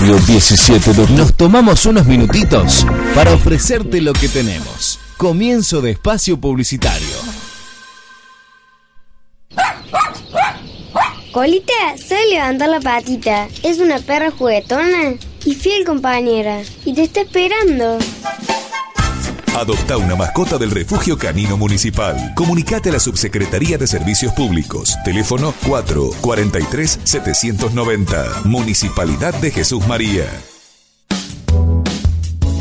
[0.00, 4.98] barrio 17 de Nos tomamos unos minutitos para ofrecerte lo que tenemos.
[5.18, 7.06] Comienzo de espacio publicitario.
[11.32, 13.48] Colita, sabe levantar la patita.
[13.62, 16.62] Es una perra juguetona y fiel compañera.
[16.86, 17.98] Y te está esperando.
[19.56, 22.34] Adopta una mascota del Refugio Canino Municipal.
[22.34, 24.96] Comunicate a la Subsecretaría de Servicios Públicos.
[25.04, 28.42] Teléfono 4 43 790.
[28.44, 30.26] Municipalidad de Jesús María.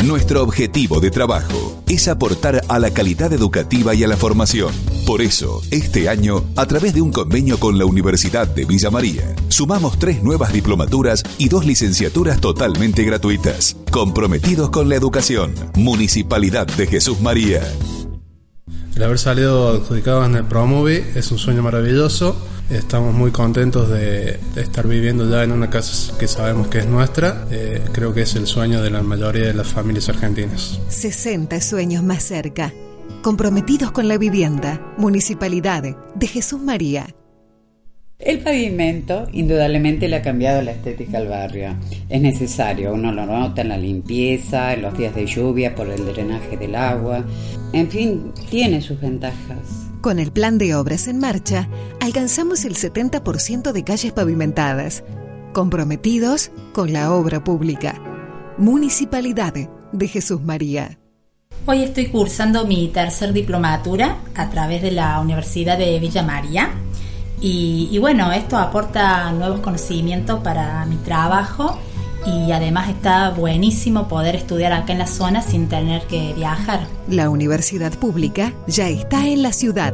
[0.05, 4.73] Nuestro objetivo de trabajo es aportar a la calidad educativa y a la formación.
[5.05, 9.35] Por eso, este año, a través de un convenio con la Universidad de Villa María,
[9.49, 13.75] sumamos tres nuevas diplomaturas y dos licenciaturas totalmente gratuitas.
[13.91, 15.53] Comprometidos con la educación.
[15.75, 17.61] Municipalidad de Jesús María.
[18.95, 22.38] El haber salido adjudicados en el Promove es un sueño maravilloso.
[22.69, 26.85] Estamos muy contentos de, de estar viviendo ya en una casa que sabemos que es
[26.85, 27.47] nuestra.
[27.49, 30.79] Eh, creo que es el sueño de la mayoría de las familias argentinas.
[30.87, 32.71] 60 sueños más cerca.
[33.23, 34.94] Comprometidos con la vivienda.
[34.97, 37.07] Municipalidad de Jesús María.
[38.19, 41.75] El pavimento indudablemente le ha cambiado la estética al barrio.
[42.07, 46.05] Es necesario, uno lo nota en la limpieza, en los días de lluvia por el
[46.05, 47.25] drenaje del agua.
[47.73, 49.88] En fin, tiene sus ventajas.
[50.02, 51.67] Con el plan de obras en marcha,
[52.00, 55.03] alcanzamos el 70% de calles pavimentadas,
[55.52, 57.95] comprometidos con la obra pública.
[58.58, 59.53] Municipalidad
[59.91, 60.97] de Jesús María.
[61.66, 66.69] Hoy estoy cursando mi tercer diplomatura a través de la Universidad de Villa María.
[67.41, 71.78] Y, y bueno, esto aporta nuevos conocimientos para mi trabajo
[72.25, 76.88] y además está buenísimo poder estudiar acá en la zona sin tener que viajar.
[77.08, 79.94] La universidad pública ya está en la ciudad.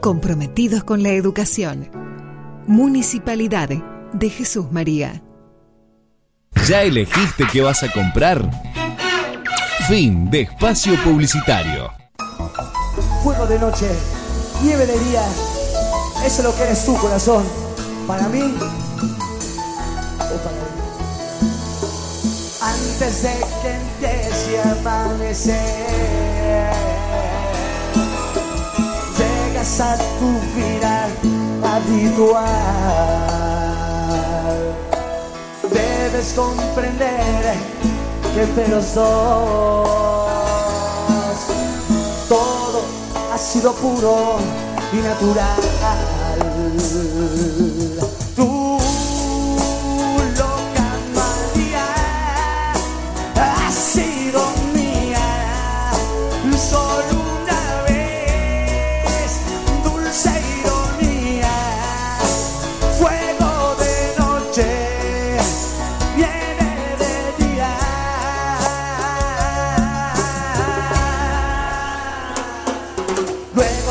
[0.00, 1.90] Comprometidos con la educación.
[2.66, 3.68] Municipalidad
[4.12, 5.22] de Jesús María.
[6.66, 8.48] ¿Ya elegiste qué vas a comprar?
[9.88, 11.90] Fin de espacio publicitario.
[13.22, 13.86] Fuego de noche,
[14.62, 15.22] nieve de día,
[16.24, 17.44] eso es lo que eres tu corazón.
[18.06, 18.54] Para mí
[23.02, 25.56] Antes de que empiece a amanecer,
[29.16, 31.08] llegas a tu vida
[31.64, 32.44] habitual.
[35.72, 37.54] Debes comprender
[38.34, 39.88] que los dos
[42.28, 42.82] todo
[43.32, 44.36] ha sido puro
[44.92, 45.56] y natural.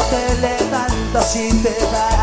[0.10, 2.19] Te levantas y te vas.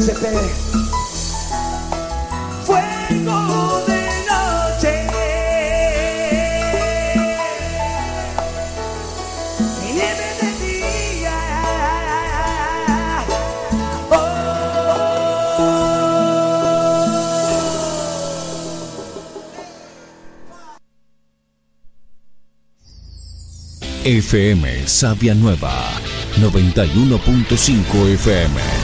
[0.00, 0.24] SCP.
[2.64, 4.00] Fuego de
[4.30, 4.92] noche.
[9.84, 11.36] Nieve de día.
[14.10, 14.30] Oh.
[24.04, 25.74] FM Sabia Nueva
[26.40, 28.79] 91.5 FM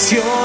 [0.00, 0.39] canción.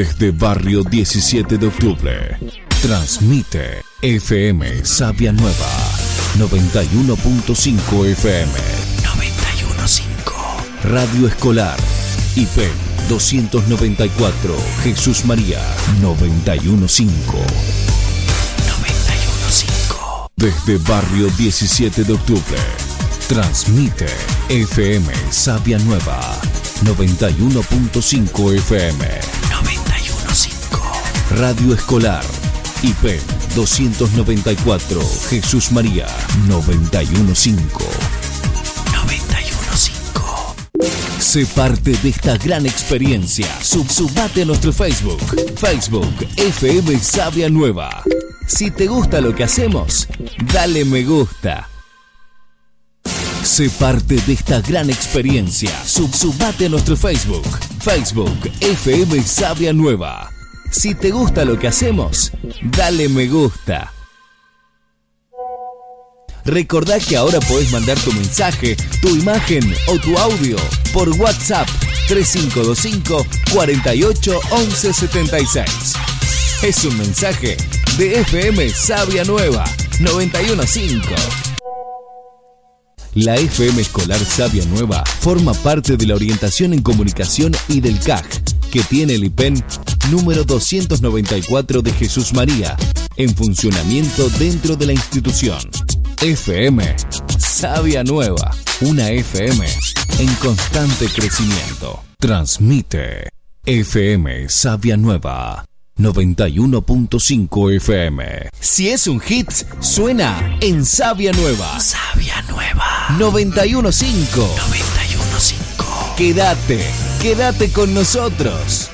[0.00, 2.38] Desde Barrio 17 de Octubre,
[2.80, 5.68] transmite FM Sabia Nueva
[6.38, 8.52] 91.5 FM
[9.02, 11.76] 91.5 Radio Escolar
[12.34, 12.70] IP
[13.10, 15.60] 294 Jesús María
[16.00, 17.10] 91.5
[18.80, 22.58] 91.5 Desde Barrio 17 de Octubre,
[23.28, 24.06] transmite
[24.48, 26.40] FM Sabia Nueva
[26.86, 29.29] 91.5 FM 91.5
[31.30, 32.24] Radio Escolar
[32.82, 33.20] IP
[33.54, 36.06] 294 Jesús María
[36.48, 37.52] 915
[38.92, 39.92] 915
[41.18, 43.46] Sé parte de esta gran experiencia.
[43.62, 45.20] Sub sumate a nuestro Facebook.
[45.56, 48.02] Facebook FM Sabia Nueva.
[48.48, 50.08] Si te gusta lo que hacemos,
[50.52, 51.68] dale me gusta.
[53.44, 55.70] Sé parte de esta gran experiencia.
[55.84, 57.46] Sub sumate a nuestro Facebook.
[57.80, 60.39] Facebook FM Sabia Nueva.
[60.70, 63.92] Si te gusta lo que hacemos, dale me gusta.
[66.44, 70.56] Recordá que ahora podés mandar tu mensaje, tu imagen o tu audio
[70.92, 71.68] por WhatsApp
[72.08, 75.94] 3525 48 11 76.
[76.62, 77.56] Es un mensaje
[77.98, 79.64] de FM Sabia Nueva
[80.00, 81.00] 915.
[83.14, 88.24] La FM Escolar Sabia Nueva forma parte de la orientación en comunicación y del CAG,
[88.70, 89.62] que tiene el IPEN
[90.10, 92.76] número 294 de Jesús María,
[93.16, 95.58] en funcionamiento dentro de la institución.
[96.20, 96.96] FM
[97.38, 99.66] Sabia Nueva, una FM
[100.18, 102.02] en constante crecimiento.
[102.18, 103.28] Transmite
[103.64, 105.64] FM Sabia Nueva.
[105.98, 108.48] 91.5 FM.
[108.58, 109.50] Si es un hit,
[109.80, 111.78] suena en Sabia Nueva.
[111.78, 113.08] Sabia Nueva.
[113.18, 114.28] 91.5.
[114.30, 116.14] 91.5.
[116.16, 116.86] Quédate,
[117.20, 118.88] quédate con nosotros.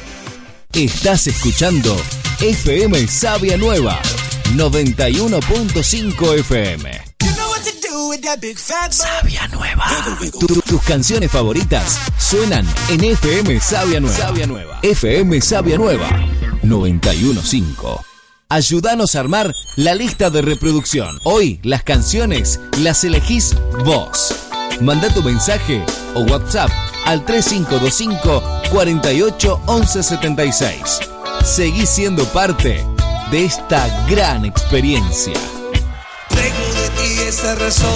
[0.72, 1.96] Estás escuchando
[2.40, 4.00] FM Sabia Nueva.
[4.54, 7.06] 91.5 FM.
[8.90, 9.84] Sabia Nueva.
[10.38, 14.16] Tu- tus canciones favoritas suenan en FM Sabia Nueva.
[14.16, 14.78] Sabia Nueva.
[14.82, 16.08] FM Sabia Nueva
[16.62, 18.00] 915.
[18.48, 21.18] Ayúdanos a armar la lista de reproducción.
[21.24, 23.54] Hoy las canciones las elegís
[23.84, 24.34] vos.
[24.80, 25.82] Manda tu mensaje
[26.14, 26.70] o WhatsApp
[27.06, 30.80] al 3525 48 11 76.
[31.44, 32.84] Seguí siendo parte
[33.30, 35.34] de esta gran experiencia.
[36.28, 37.88] Tengo de ti esa razón,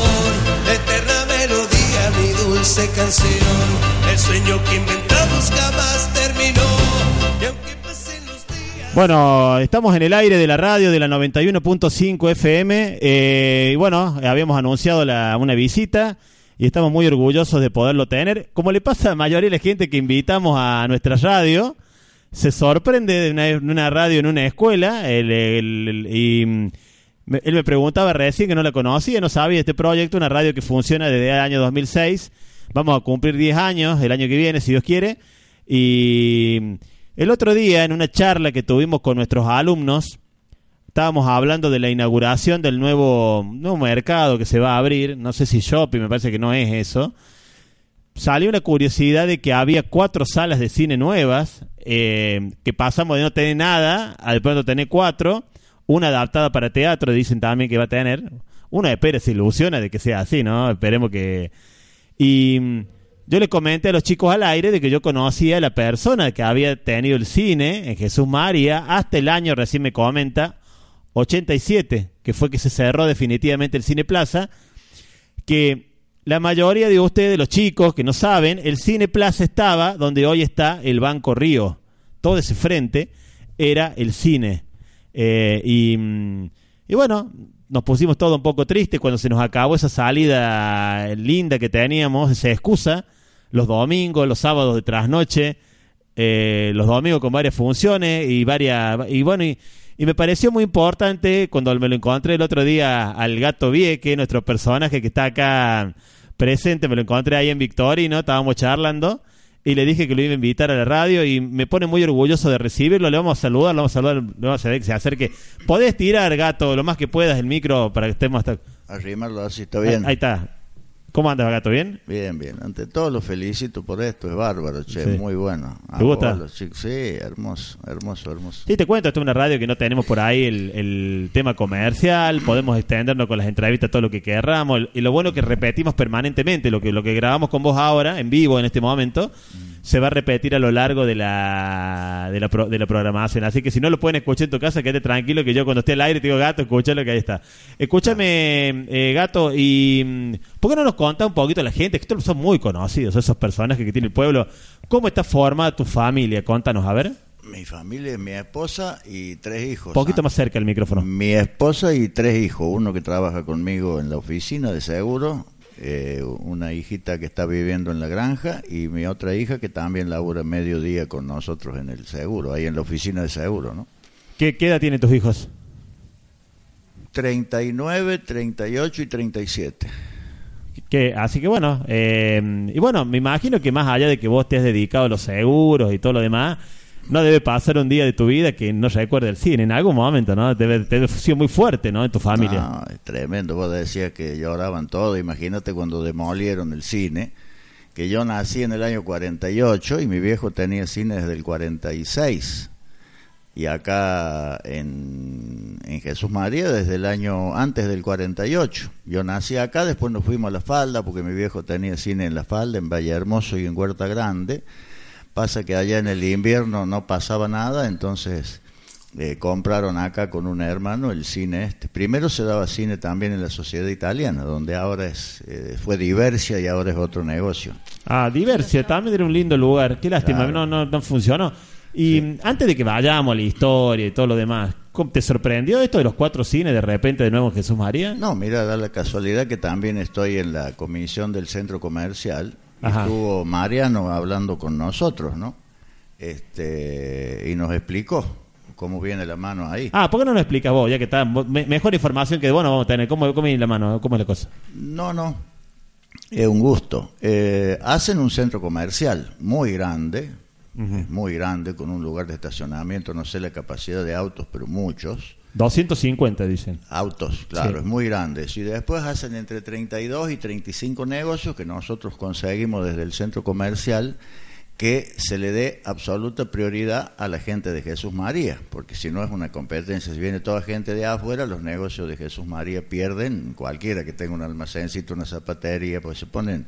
[0.72, 3.28] eterna melodía, mi dulce canción.
[4.10, 6.60] El sueño que inventamos jamás terminó.
[7.40, 8.94] Y aunque pasen los días.
[8.94, 12.98] Bueno, estamos en el aire de la radio de la 91.5 FM.
[13.00, 16.16] eh, y bueno, habíamos anunciado la- una visita
[16.60, 18.50] y estamos muy orgullosos de poderlo tener.
[18.52, 21.74] Como le pasa a la mayoría de la gente que invitamos a nuestra radio,
[22.32, 25.10] se sorprende de una, radio en una escuela.
[25.10, 26.70] el- el- el- y mm,
[27.24, 30.52] me- él me preguntaba recién que no la conocía, no sabía este proyecto, una radio
[30.52, 32.30] que funciona desde el año 2006.
[32.74, 35.16] Vamos a cumplir 10 años el año que viene, si Dios quiere.
[35.66, 36.60] Y
[37.16, 40.19] el otro día, en una charla que tuvimos con nuestros alumnos,
[40.90, 45.16] estábamos hablando de la inauguración del nuevo, nuevo mercado que se va a abrir.
[45.16, 47.14] No sé si shopping, me parece que no es eso.
[48.16, 53.22] Salió una curiosidad de que había cuatro salas de cine nuevas, eh, que pasamos de
[53.22, 55.44] no tener nada a de pronto tener cuatro.
[55.86, 58.24] Una adaptada para teatro, dicen también que va a tener.
[58.70, 60.72] Uno espera, se ilusiona de que sea así, ¿no?
[60.72, 61.52] Esperemos que...
[62.18, 62.80] Y mm,
[63.28, 66.32] yo le comenté a los chicos al aire de que yo conocía a la persona
[66.32, 70.59] que había tenido el cine Jesús María hasta el año, recién me comenta,
[71.12, 74.50] 87, que fue que se cerró definitivamente el Cine Plaza,
[75.44, 75.90] que
[76.24, 80.42] la mayoría de ustedes, los chicos que no saben, el Cine Plaza estaba donde hoy
[80.42, 81.80] está el Banco Río.
[82.20, 83.10] Todo ese frente
[83.58, 84.64] era el cine.
[85.12, 86.50] Eh, y, mm,
[86.88, 87.32] y bueno,
[87.70, 92.30] nos pusimos todo un poco tristes cuando se nos acabó esa salida linda que teníamos,
[92.30, 93.06] esa excusa,
[93.52, 95.56] los domingos, los sábados de trasnoche,
[96.16, 99.56] eh, los domingos con varias funciones y varias y bueno y,
[100.00, 104.16] y me pareció muy importante cuando me lo encontré el otro día al gato Vieque,
[104.16, 105.94] nuestro personaje que está acá
[106.38, 109.20] presente, me lo encontré ahí en Victorino, estábamos charlando
[109.62, 112.02] y le dije que lo iba a invitar a la radio y me pone muy
[112.02, 114.78] orgulloso de recibirlo, le vamos a saludar, le vamos a saludar, le vamos a hacer
[114.78, 115.32] que se acerque.
[115.66, 118.56] Podés tirar, gato, lo más que puedas el micro para que estemos hasta...
[118.88, 120.06] Arrimarlo así, está bien.
[120.06, 120.59] Ahí está.
[121.12, 121.70] ¿Cómo andas, gato?
[121.70, 122.00] ¿Bien?
[122.06, 122.56] Bien, bien.
[122.62, 125.18] Ante todo lo felicito por esto, es bárbaro, che, Sí.
[125.18, 125.76] muy bueno.
[125.98, 126.30] ¿Te gusta?
[126.30, 128.62] vos, los chicos, sí, hermoso, hermoso, hermoso.
[128.66, 131.54] Sí, te cuento, esto es una radio que no tenemos por ahí el, el tema
[131.54, 135.94] comercial, podemos extendernos con las entrevistas todo lo que querramos, y lo bueno que repetimos
[135.94, 139.32] permanentemente, lo que, lo que grabamos con vos ahora, en vivo en este momento,
[139.82, 143.44] se va a repetir a lo largo de la, de la, pro- de la programación,
[143.44, 145.80] así que si no lo pueden escuchar en tu casa, quédate tranquilo que yo cuando
[145.80, 147.40] esté al aire te digo, gato, escúchalo que ahí está.
[147.78, 152.04] Escúchame, eh, gato, y mm, ¿por qué no nos contás un poquito la gente, que
[152.04, 154.46] estos son muy conocidos, esos personajes que tiene el pueblo,
[154.88, 156.44] cómo está formada tu familia?
[156.44, 157.12] Contanos, a ver.
[157.42, 159.88] Mi familia es mi esposa y tres hijos.
[159.88, 161.00] Un poquito Ah, más cerca el micrófono.
[161.02, 165.46] Mi esposa y tres hijos, uno que trabaja conmigo en la oficina de seguro,
[165.80, 170.10] eh, una hijita que está viviendo en la granja y mi otra hija que también
[170.10, 173.86] labura mediodía con nosotros en el seguro, ahí en la oficina de seguro, ¿no?
[174.36, 175.48] ¿Qué, qué edad tienen tus hijos?
[177.12, 179.86] 39, 38 y 37.
[180.88, 184.48] Que, así que bueno, eh, y bueno, me imagino que más allá de que vos
[184.48, 186.58] te has dedicado a los seguros y todo lo demás,
[187.08, 189.96] no debe pasar un día de tu vida que no recuerde el cine en algún
[189.96, 190.54] momento, ¿no?
[190.54, 192.04] Debe, debe muy fuerte, ¿no?
[192.04, 192.60] En tu familia.
[192.60, 193.56] No, es tremendo.
[193.56, 195.16] Vos decías que lloraban todo.
[195.16, 197.32] Imagínate cuando demolieron el cine,
[197.94, 202.70] que yo nací en el año 48 y mi viejo tenía cine desde el 46.
[203.56, 208.90] Y acá en, en Jesús María desde el año antes del 48.
[209.06, 212.36] Yo nací acá, después nos fuimos a La Falda porque mi viejo tenía cine en
[212.36, 214.62] La Falda, en Valle Hermoso y en Huerta Grande.
[215.34, 218.60] Pasa que allá en el invierno no pasaba nada, entonces
[219.18, 221.88] eh, compraron acá con un hermano el cine este.
[221.88, 226.58] Primero se daba cine también en la sociedad italiana, donde ahora es eh, fue Diversia
[226.60, 227.72] y ahora es otro negocio.
[228.06, 230.00] Ah, Diversia, también era un lindo lugar.
[230.00, 230.52] Qué lástima, Claro.
[230.52, 231.52] no, no, no funcionó.
[231.94, 235.22] Y mm, antes de que vayamos a la historia y todo lo demás, ¿cómo- ¿te
[235.22, 238.14] sorprendió esto de los cuatro cines de repente de nuevo en Jesús María?
[238.14, 242.56] No, mira, da la casualidad que también estoy en la comisión del centro comercial.
[242.82, 243.02] Y.
[243.02, 245.54] Estuvo Mariano hablando con nosotros, ¿no?
[246.18, 248.24] Este, y nos explicó
[248.76, 249.90] cómo viene la mano ahí.
[249.92, 250.90] Ah, ¿por qué no nos explicas vos?
[250.90, 253.08] Ya que está me- mejor información que bueno vamos a tener.
[253.08, 254.00] ¿Cómo, cómo viene la mano?
[254.00, 254.48] ¿Cómo es la cosa?
[254.74, 255.34] No, no.
[256.30, 257.12] Es un gusto.
[257.20, 260.30] Eh, hacen un centro comercial muy grande,
[260.74, 265.36] muy grande, con un lugar de estacionamiento, no sé la capacidad de autos, pero muchos.
[265.54, 266.78] 250 dicen.
[266.88, 267.76] Autos, claro, Sí.
[267.78, 268.46] es muy grande.
[268.54, 274.16] Y después hacen entre 32 y 35 negocios que nosotros conseguimos desde el centro comercial
[274.76, 279.22] que se le dé absoluta prioridad a la gente de Jesús María, porque si no
[279.22, 283.52] es una competencia, si viene toda gente de afuera, los negocios de Jesús María pierden,
[283.54, 286.66] cualquiera que tenga un almacencito, una zapatería, pues se ponen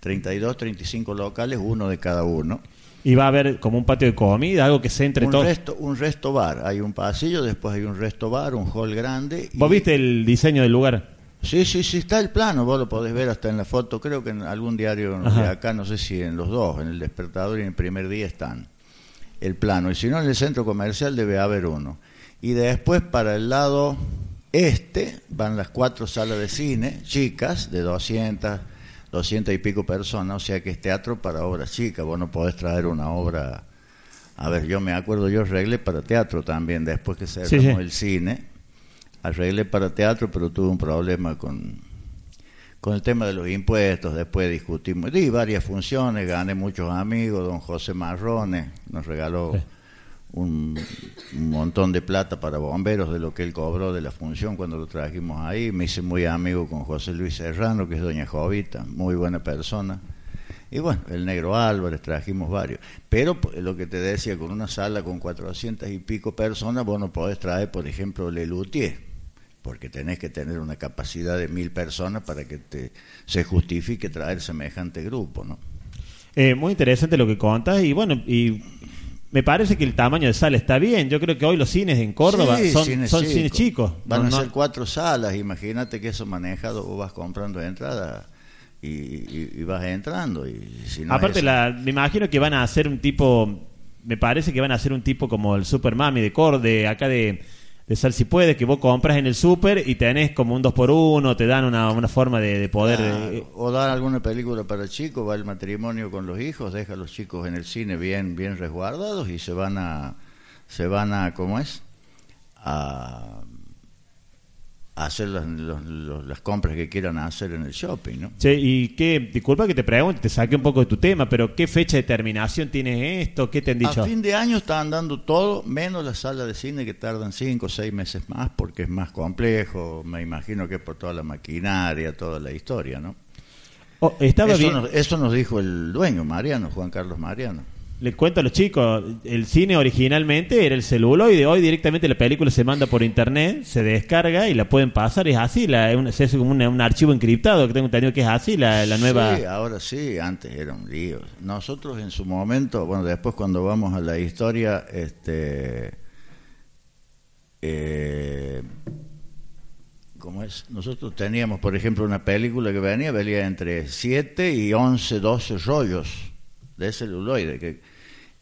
[0.00, 2.60] 32, 35 locales, uno de cada uno.
[3.04, 5.44] Y va a haber como un patio de comida, algo que se entre un todos.
[5.46, 9.50] resto, un resto bar, hay un pasillo, después hay un resto bar, un hall grande.
[9.52, 11.10] y- ¿Vos viste el diseño del lugar?
[11.42, 14.22] Sí, sí, sí, está el plano, vos lo podés ver hasta en la foto, creo
[14.22, 17.58] que en algún diario de acá, no sé si en los dos, en el despertador
[17.58, 18.68] y en el primer día están
[19.40, 21.98] el plano, y si no en el centro comercial debe haber uno.
[22.40, 23.96] Y después para el lado
[24.52, 28.60] este van las cuatro salas de cine, chicas, de 200,
[29.12, 32.56] 200 y pico personas, o sea que es teatro para obras chicas, vos no podés
[32.56, 33.64] traer una obra...
[34.36, 37.68] A ver, yo me acuerdo, yo arreglé para teatro también, después que cerramos Sí, sí.
[37.68, 38.44] el cine,
[39.22, 41.78] arreglé para teatro, pero tuve un problema con,
[42.80, 47.60] con el tema de los impuestos, después discutimos, di varias funciones, gané muchos amigos, don
[47.60, 49.52] José Marrones nos regaló
[50.32, 50.78] un,
[51.34, 54.86] montón de plata para bomberos de lo que él cobró de la función cuando lo
[54.86, 59.14] trajimos ahí, me hice muy amigo con José Luis Serrano, que es doña Jovita, muy
[59.14, 60.00] buena persona.
[60.70, 62.80] Y bueno, el negro Álvarez, trajimos varios.
[63.10, 66.98] Pero p- lo que te decía, con una sala con 400 y pico personas, vos
[66.98, 68.96] no podés traer, por ejemplo, Lelutier,
[69.60, 72.90] porque tenés que tener una capacidad de mil personas para que te,
[73.26, 75.58] se justifique traer semejante grupo, ¿no?
[76.34, 78.62] Eh, muy interesante lo que contas y bueno, y
[79.32, 81.08] me parece que el tamaño de sala está bien.
[81.10, 83.34] Yo creo que hoy los cines en Córdoba Sí, son, cines son chicos.
[83.34, 83.92] cines chicos.
[84.04, 88.28] Van No, a no- ser cuatro salas, imagínate que eso manejado, vos vas comprando entrada
[88.80, 90.46] y, y- y vas entrando.
[90.46, 93.58] Y si no Aparte, es- la, me imagino que van a hacer un tipo,
[94.04, 97.08] me parece que van a hacer un tipo como el Super Mami de de acá
[97.08, 97.42] de,
[97.86, 100.72] de Sal Si Puede, que vos compras en el super y tenés como un 2
[100.72, 103.00] por 1 te dan una, una forma de, de poder...
[103.00, 106.96] Eh, o dar alguna película para chicos, va el matrimonio con los hijos, deja a
[106.96, 110.14] los chicos en el cine bien bien resguardados y se van a
[110.68, 111.82] se van a ¿cómo es?
[112.56, 113.42] a
[114.94, 118.32] hacer las, los- los- las compras que quieran hacer en el shopping, ¿no?
[118.38, 121.54] Che, y qué, disculpa que te pregunte, te saqué un poco de tu tema, pero
[121.56, 123.50] ¿qué fecha de terminación tienes esto?
[123.50, 124.02] ¿Qué te han dicho?
[124.02, 127.66] A fin de año están dando todo, menos la sala de cine que tardan cinco
[127.66, 131.22] o seis meses más porque es más complejo, me imagino que es por toda la
[131.22, 133.16] maquinaria, toda la historia, ¿no?
[134.00, 134.72] Oh, estaba eso, bien.
[134.74, 137.62] nos, eso nos dijo el dueño, Mariano, Juan Carlos Mariano.
[138.02, 142.50] Les cuento a los chicos, el cine originalmente era el celuloide, hoy directamente la película
[142.50, 146.50] se manda por internet, se descarga y la pueden pasar, es así, la, es como
[146.50, 149.36] una- un archivo encriptado, que tengo entendido que es así, la, la nueva...
[149.36, 151.20] Sí, ahora sí, antes era un lío.
[151.42, 155.92] Nosotros en su momento, bueno, después cuando vamos a la historia, este,
[157.60, 158.62] eh,
[160.18, 160.64] ¿cómo es?
[160.70, 166.08] Nosotros teníamos, por ejemplo, una película que venía, venía entre 7 y 11, 12 rollos
[166.76, 167.91] de celuloide, que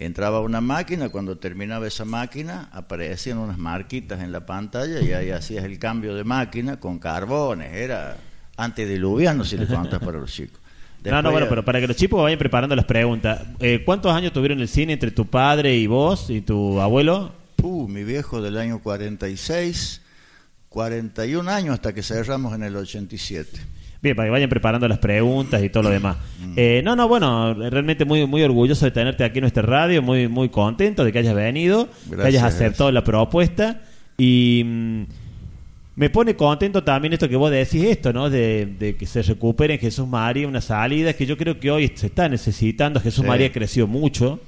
[0.00, 5.30] entraba una máquina, cuando terminaba esa máquina aparecían unas marquitas en la pantalla y ahí
[5.30, 8.16] hacías el cambio de máquina con carbones, era
[8.56, 10.58] antediluviano si le contas para los chicos.
[11.04, 14.32] no, no, bueno, pero para que los chicos vayan preparando las preguntas, eh, ¿cuántos años
[14.32, 17.32] tuvieron el cine entre tu padre y vos y tu abuelo?
[17.62, 20.00] Uh, mi viejo del año 46,
[20.70, 23.60] 41 años hasta que cerramos en el 87.
[24.02, 26.16] Bien, para que vayan preparando las preguntas y todo lo demás.
[26.56, 30.26] Eh, no, no, bueno, realmente muy muy orgulloso de tenerte aquí en nuestra radio, muy
[30.26, 33.82] muy contento de que hayas venido, que Gracias, hayas aceptado la propuesta
[34.16, 35.02] y mm,
[35.96, 38.30] me pone contento también esto que vos decís esto, ¿no?
[38.30, 41.92] De, de que se recupere en Jesús María una salida que yo creo que hoy
[41.94, 43.00] se está necesitando.
[43.00, 43.28] Jesús Sí.
[43.28, 44.40] María creció mucho,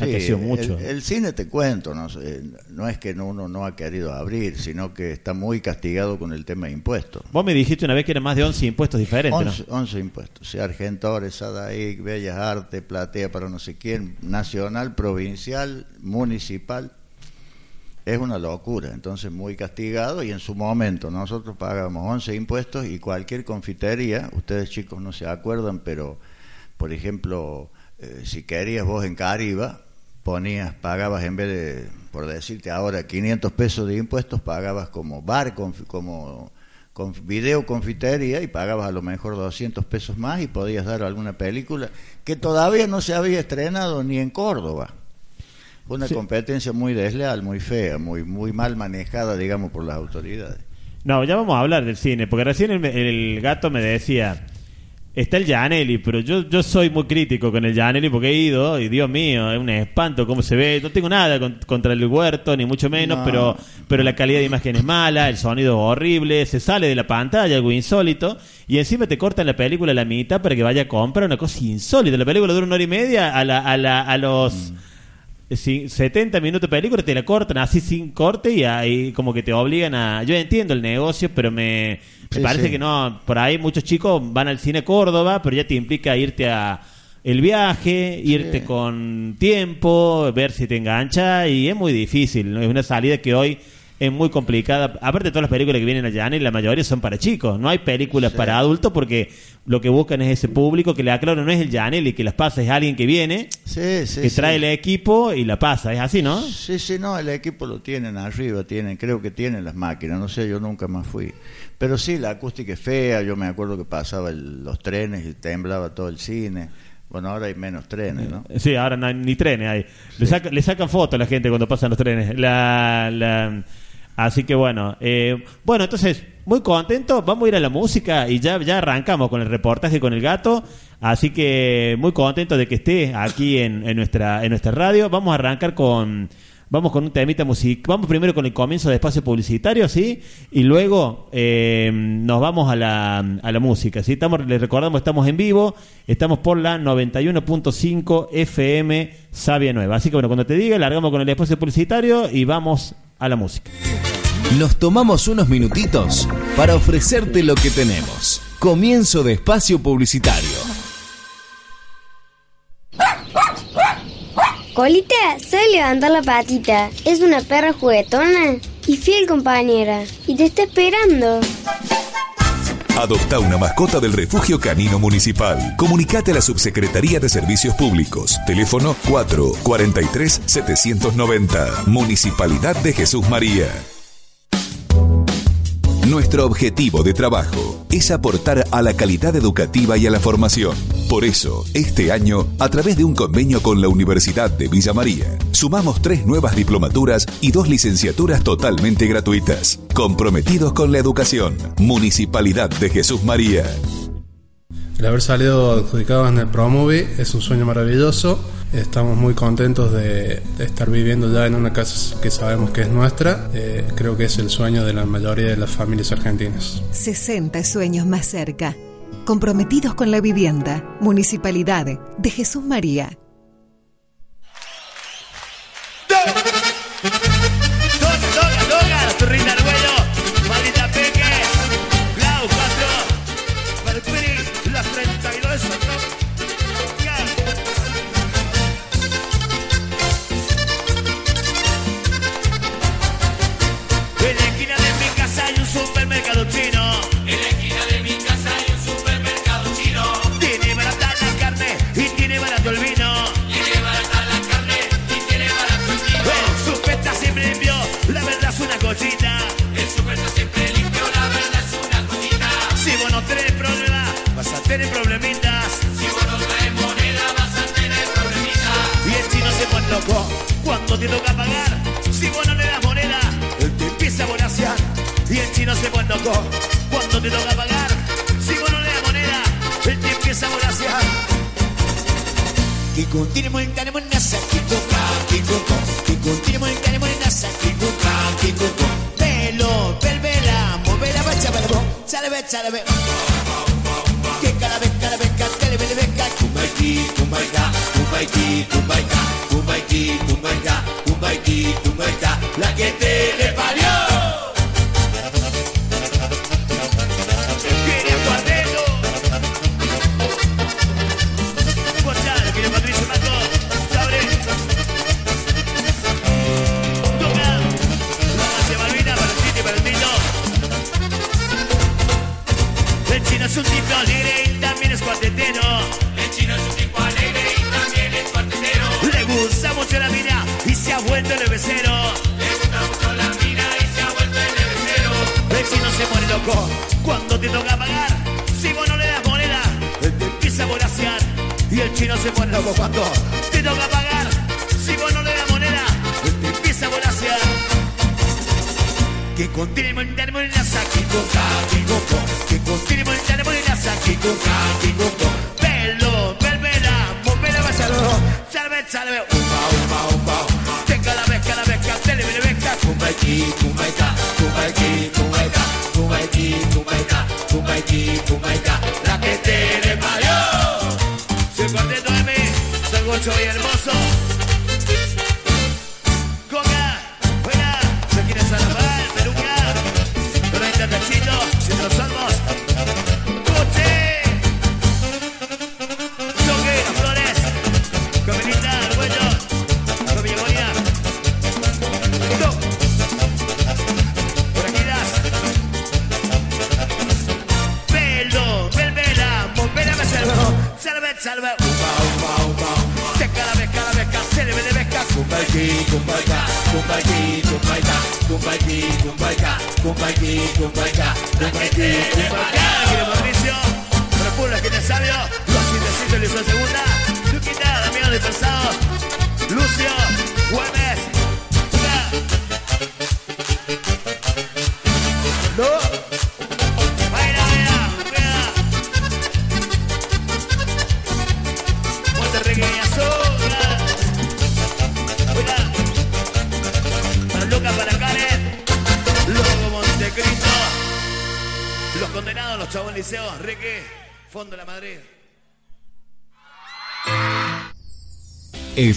[0.00, 0.78] ha Sí, crecido mucho.
[0.78, 5.12] El, el cine, te cuento, no, es que uno no ha querido abrir, sino que
[5.12, 7.22] está muy castigado con el tema de impuestos.
[7.30, 10.48] Vos me dijiste una vez que eran más de 11 impuestos diferentes, 11, 11 impuestos,
[10.48, 16.92] sea Argentores, Sadaic, Bellas Artes, Platea para no sé quién, nacional, provincial, municipal.
[18.04, 22.98] Es una locura, entonces muy castigado y en su momento nosotros pagábamos 11 impuestos y
[22.98, 26.18] cualquier confitería, ustedes chicos no se acuerdan, pero
[26.78, 27.70] por ejemplo,
[28.02, 29.80] eh, si querías vos en Cariba,
[30.22, 35.54] ponías, pagabas en vez de, por decirte ahora, 500 pesos de impuestos, pagabas como bar,
[35.54, 36.50] como
[36.92, 41.32] con video confitería y pagabas a lo mejor 200 pesos más y podías dar alguna
[41.38, 41.88] película
[42.22, 44.92] que todavía no se había estrenado ni en Córdoba.
[45.88, 46.14] Fue una Sí.
[46.14, 50.58] competencia muy desleal, muy fea, muy muy mal manejada, digamos, por las autoridades.
[51.04, 54.46] No, ya vamos a hablar del cine, porque recién el, el gato me decía,
[55.14, 58.80] está el Gianelli, pero yo, yo soy muy crítico con el Gianelli porque he ido
[58.80, 62.04] y Dios mío, es un espanto cómo se ve, no tengo nada con- contra el
[62.06, 63.24] huerto, ni mucho menos, No.
[63.24, 63.56] pero,
[63.88, 67.06] pero la calidad de imagen es mala, el sonido es horrible, se sale de la
[67.06, 70.82] pantalla, algo insólito, y encima te cortan la película a la mitad para que vaya
[70.82, 73.76] a comprar una cosa insólita, la película dura una hora y media, a, la, a,
[73.76, 74.72] la, a los...
[75.56, 79.42] si- 70 minutos de película te la cortan así sin corte y ahí como que
[79.42, 82.70] te obligan a yo entiendo el negocio pero me, me Sí, parece sí.
[82.72, 86.48] que no por ahí muchos chicos van al cine Córdoba pero ya te implica irte
[86.48, 86.80] a
[87.24, 92.60] el viaje irte con tiempo ver si te engancha y es muy difícil ¿no?
[92.62, 93.58] es una salida que hoy
[94.06, 97.58] es muy complicada aparte todas las películas que vienen allá la mayoría son para chicos
[97.60, 99.30] no hay películas para adultos porque
[99.66, 102.24] lo que buscan es ese público que le aclaro no es el Janel y que
[102.24, 105.92] las pasa es alguien que viene Sí, sí, que trae el equipo y la pasa,
[105.92, 106.40] es así, ¿no?
[106.42, 110.28] Sí, sí, no, el equipo lo tienen arriba, tienen, creo que tienen las máquinas, no
[110.28, 111.32] sé, yo nunca más fui.
[111.78, 115.34] Pero sí, la acústica es fea, yo me acuerdo que pasaba el- los trenes y
[115.34, 116.68] temblaba todo el cine.
[117.08, 118.44] Bueno, ahora hay menos trenes, ¿no?
[118.58, 119.86] Sí, ahora no hay ni trenes hay.
[120.18, 122.38] Le, saca- le sacan fotos a la gente cuando pasan los trenes.
[122.38, 123.62] La, la-
[124.24, 128.38] Así que bueno, eh, bueno, entonces, muy contento, vamos a ir a la música y
[128.38, 130.62] ya, ya arrancamos con el reportaje con el gato.
[131.00, 135.10] Así que muy contento de que esté aquí en, en nuestra, en nuestra radio.
[135.10, 136.28] Vamos a arrancar con...
[136.70, 137.82] Vamos con un temita musical.
[137.86, 140.22] Vamos primero con el comienzo de espacio publicitario, ¿sí?
[140.50, 144.14] Y luego eh, nos vamos a la, a la música, ¿sí?
[144.14, 145.74] Estamos, les recordamos, estamos en vivo.
[146.06, 149.96] Estamos por la 91.5 FM Sabia Nueva.
[149.96, 153.36] Así que bueno, cuando te diga, largamos con el espacio publicitario y vamos a la
[153.36, 153.70] música.
[154.58, 158.42] Nos tomamos unos minutitos para ofrecerte lo que tenemos.
[158.58, 160.50] Comienzo de espacio publicitario.
[164.74, 166.90] Colita, sabe levantar la patita.
[167.04, 170.04] Es una perra juguetona y fiel compañera.
[170.26, 171.40] Y te está esperando.
[172.98, 175.76] Adopta una mascota del Refugio Canino Municipal.
[175.78, 178.38] Comunicate a la Subsecretaría de Servicios Públicos.
[178.46, 181.84] Teléfono 4 43 790.
[181.86, 183.68] Municipalidad de Jesús María.
[186.08, 190.74] Nuestro objetivo de trabajo es aportar a la calidad educativa y a la formación.
[191.08, 195.38] Por eso, este año, a través de un convenio con la Universidad de Villa María,
[195.52, 199.78] sumamos tres nuevas diplomaturas y dos licenciaturas totalmente gratuitas.
[199.94, 201.56] Comprometidos con la educación.
[201.78, 203.64] Municipalidad de Jesús María.
[204.98, 208.40] El haber salido adjudicados en el Promovi es un sueño maravilloso.
[208.72, 213.50] Estamos muy contentos de, estar viviendo ya en una casa que sabemos que es nuestra.
[213.52, 216.82] Eh, creo que es el sueño de la mayoría de las familias argentinas.
[216.90, 218.74] 60 sueños más cerca.
[219.26, 220.96] comprometidos con la vivienda.
[221.00, 221.86] Municipalidad
[222.18, 223.10] de Jesús María.
[270.64, 271.82] Cuando te toca pagar.
[272.12, 273.20] Si vos no le das moneda,
[273.60, 274.76] él te empieza a voraciar.
[275.30, 276.32] Y el chino se pone loco
[276.90, 277.90] cuando te toca pagar.
[278.44, 279.42] Si vos no le das moneda,
[279.84, 281.02] él te empieza a voraciar.
[282.94, 285.74] Que continuemos en que coca, que coco,
[286.06, 288.84] que continuemos en que coca, que coco.
[289.16, 292.82] Pelo, pel, vela, movela, bacha, balbo, chalabe, chalabe.
[294.40, 297.72] Que cada vez, cada vez, cada vez, vele, venga, kumbaiki, kumbaika,
[298.12, 304.11] kumbaiki, kumbaika, kumbaiki, kumbaika, kumbaiki, kumbaika, la que te le parió.
[331.32, 332.12] Vuelto el becero.
[332.38, 334.38] Le gusta mucho la mina y se ha vuelto
[335.62, 336.68] chino se pone loco
[337.02, 338.16] cuando te toca pagar.
[338.60, 339.62] Si vos no le das moneda,
[340.02, 341.20] él te empieza a voraciar.
[341.70, 343.02] Y el chino se pone loco cuando
[343.50, 344.28] te toca pagar.
[344.84, 345.84] Si vos no le das moneda,
[346.24, 347.38] él te empieza a voraciar.
[349.36, 352.41] Que continuemos en la moneda, que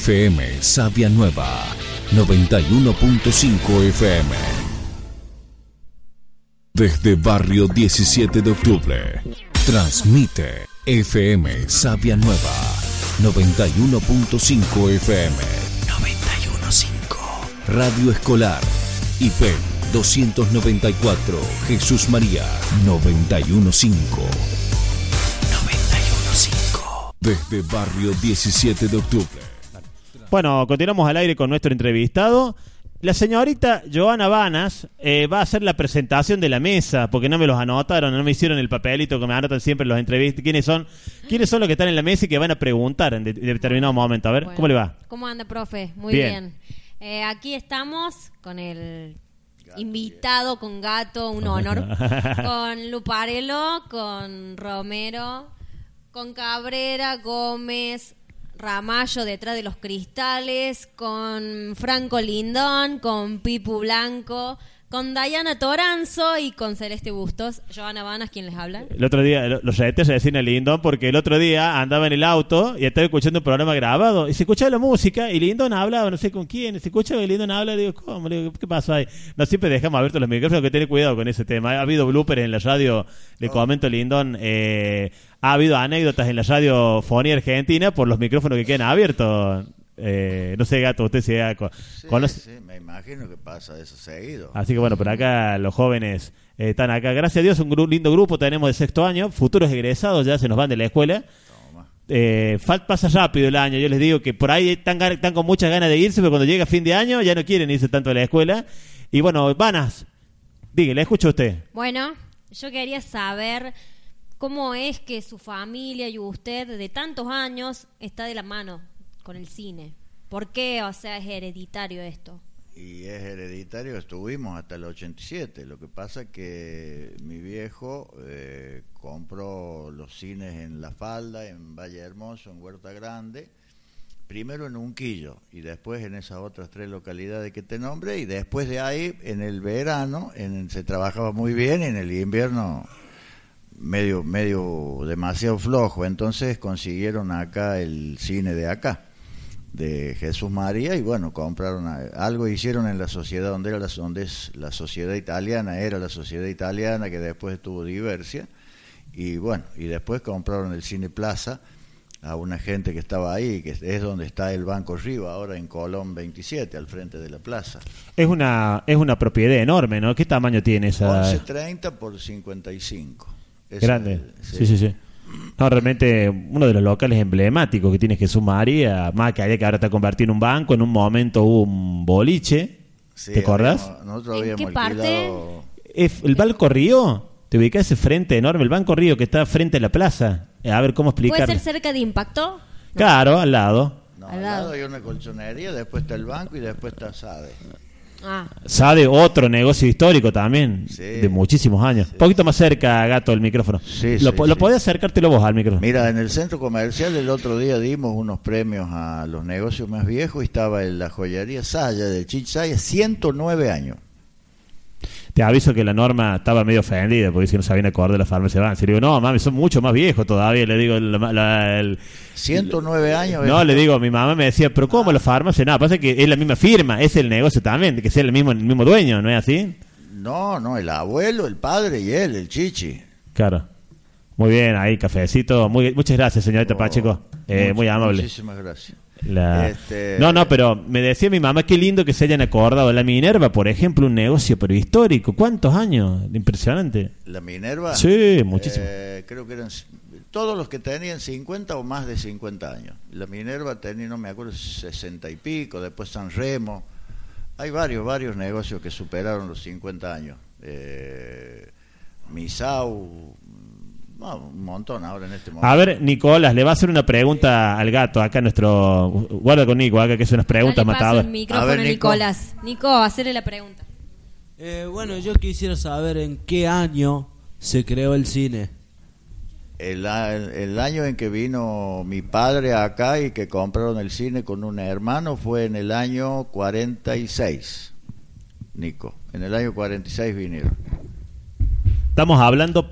[0.05, 1.65] FM Sabia Nueva
[2.11, 4.35] 91.5 FM.
[6.75, 9.23] Desde Barrio 17 de Octubre.
[9.65, 12.53] Transmite FM Sabia Nueva
[13.23, 15.37] 91.5 FM.
[15.87, 17.17] 91.5.
[17.69, 18.61] Radio Escolar.
[19.19, 19.55] IP
[19.91, 22.45] 294 Jesús María
[22.85, 23.89] 915.
[23.89, 26.51] 915.
[27.19, 29.44] Desde Barrio 17 de Octubre.
[30.35, 32.57] Bueno, continuamos al aire con nuestro entrevistado.
[32.99, 37.37] La señorita Joana Vanas eh, va a hacer la presentación de la mesa, porque no
[37.37, 40.43] me los anotaron, no me hicieron el papelito que me anotan siempre los entrevistas.
[40.43, 40.87] ¿Quiénes son?
[41.29, 43.31] ¿Quiénes son los que están en la mesa y que van a preguntar en de-
[43.31, 44.27] determinado momento?
[44.27, 44.97] A ver, Bueno, ¿cómo le va?
[45.07, 45.93] ¿Cómo anda, profe?
[45.95, 46.29] Muy Bien.
[46.29, 46.59] bien.
[46.99, 49.15] Eh, aquí estamos con el
[49.77, 51.81] invitado con gato, un honor.
[52.45, 55.47] con Luparelo, con Romero,
[56.11, 58.17] con Cabrera, Gómez,
[58.57, 64.57] Ramallo detrás de los cristales, con Franco Lindón, con Pipu Blanco,
[64.89, 67.61] con Diana Toranzo y con Celeste Bustos.
[67.75, 68.85] Joana Vanas, quien les habla.
[68.89, 72.07] El otro día, lo- los retes se decían el Lindon porque el otro día andaba
[72.07, 75.39] en el auto y estaba escuchando un programa grabado y se escuchaba la música y
[75.39, 78.29] Lindon hablaba, no sé con quién, se escuchaba y Lindon habla, digo, ¿cómo?
[78.29, 79.07] Le digo, ¿qué pasó ahí?
[79.35, 81.73] No siempre dejamos abiertos los micrófonos, que tener cuidado con ese tema.
[81.73, 83.05] Ha habido bloopers en la radio,
[83.39, 88.55] le comento Lindon, eh, ha habido anécdotas en la radio Fonía Argentina por los micrófonos
[88.57, 89.65] que quedan abiertos.
[89.97, 93.79] Eh, no sé, gato, usted se ha co- Sí, conoce- sí, me imagino que pasa
[93.79, 94.51] eso seguido.
[94.53, 97.13] Así que bueno, por acá los jóvenes eh, están acá.
[97.13, 99.31] Gracias a Dios, un gru- lindo grupo tenemos de sexto año.
[99.31, 101.23] Futuros egresados ya se nos van de la escuela.
[102.07, 103.79] Eh, fal- pasa rápido el año.
[103.79, 104.99] Yo les digo que por ahí están,
[105.33, 107.89] con muchas ganas de irse, pero cuando llega fin de año ya no quieren irse
[107.89, 108.65] tanto de la escuela.
[109.11, 110.05] Y bueno, Vanas,
[110.73, 111.63] dígale, escucha usted.
[111.73, 112.13] Bueno,
[112.51, 113.73] yo quería saber
[114.37, 118.81] cómo es que su familia y usted de tantos años está de la mano
[119.25, 119.95] con el cine.
[120.29, 120.83] ¿Por qué?
[120.83, 122.39] O sea, es hereditario esto.
[122.75, 125.65] Y es hereditario, estuvimos hasta el 87.
[125.65, 131.99] Lo que pasa que mi viejo eh, compró los cines en La Falda, en Valle
[131.99, 133.49] Hermoso, en Huerta Grande,
[134.27, 138.69] primero en Unquillo y después en esas otras tres localidades que te nombré y después
[138.69, 142.87] de ahí en el verano en, se trabajaba muy bien y en el invierno
[143.77, 149.05] medio medio demasiado flojo entonces consiguieron acá el cine de acá
[149.75, 151.85] de Jesús María y bueno compraron
[152.15, 156.09] algo hicieron en la sociedad donde era la donde es la sociedad italiana era la
[156.09, 158.47] sociedad italiana que después tuvo Diversia
[159.13, 161.59] y bueno y después compraron el cine Plaza
[162.21, 165.67] a una gente que estaba ahí que es donde está el Banco Río ahora en
[165.67, 167.79] Colón 27 al frente de la plaza
[168.15, 170.15] Es una, es una propiedad enorme, ¿no?
[170.15, 171.21] ¿Qué tamaño tiene esa?
[171.33, 173.27] 11.30 por 55
[173.69, 174.13] Es Grande.
[174.13, 174.95] el- Sí, sí, sí.
[175.57, 179.65] No, realmente uno de los locales emblemáticos que tiene Jesús María, más que allá que
[179.65, 182.79] ahora está convertido en un banco, en un momento hubo un boliche,
[183.13, 183.81] Sí, ¿te acordás?
[183.83, 185.29] habíamos- nosotros ¿En qué parte?
[185.95, 189.79] el Banco Río, te ubicás ese frente enorme, el Banco Río que está frente a
[189.79, 190.47] la plaza.
[190.61, 191.53] Eh, A ver cómo ¿Puede explicarlo.
[191.61, 192.59] ser cerca de Impacto?
[192.95, 194.01] Claro, al lado.
[194.17, 194.61] no, Al al lado.
[194.63, 197.51] lado hay una colchonería después está el banco y después está Sade
[198.27, 201.03] Ah, Sade, otro negocio histórico también, Sí.
[201.03, 202.09] de muchísimos años.
[202.11, 203.79] Un poquito más cerca, gato, el micrófono.
[203.85, 204.59] Sí, lo, lo sí.
[204.59, 205.81] podés acercártelo vos al micrófono.
[205.81, 210.05] Mira, en el centro comercial el otro día dimos unos premios a los negocios más
[210.05, 213.97] viejos y estaba en la joyería Saya del Chich Saya, 109 años.
[215.35, 218.25] Te aviso que la norma estaba medio ofendida porque si no sabían acordar de la
[218.25, 218.61] farmacia.
[218.73, 220.65] Le digo, no, mami, son mucho más viejos todavía.
[220.65, 221.99] Le digo, la- la- el-
[222.35, 223.45] 109 años.
[223.45, 225.65] no, le digo, mi mamá me decía, pero ¿cómo la farmacia?
[225.65, 228.53] No, pasa que es la misma firma, es el negocio también, que sea el mismo,
[228.53, 229.75] el mismo dueño, ¿no es así?
[230.13, 233.01] No, no, el abuelo, el padre y él, el Chichi.
[233.33, 233.67] Claro.
[234.37, 235.67] Muy bien, ahí, cafecito.
[235.67, 237.25] Muy, muchas gracias, señorita Oh, Pacheco.
[237.49, 238.21] Eh, muy amable.
[238.23, 238.97] Muchísimas gracias.
[239.25, 242.91] La- Este- No, no, pero me decía mi mamá, qué lindo que se hayan acordado.
[242.93, 245.33] La Minerva, por ejemplo, un negocio pero histórico.
[245.33, 246.23] ¿Cuántos años?
[246.33, 247.11] Impresionante.
[247.25, 247.95] La Minerva.
[247.95, 248.85] Sí, muchísimo.
[248.87, 249.69] eh, creo que eran
[250.31, 252.95] todos los que tenían 50 o más de 50 años.
[253.11, 256.83] La Minerva tenía, no me acuerdo, 60 y pico, después San Remo.
[257.57, 260.37] Hay varios, varios negocios que superaron los 50 años.
[260.61, 261.69] Eh,
[262.31, 263.35] Misau,
[264.19, 265.67] un montón ahora en este momento.
[265.67, 268.21] A ver, Nicolás, le va a hacer una pregunta al gato.
[268.21, 269.09] Acá nuestro.
[269.29, 271.25] Guarda con Nico, acá que es unas preguntas matadoras.
[271.25, 271.91] el micrófono A ver, Nico.
[271.91, 272.55] Nicolás.
[272.63, 273.83] Nico, hacerle la pregunta.
[274.57, 278.69] Eh, bueno, yo quisiera saber en qué año se creó el cine.
[279.77, 284.79] El año en que vino mi padre acá y que compraron el cine con un
[284.79, 287.93] hermano fue en el año 46,
[288.75, 289.15] Nico.
[289.33, 290.77] En el año 46 vinieron.
[292.07, 292.89] Estamos hablando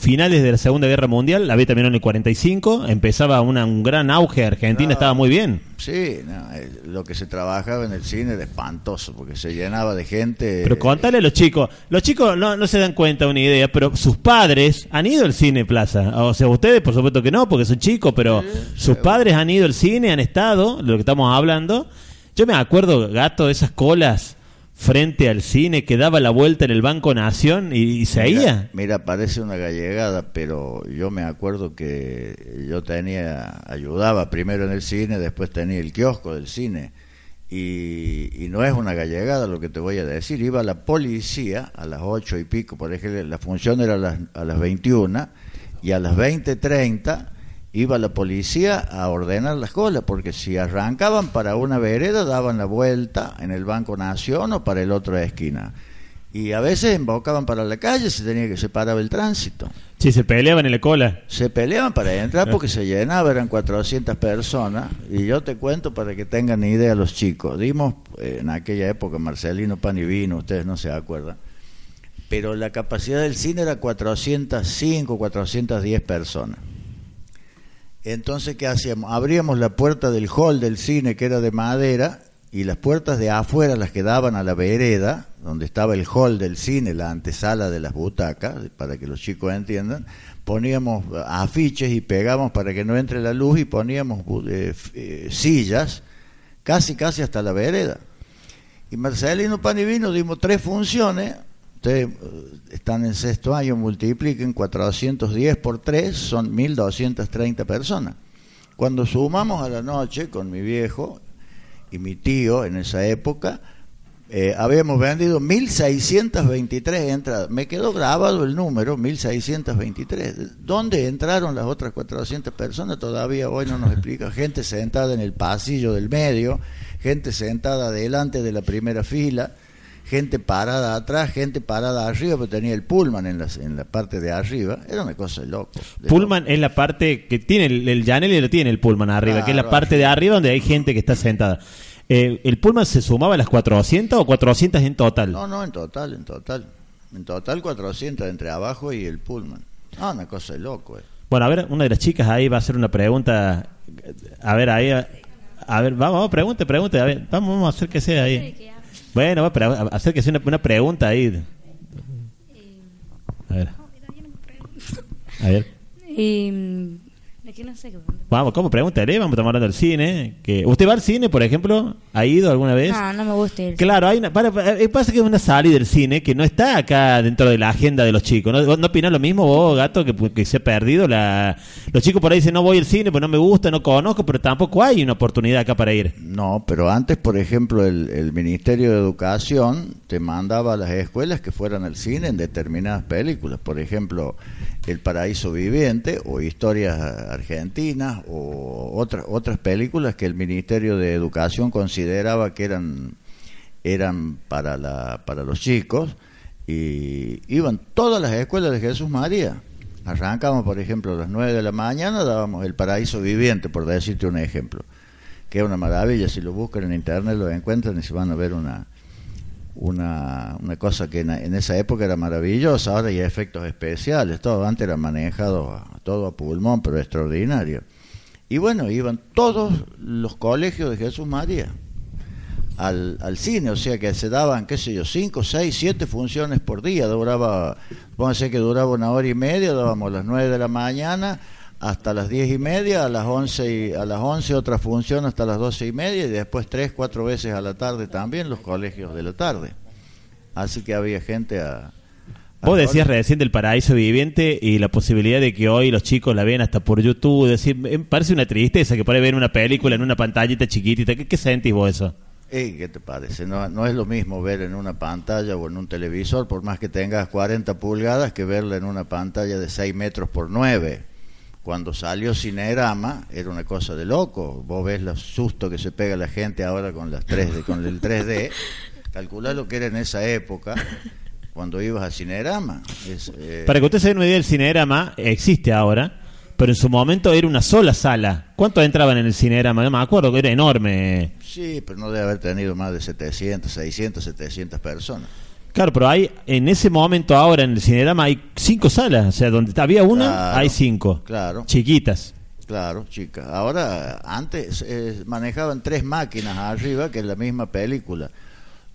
[0.00, 1.50] finales de la Segunda Guerra Mundial.
[1.50, 2.86] Había también en el 45.
[2.88, 4.44] Empezaba una- un gran auge.
[4.44, 4.92] Argentina No.
[4.94, 5.60] estaba muy bien.
[5.76, 9.94] Sí, no, eh, lo que se trabajaba en el cine era espantoso porque se llenaba
[9.94, 10.60] de gente.
[10.62, 11.70] Pero contale a los chicos.
[11.88, 15.32] Los chicos no, no se dan cuenta una idea, pero sus padres han ido al
[15.32, 16.24] cine Plaza.
[16.24, 18.42] O sea, ustedes por supuesto que no, porque son chicos, pero
[18.76, 21.88] sus padres han ido al cine, han estado, lo que estamos hablando.
[22.36, 24.36] Yo me acuerdo, gato, de esas colas
[24.80, 28.40] frente al cine que daba la vuelta en el Banco Nación y, y se Mira,
[28.42, 28.68] iba.
[28.72, 34.80] mira, parece una gallegada, pero yo me acuerdo que yo tenía, ayudaba primero en el
[34.80, 36.92] cine, después tenía el kiosco del cine.
[37.50, 40.40] Y, y no es una gallegada lo que te voy a decir.
[40.40, 44.18] Iba la policía a las ocho y pico, por ejemplo, la función era a las,
[44.32, 45.28] a las 21
[45.82, 47.26] y a las 20.30
[47.72, 52.64] iba la policía a ordenar las colas, porque si arrancaban para una vereda daban la
[52.64, 55.72] vuelta en el Banco Nación o para el otro esquina.
[56.32, 59.68] Y a veces embocaban para la calle, se tenía que separar el tránsito.
[59.98, 61.22] Sí, se peleaban en la cola.
[61.26, 64.90] Se peleaban para entrar porque se llenaba, eran 400 personas.
[65.10, 67.58] Y yo te cuento para que tengan idea los chicos.
[67.58, 71.36] Dimos eh, en aquella época Marcelino Pan y Vino, ustedes no se acuerdan.
[72.28, 76.58] Pero la capacidad del cine era 405, 410 personas.
[78.04, 79.12] Entonces, ¿qué hacíamos?
[79.12, 82.22] Abríamos la puerta del hall del cine, que era de madera,
[82.52, 86.38] y las puertas de afuera, las que daban a la vereda, donde estaba el hall
[86.38, 90.06] del cine, la antesala de las butacas, para que los chicos entiendan,
[90.44, 96.02] poníamos afiches y pegamos para que no entre la luz y poníamos eh, eh, sillas
[96.62, 97.98] casi casi hasta la vereda.
[98.90, 101.36] Y Marcelino Pan y Vino dimos tres funciones,
[101.80, 108.16] ustedes eh, están en sexto año, multipliquen 410 por 3, son 1230 personas.
[108.76, 111.20] Cuando sumamos a la noche con mi viejo
[111.90, 113.62] y mi tío en esa época,
[114.28, 117.50] eh, habíamos vendido 1623 entradas.
[117.50, 120.64] Me quedó grabado el número, 1623.
[120.64, 122.98] ¿Dónde entraron las otras 400 personas?
[122.98, 124.30] Todavía hoy no nos explica.
[124.30, 126.60] Gente sentada en el pasillo del medio,
[127.00, 129.54] gente sentada delante de la primera fila,
[130.10, 134.20] gente parada atrás, gente parada arriba, pero tenía el pullman en, las, en la parte
[134.20, 134.80] de arriba.
[134.88, 135.70] Era una cosa de loco.
[136.00, 139.44] de Pullman es la parte que tiene el, el Janelli lo tiene el Pullman arriba,
[139.44, 141.60] que es la parte de arriba donde hay gente que está sentada.
[142.08, 145.30] Eh, ¿El Pullman se sumaba a las 400 o 400 en total?
[145.30, 146.66] No, no, en total, en total.
[147.14, 149.62] En total 400 entre abajo y el pullman.
[149.98, 150.98] Ah, una cosa de loco.
[150.98, 151.02] eh.
[151.30, 153.66] Bueno, a ver, una de las chicas ahí va a hacer una pregunta.
[154.42, 154.90] A ver, ahí.
[154.90, 155.06] A,
[155.66, 156.98] a ver, vamos, vamos, pregunte, pregunte.
[156.98, 158.70] A ver, vamos, vamos a hacer que sea ahí.
[159.14, 161.42] Bueno, va a pre- a hacer que sea una, una pregunta ahí.
[163.48, 163.68] A ver.
[165.42, 165.66] A ver.
[166.08, 166.98] Y.
[167.50, 167.98] Es que no sé qué.
[168.28, 168.70] Vamos, ¿cómo?
[168.70, 170.36] Pregúntale, vamos a estar hablando del cine.
[170.40, 171.96] Que, ¿Usted va al cine, por ejemplo?
[172.12, 172.92] ¿Ha ido alguna vez?
[172.92, 173.74] No, no me gusta ir.
[173.74, 176.44] Claro, hay una, para, para- eh, pasa que es una salida del cine que no
[176.44, 178.52] está acá dentro de la agenda de los chicos.
[178.52, 181.08] ¿No, ¿Vos no opinás lo mismo vos, gato, que, que se ha perdido?
[181.08, 181.56] la
[181.92, 184.24] Los chicos por ahí dicen, no voy al cine, pues no me gusta, no conozco,
[184.24, 186.14] pero tampoco hay una oportunidad acá para ir.
[186.20, 191.40] No, pero antes, por ejemplo, el, el Ministerio de Educación te mandaba a las escuelas
[191.40, 193.58] que fueran al cine en determinadas películas.
[193.60, 194.36] Por ejemplo,
[194.86, 201.70] El Paraíso Viviente o Historias Argentinas o otras otras películas que el Ministerio de Educación
[201.70, 203.14] consideraba que eran
[203.82, 206.16] eran para la para los chicos
[206.66, 209.62] y iban todas las escuelas de Jesús María.
[210.04, 214.26] Arrancamos, por ejemplo, a las 9 de la mañana, dábamos El Paraíso Viviente, por decirte
[214.26, 214.84] un ejemplo
[215.50, 216.28] que es una maravilla.
[216.28, 218.86] Si lo buscan en internet lo encuentran y se van a ver una
[219.74, 222.92] una, una cosa que en, en esa época era maravillosa.
[222.92, 224.40] Ahora hay efectos especiales.
[224.40, 227.82] Todo antes era manejado a- todo a pulmón, pero extraordinario.
[228.48, 231.72] Y bueno, iban todos los colegios de Jesús María
[232.76, 236.60] al, al cine, o sea que se daban, qué sé yo, cinco, seis, siete funciones
[236.60, 237.76] por día, duraba,
[238.16, 241.38] pónganse que duraba una hora y media, dábamos a las nueve de la mañana
[241.80, 245.46] hasta las diez y media, a las once, y, a las once otra función hasta
[245.46, 249.14] las doce y media, y después tres, cuatro veces a la tarde también los colegios
[249.14, 249.72] de la tarde.
[250.54, 251.92] Así que había gente a...
[252.62, 256.44] Vos decías recién del paraíso viviente y la posibilidad de que hoy los chicos la
[256.44, 257.48] vean hasta por YouTube.
[257.48, 261.14] Decir, me parece una tristeza que por ahí ven una película en una pantallita chiquitita.
[261.14, 262.14] ¿Qué, qué sentís vos eso?
[262.50, 263.46] ¿Qué te parece?
[263.46, 266.78] No, no es lo mismo ver en una pantalla o en un televisor, por más
[266.78, 271.09] que tengas 40 pulgadas, que verla en una pantalla de 6 metros por 9.
[271.62, 274.62] Cuando salió Cinerama era una cosa de loco.
[274.66, 278.00] Vos ves los sustos que se pega la gente ahora con las 3D, con el
[278.00, 278.50] 3D.
[279.12, 280.74] Calculá lo que era en esa época
[281.52, 282.82] cuando ibas a Cinerama.
[283.06, 286.20] Es, eh, Para que usted se den una idea, el Cinerama existe ahora,
[286.56, 288.52] pero en su momento era una sola sala.
[288.56, 289.82] ¿Cuántos entraban en el Cinerama?
[289.82, 291.32] No me acuerdo, que era enorme.
[291.44, 295.28] Sí, pero no debe haber tenido más de 700, 600, 700 personas.
[295.72, 299.26] Claro, pero hay, en ese momento ahora en el Cinerama hay cinco salas.
[299.26, 301.22] O sea, donde había una, Claro, hay cinco.
[301.24, 301.64] claro.
[301.66, 302.34] Chiquitas.
[302.66, 303.46] Claro, chicas.
[303.48, 308.30] Ahora, antes eh, manejaban tres máquinas arriba, que es la misma película.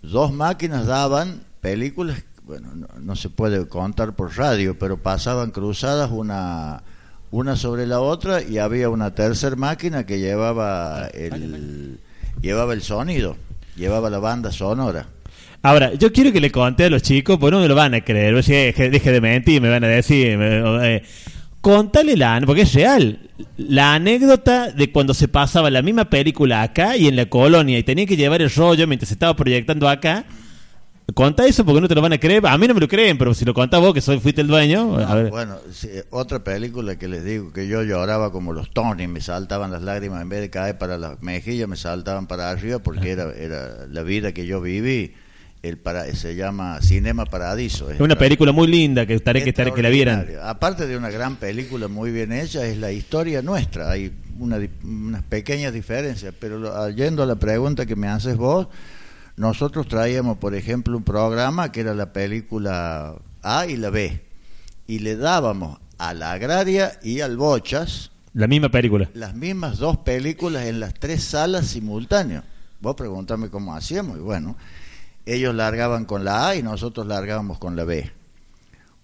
[0.01, 6.09] Dos máquinas daban películas, bueno, no, no se puede contar por radio, pero pasaban cruzadas
[6.11, 6.84] una,
[7.32, 11.99] una sobre la otra y había una tercer máquina que llevaba el,
[12.41, 13.36] llevaba el sonido,
[13.76, 15.07] llevaba la banda sonora.
[15.66, 18.01] Ahora, yo quiero que le conté a los chicos, pues no me lo van a
[18.01, 18.43] creer.
[18.43, 20.38] Si deje, deje de mentir, me van a decir.
[20.38, 21.03] me- eh,
[21.61, 23.20] contale la, porque es real,
[23.57, 27.84] la anécdota de cuando se pasaba la misma película acá y en la colonia y
[27.84, 30.26] tenía que llevar el rollo mientras se estaba proyectando acá.
[31.13, 32.45] Contá eso porque no te lo van a creer.
[32.45, 34.47] A mí no me lo creen, pero si lo contás vos, que soy, fuiste el
[34.47, 34.97] dueño.
[34.99, 35.30] a ver.
[35.30, 39.72] Bueno, sí, otra película que les digo que yo lloraba como los Tony, me saltaban
[39.72, 43.32] las lágrimas en vez de caer para las mejillas, me saltaban para arriba porque era,
[43.36, 45.13] era la vida que yo viví.
[45.68, 47.89] El para, se llama Cinema Paradiso.
[47.89, 50.28] Es una película muy linda que estaré que, estaré que la vieran.
[50.43, 53.89] Aparte de una gran película muy bien hecha, es la historia nuestra.
[53.89, 58.68] Hay una, unas pequeñas diferencias, pero lo- yendo a la pregunta que me haces vos,
[59.38, 64.22] nosotros traíamos, por ejemplo, un programa que era la película A y la B,
[64.88, 69.09] y le dábamos a la agraria y al Bochas La misma película.
[69.13, 72.43] las mismas dos películas en las tres salas simultáneos.
[72.82, 74.55] Vos preguntame cómo hacíamos, y bueno,
[75.26, 78.11] ellos largaban con la A y nosotros largábamos con la B.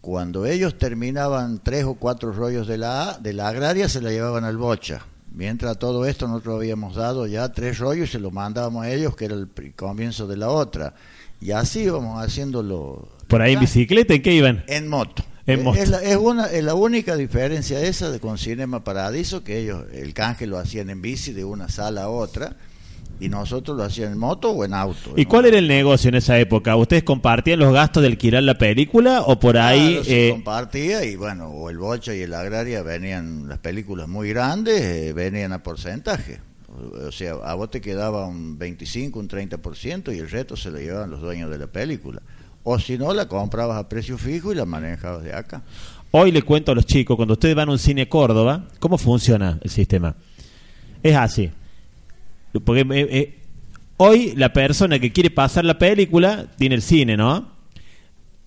[0.02, 4.10] Cuando ellos terminaban tres o cuatro rollos de la A, de la agraria se la
[4.10, 5.06] llevaban al bocha.
[5.34, 9.16] Mientras todo esto nosotros habíamos dado ya tres rollos y se lo mandábamos a ellos,
[9.16, 10.94] que era el comienzo de la otra.
[11.40, 13.08] Y así íbamos haciéndolo.
[13.28, 14.64] Por ahí en bicicleta, ¿en qué iban?
[14.68, 15.24] En moto.
[15.46, 15.80] En Es- moto.
[15.80, 19.86] Es, la, es una, es la única diferencia esa de con Cinema Paradiso, que ellos,
[19.94, 22.58] el canje lo hacían en bici de una sala a otra,
[23.22, 25.14] y nosotros lo hacían en moto o en auto.
[25.16, 26.76] ¿Y cuál era el negocio en esa época?
[26.76, 29.92] ¿Ustedes compartían los gastos de alquilar la película o por ahí...
[29.92, 34.08] Claro, se eh, compartía y bueno, o el Bocha y el Agraria venían, las películas
[34.08, 36.40] muy grandes, eh, venían a porcentaje.
[36.68, 40.72] O, o sea, a vos te quedaba un 25, un 30% y el resto se
[40.72, 42.24] lo llevaban los dueños de la película.
[42.64, 45.62] O si no, la comprabas a precio fijo y la manejabas de acá.
[46.10, 49.60] Hoy le cuento a los chicos, cuando ustedes van a un cine Córdoba, ¿cómo funciona
[49.62, 50.16] el sistema?
[51.04, 51.52] Es así.
[52.60, 53.40] Porque eh, eh,
[53.98, 57.50] hoy la persona que quiere pasar la película tiene el cine, ¿no?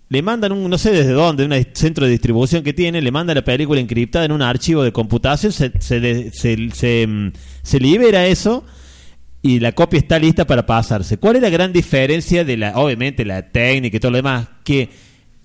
[0.08, 3.34] Le mandan un, no sé desde dónde, un centro de distribución que tiene, le manda
[3.34, 7.32] la película encriptada en un archivo de computación, se, se, de- se, se, mm,
[7.62, 8.64] se libera eso
[9.42, 11.16] y la copia está lista para pasarse.
[11.16, 14.48] ¿Cuál es la gran diferencia de la, obviamente, la técnica y todo lo demás?
[14.62, 14.90] Que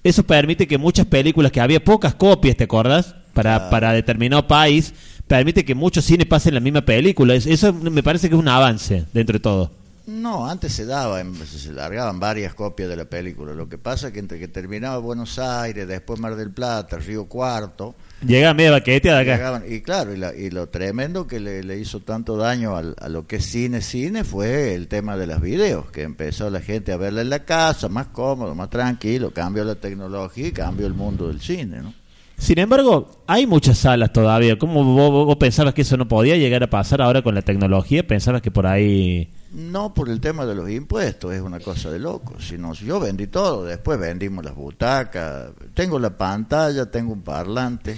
[0.03, 3.15] eso permite que muchas películas que había pocas copias, ¿te acuerdas?
[3.33, 4.93] Para, para determinado país,
[5.29, 7.35] permite que muchos cines pasen la misma película.
[7.35, 9.71] Es- Eso me parece que es un avance dentro de todo.
[10.07, 13.53] No, antes se daba, se largaban varias copias de la película.
[13.53, 17.25] Lo que pasa es que entre que terminaba Buenos Aires, después Mar del Plata, Río
[17.25, 17.93] Cuarto,
[18.25, 19.35] Llega media baqueteada acá.
[19.37, 22.95] llegaban- y claro, y, la- y lo tremendo que le, le hizo tanto daño al-
[22.99, 26.59] a lo que es cine, cine, fue el tema de los videos, que empezó la
[26.61, 30.87] gente a verla en la casa, más cómodo, más tranquilo, cambió la tecnología y cambió
[30.87, 31.93] el mundo del cine, ¿no?
[32.39, 34.57] Sin embargo, hay muchas salas todavía.
[34.57, 38.07] ¿Cómo vos, vos- pensabas que eso no podía llegar a pasar ahora con la tecnología?
[38.07, 39.29] ¿Pensabas que por ahí...
[39.51, 42.45] No por el tema de los impuestos, es una cosa de locos.
[42.47, 47.97] Sino, yo vendí todo, después vendimos las butacas, tengo la pantalla, tengo un parlante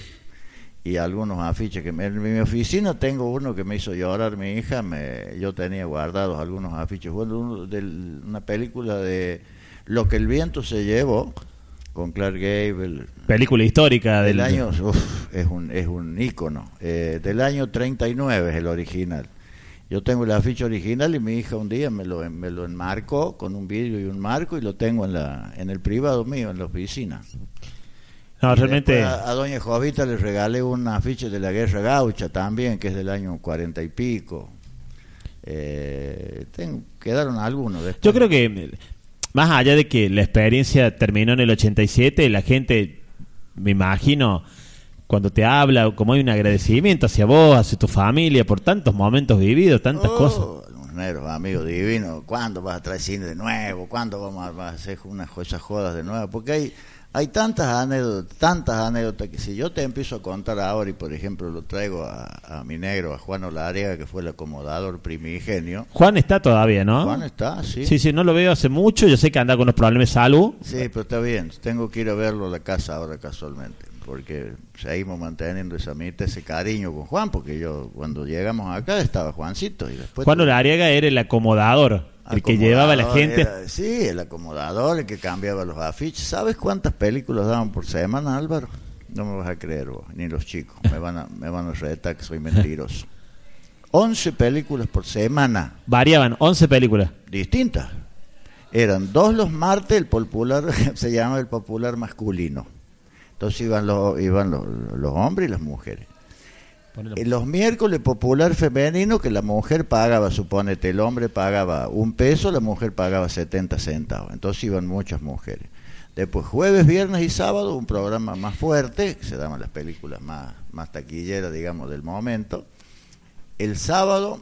[0.83, 4.53] y algunos afiches que me, en mi oficina tengo uno que me hizo llorar mi
[4.53, 9.41] hija, me, yo tenía guardados algunos afiches, bueno, uno de una película de
[9.85, 11.33] Lo que el viento se llevó
[11.93, 17.19] con Clark Gable, Película histórica del, del año, uf, es un es un ícono, eh,
[17.21, 19.27] del año 39 es el original.
[19.89, 23.37] Yo tengo el afiche original y mi hija un día me lo, me lo enmarcó
[23.37, 26.49] con un vidrio y un marco y lo tengo en la en el privado mío,
[26.49, 27.21] en la oficina.
[28.41, 29.03] No, Y realmente...
[29.03, 32.95] A, a doña Jovita le regalé un afiche de la Guerra Gaucha también, que es
[32.95, 34.49] del año cuarenta y pico.
[35.43, 37.83] Eh, tengo- quedaron algunos.
[37.83, 38.01] después.
[38.03, 38.71] Yo creo que,
[39.33, 43.01] más allá de que la experiencia terminó en el 87, la gente,
[43.55, 44.43] me imagino,
[45.07, 49.39] cuando te habla, como hay un agradecimiento hacia vos, hacia tu familia, por tantos momentos
[49.39, 50.71] vividos, tantas Oh, cosas.
[50.73, 53.87] los negros, amigos divinos, ¿cuándo vas a traer cine de nuevo?
[53.87, 56.29] ¿Cuándo vamos a, vas a hacer unas esas jodas de nuevo?
[56.29, 56.73] Porque hay,
[57.13, 61.11] hay tantas anécdotas, tantas anécdotas que si yo te empiezo a contar ahora y por
[61.13, 65.87] ejemplo lo traigo a, a mi negro, a Juan Olariega, que fue el acomodador primigenio.
[65.91, 67.03] Juan está todavía, ¿no?
[67.03, 67.85] Juan está, sí.
[67.85, 69.07] Sí, sí, no lo veo hace mucho.
[69.07, 70.53] Yo sé que anda con los problemas de salud.
[70.63, 71.51] Sí, pero está bien.
[71.61, 76.27] Tengo que ir a verlo a la casa ahora casualmente, porque seguimos manteniendo esa amistad,
[76.27, 80.89] ese cariño con Juan, porque yo cuando llegamos acá estaba Juancito y después Juan Olariega
[80.89, 83.41] era el acomodador, el que llevaba a la gente.
[83.41, 86.25] era- sí, el acomodador, el que cambiaba los afiches.
[86.27, 88.67] ¿Sabes cuántas películas daban por semana, Álvaro?
[89.13, 90.77] No me vas a creer vos, ni los chicos.
[90.89, 93.05] Me van a, me van a retar que soy mentiroso.
[93.91, 95.73] 11 películas por semana.
[95.85, 97.09] Variaban 11 películas.
[97.29, 97.89] Distintas.
[98.71, 100.63] Eran dos los martes, el popular,
[100.95, 102.65] se llama el popular masculino.
[103.33, 104.65] Entonces iban los, iban los,
[104.95, 106.07] los hombres y las mujeres.
[107.15, 112.51] Eh, Los miércoles popular femenino que la mujer pagaba, suponete, el hombre pagaba un peso,
[112.51, 114.33] la mujer pagaba 70 centavos.
[114.33, 115.69] Entonces iban muchas mujeres.
[116.15, 120.53] Después jueves, viernes y sábado un programa más fuerte, que se daban las películas más,
[120.71, 122.65] más taquilleras, digamos, del momento.
[123.57, 124.41] El sábado,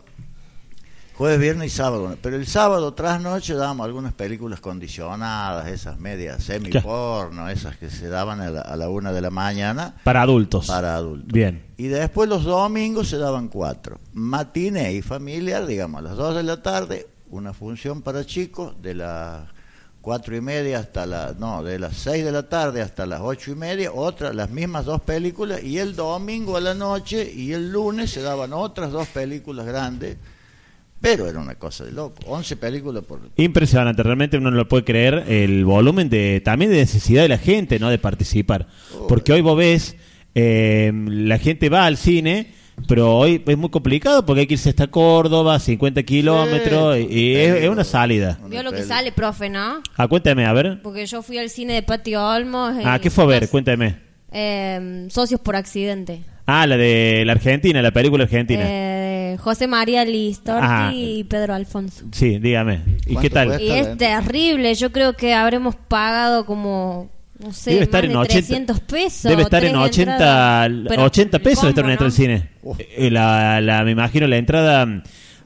[1.19, 2.17] jueves, viernes y sábado.
[2.21, 8.07] Pero el sábado tras noche dábamos algunas películas condicionadas, esas medias semi-porno, esas que se
[8.07, 9.95] daban a la, a la una de la mañana.
[10.05, 10.67] Para adultos.
[10.67, 11.27] Para adultos.
[11.27, 11.65] Bien.
[11.75, 13.99] Y después los domingos se daban cuatro.
[14.13, 18.95] Matiné y familiar, digamos, a las dos de la tarde, una función para chicos de
[18.95, 19.41] las
[19.99, 23.51] cuatro y media hasta las, no, de las 6 de la tarde hasta las ocho
[23.51, 27.73] y media, otras, las mismas dos películas, y el domingo a la noche y el
[27.73, 30.15] lunes se daban otras dos películas grandes,
[31.01, 33.19] pero era una cosa de loco, 11 películas por...
[33.37, 37.37] Impresionante, realmente uno no lo puede creer el volumen de también de necesidad de la
[37.37, 37.89] gente, ¿no?
[37.89, 38.67] De participar.
[39.07, 39.95] Porque hoy vos ves,
[40.35, 42.47] eh, la gente va al cine,
[42.87, 47.35] pero hoy es muy complicado porque hay que irse hasta Córdoba, 50 kilómetros, y, y
[47.35, 48.39] es, es una salida.
[48.49, 49.81] Vio lo que sale, profe, ¿no?
[49.95, 50.81] Ah, cuéntame, a ver.
[50.81, 52.73] Porque yo fui al cine de Patio Olmos.
[52.83, 53.49] Ah, y- ¿qué fue a ver?
[53.49, 53.97] Cuéntame.
[54.31, 56.23] Eh, Socios por accidente.
[56.45, 58.63] Ah, la de la Argentina, la película argentina.
[58.65, 58.98] Eh,
[59.37, 60.91] José María Listorti Ah.
[60.93, 62.05] y Pedro Alfonso.
[62.11, 62.81] Sí, dígame.
[63.07, 63.61] ¿Y qué tal?
[63.61, 64.73] Y es terrible.
[64.75, 67.09] Yo creo que habremos pagado como,
[67.39, 69.23] no sé, Debe más estar en de 80 300 pesos.
[69.29, 70.11] Debe estar en 80,
[70.65, 70.71] entradas.
[70.89, 72.11] Pero 80 pesos el estar una combo, entrada al
[72.77, 72.85] cine.
[72.97, 75.03] Eh, La, la, me imagino la entrada mm,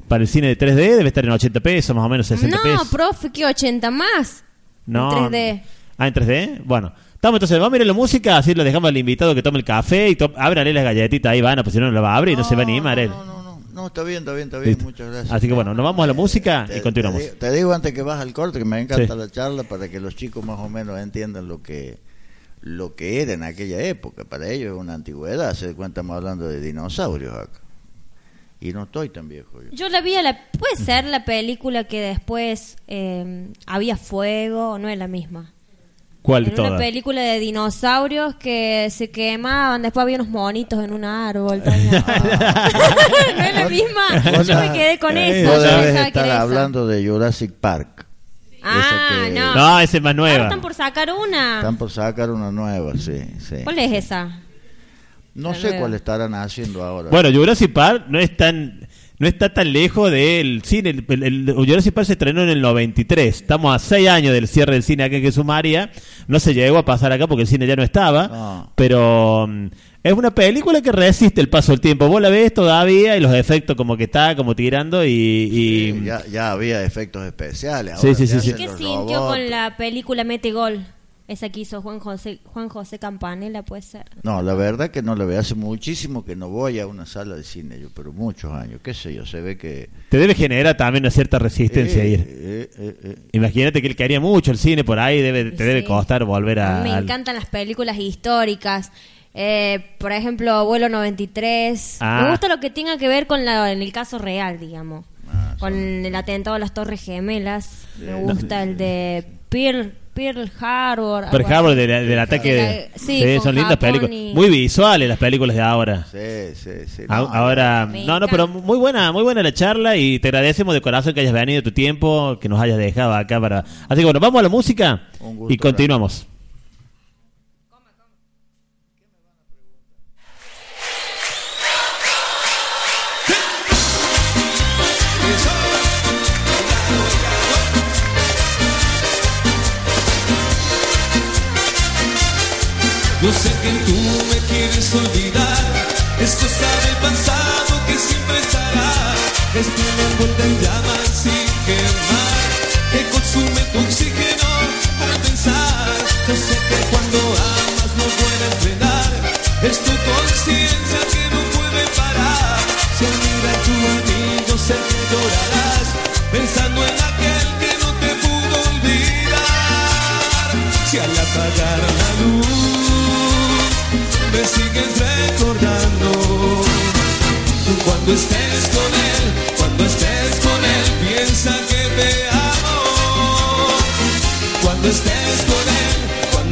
[0.07, 2.61] para el cine de 3D debe estar en 80 pesos, más o menos 60 No,
[2.63, 2.87] pesos.
[2.89, 4.43] profe, que 80 más.
[4.85, 5.27] No.
[5.27, 5.61] En 3D.
[5.97, 6.61] Ah, en 3D.
[6.65, 6.91] Bueno.
[7.13, 9.57] Estamos entonces, vamos a ir a la música, así lo dejamos al invitado que tome
[9.57, 12.15] el café y to ábrale las galletitas ahí, van, pues si no, no lo va
[12.15, 13.11] a abrir y no se va a animar él.
[13.11, 13.42] No,
[13.87, 14.83] está bien, está bien, está bien, Listo.
[14.85, 15.31] muchas gracias.
[15.33, 17.19] Así que bueno, nos vamos a la música y Te- continuamos.
[17.21, 19.19] Te, digo- te digo antes que vas al corte que me encanta Sí.
[19.19, 21.97] la charla para que los chicos más o menos entiendan lo que
[22.61, 24.23] lo que era en aquella época.
[24.23, 27.59] Para ellos es una antigüedad, se cuenta estamos hablando de dinosaurios acá.
[28.61, 29.69] Y no estoy tan viejo yo.
[29.71, 30.39] Yo la vi a la...
[30.57, 35.53] Puede ser la película que después eh, había fuego, no es la misma.
[36.23, 36.81] ¿Cuál de En una todas?
[36.81, 41.61] película de dinosaurios que se quemaban, después había unos monitos en un árbol.
[41.65, 44.43] no es la misma.
[44.43, 45.51] Yo me quedé con eso.
[45.59, 48.05] Debes pensaba que estar hablando de Jurassic Park.
[48.63, 49.53] Ah, que- no.
[49.55, 50.31] No, esa es más nueva.
[50.35, 51.57] Ahora están por sacar una.
[51.57, 53.57] Están por sacar una nueva, sí, sí.
[53.65, 54.39] ¿Cuál es esa?
[55.35, 55.79] No La sé nueva.
[55.79, 57.09] cuál estarán haciendo ahora.
[57.09, 58.87] Bueno, Jurassic Park no es tan
[59.19, 60.89] no está tan lejos del cine.
[60.89, 63.35] El, el- el Jurassic Park se estrenó en el 93.
[63.41, 65.91] Estamos a seis años del cierre del cine acá en Jesús María.
[66.27, 68.29] No se llegó a pasar acá porque el cine ya no estaba.
[68.31, 68.69] Ah.
[68.75, 69.67] Pero mm,
[70.03, 72.07] es una película que resiste el paso del tiempo.
[72.07, 75.09] Vos la ves todavía y los efectos como que está, como tirando y...
[75.11, 77.99] y- Sí, ya, ya había efectos especiales.
[78.01, 78.51] Sí, ahora sí, sí, sí.
[78.51, 78.87] hacen ¿Qué sintió
[79.19, 79.27] robots.
[79.37, 80.85] con la película Mete Gol?
[81.25, 84.03] Esa que hizo Juan José, Juan José Campanella, puede ser.
[84.23, 85.39] No, la verdad que no lo veo.
[85.39, 88.81] Hace muchísimo que no voy a una sala de cine, yo, pero muchos años.
[88.83, 89.25] ¿Qué sé yo?
[89.25, 89.89] Se ve que.
[90.09, 92.19] Te debe generar también una cierta resistencia a Eh, ir.
[92.27, 93.15] eh, eh, eh.
[93.31, 96.81] Imagínate que él quería mucho el cine por ahí, debe, te debe costar volver a...
[96.83, 98.91] Me al- encantan las películas históricas.
[99.33, 101.97] Eh, por ejemplo, Vuelo 93.
[102.01, 102.21] Ah.
[102.23, 105.05] Me gusta lo que tenga que ver con la, en el caso real, digamos.
[105.31, 107.85] Ah, con el atentado a las Torres Gemelas.
[107.97, 111.25] Me gusta el de Pearl, Pearl Harbor.
[111.31, 114.11] Pearl Harbor del, del ataque De sí, son lindas Japón películas.
[114.11, 116.05] y- Muy visuales las películas de ahora.
[116.11, 117.01] Sí, sí, sí.
[117.09, 120.81] No, ahora, no, no, pero muy buena, muy buena la charla y te agradecemos de
[120.81, 123.65] corazón que hayas venido tu tiempo, que nos hayas dejado acá para.
[123.89, 126.27] Así que bueno, vamos a la música Un gusto y continuamos.
[149.55, 152.49] Es me envuelta en llamas sin quemar,
[152.91, 154.49] que consume tu oxígeno
[154.99, 155.93] al pensar.
[156.27, 159.11] Yo sé que cuando amas no puedes frenar,
[159.61, 162.61] es tu conciencia que no puede parar.
[162.97, 165.87] Si al mirar tu amigo sé que llorarás,
[166.31, 170.49] pensando en aquel que no te pudo olvidar.
[170.89, 172.47] Si al apagar la luz
[174.33, 176.09] me sigues recordando.
[177.85, 178.52] Cuando estés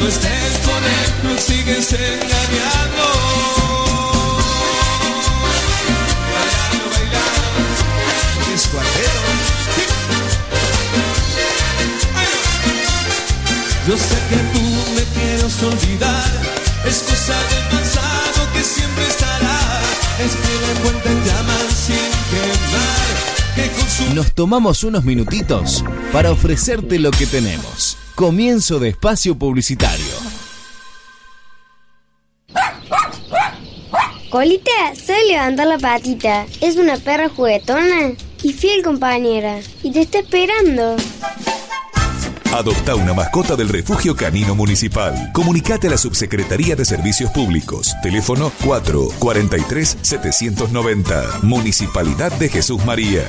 [0.02, 3.06] cuando estés con él, lo sigues engañando.
[6.34, 9.32] Bailando, bailando, es cuarteto.
[13.88, 14.64] Yo sé que tú
[14.96, 16.32] me quieres olvidar,
[16.86, 19.82] es cosa del pasado que siempre estará.
[20.20, 23.16] Es que la envuelta en llamas sin quemar,
[23.56, 27.91] que con su Nos tomamos unos minutitos para ofrecerte lo que tenemos.
[28.16, 30.06] Comienzo de espacio publicitario.
[34.30, 36.46] Colita sabe levantar la patita.
[36.62, 39.60] Es una perra juguetona y fiel compañera.
[39.84, 40.96] Y te está esperando.
[42.54, 45.32] Adopta una mascota del Refugio Canino Municipal.
[45.34, 47.94] Comunicate a la Subsecretaría de Servicios Públicos.
[48.04, 51.40] Teléfono 4 43 790.
[51.44, 53.26] Municipalidad de Jesús María.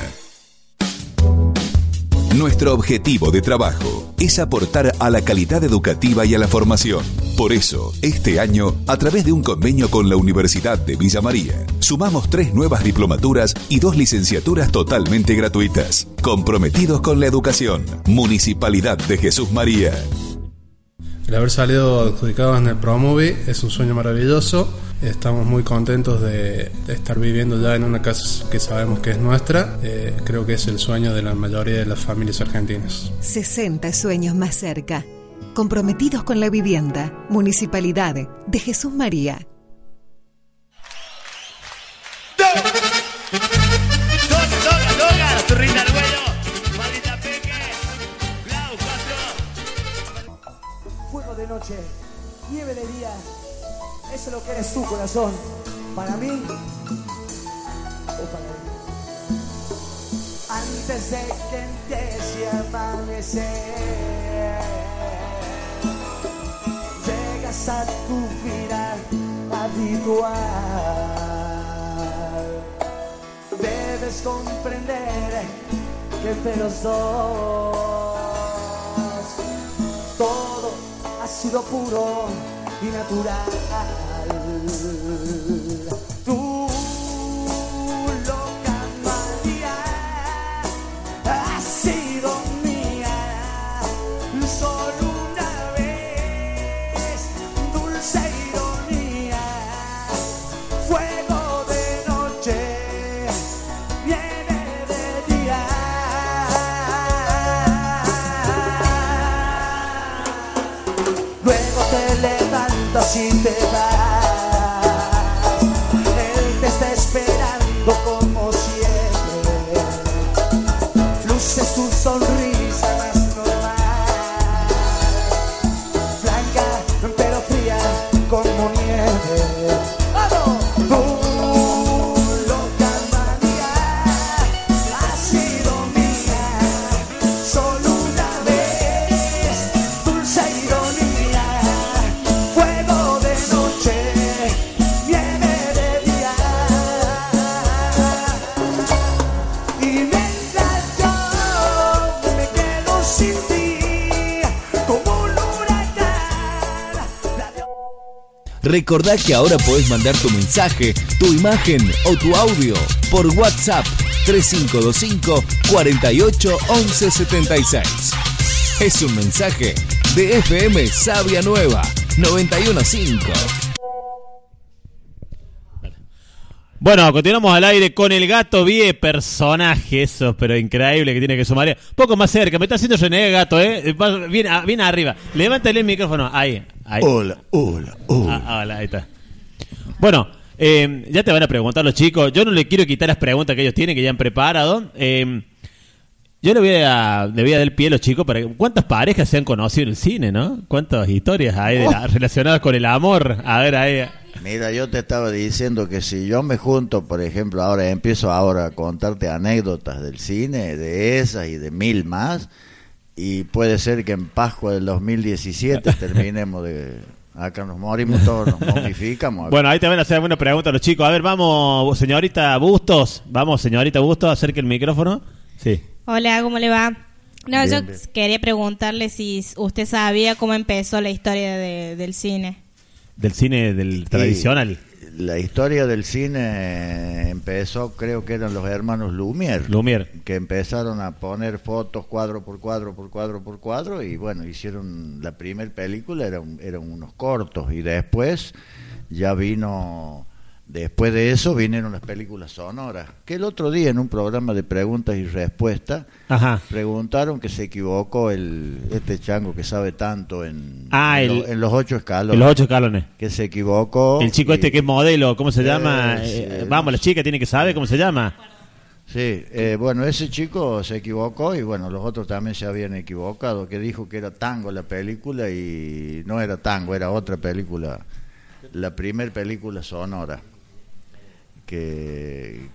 [2.33, 7.05] Nuestro objetivo de trabajo es aportar a la calidad educativa y a la formación.
[7.37, 11.63] Por eso, este año, a través de un convenio con la Universidad de Villa María,
[11.79, 16.07] sumamos tres nuevas diplomaturas y dos licenciaturas totalmente gratuitas.
[16.23, 17.85] Comprometidos con la educación.
[18.07, 19.93] Municipalidad de Jesús María.
[21.27, 24.67] El haber salido adjudicados en el Promove es un sueño maravilloso.
[25.01, 29.17] Estamos muy contentos de, de estar viviendo ya en una casa que sabemos que es
[29.17, 29.77] nuestra.
[29.83, 33.11] Eh, creo que es el sueño de la mayoría de las familias argentinas.
[33.21, 35.05] 60 sueños más cerca.
[35.53, 37.13] Comprometidos con la vivienda.
[37.29, 38.15] Municipalidad
[38.47, 39.39] de Jesús María.
[51.63, 51.79] Noche,
[52.51, 53.11] nieve de día.
[54.13, 55.31] Eso es lo que eres tú, corazón.
[55.95, 58.69] Para mí o para mí.
[60.49, 64.61] Antes de que empiece a amanecer,
[67.05, 68.97] llegas a tu vida
[69.63, 70.33] habitual.
[73.51, 75.43] Debes comprender
[76.21, 78.12] que entre los dos
[81.43, 82.27] sido puro
[82.81, 83.35] y natural.
[113.03, 113.72] Y te
[158.63, 162.73] Recordá que ahora podés mandar tu mensaje, tu imagen o tu audio
[163.11, 163.85] por WhatsApp
[164.25, 168.11] 3525 48 11 76.
[168.79, 169.75] Es un mensaje
[170.15, 171.81] de FM Sabia Nueva
[172.17, 173.33] 915.
[176.79, 181.45] Bueno, continuamos al aire con el gato Vie, personaje eso, pero increíble que tiene que
[181.45, 181.77] sumar.
[181.95, 183.95] Poco más cerca, me está haciendo René gato, ¿eh?
[184.49, 185.15] A- viene arriba.
[185.33, 186.29] Levántale el micrófono.
[186.33, 187.01] Ahí, ahí.
[187.05, 188.41] Hola, hola, hola.
[188.45, 189.07] Ah, hola, ahí está.
[189.99, 190.27] Bueno,
[190.57, 192.31] eh, ya te van a preguntar los chicos.
[192.33, 194.91] Yo no le quiero quitar las preguntas que ellos tienen, que ya han preparado.
[194.95, 195.43] Eh,
[196.41, 198.47] yo le voy a, le voy a dar el pie a los chicos para que-
[198.47, 200.61] ¿Cuántas parejas se han conocido en el cine, no?
[200.67, 203.37] ¿Cuántas historias hay de la- relacionadas con el amor?
[203.45, 204.05] A ver, ahí.
[204.43, 208.65] Mira, yo te estaba diciendo que si yo me junto, por ejemplo, ahora empiezo ahora
[208.65, 212.49] a contarte anécdotas del cine, de esas y de mil más,
[213.15, 216.99] y puede ser que en Pascua del 2017 terminemos de...
[217.35, 219.49] Acá nos morimos todos, nos momificamos.
[219.49, 221.05] Bueno, ahí te van a hacer una pregunta a los chicos.
[221.07, 223.23] A ver, vamos, señorita Bustos.
[223.25, 225.23] Vamos, señorita Bustos, acerque el micrófono.
[225.57, 225.81] Sí.
[226.05, 226.91] Hola, ¿cómo le va?
[227.47, 227.97] No, Bien, yo bien.
[228.13, 232.57] quería preguntarle si usted sabía cómo empezó la historia de- del cine.
[233.17, 234.77] Del cine del tradicional.
[235.17, 239.67] La historia del cine empezó, creo que eran los hermanos Lumière.
[239.67, 240.07] Lumière.
[240.23, 245.19] Que empezaron a poner fotos cuadro por cuadro por cuadro por cuadro y bueno, hicieron
[245.21, 248.55] la primera película, eran, eran unos cortos y después
[249.11, 250.25] ya vino,
[250.67, 253.07] después de eso vinieron las películas sonoras.
[253.25, 256.59] Que el otro día en un programa de preguntas y respuestas Ajá.
[256.69, 261.47] preguntaron que se equivocó el este chango que sabe tanto en, Ah, en, el- lo-
[261.47, 262.33] en los ocho escalones.
[262.35, 263.05] En los ocho escalones.
[263.17, 264.19] Que se equivocó.
[264.21, 266.15] El chico y- este que es modelo, ¿cómo se llama?
[266.21, 268.33] Eh, sí, Eh, eh, vamos, la chica tiene que saber cómo se llama.
[269.05, 269.19] Sí,
[269.51, 273.77] eh, bueno, ese chico se equivocó y bueno, los otros también se habían equivocado, que
[273.77, 277.99] dijo que era tango la película y no era tango, era otra película,
[278.71, 280.39] la primer película sonora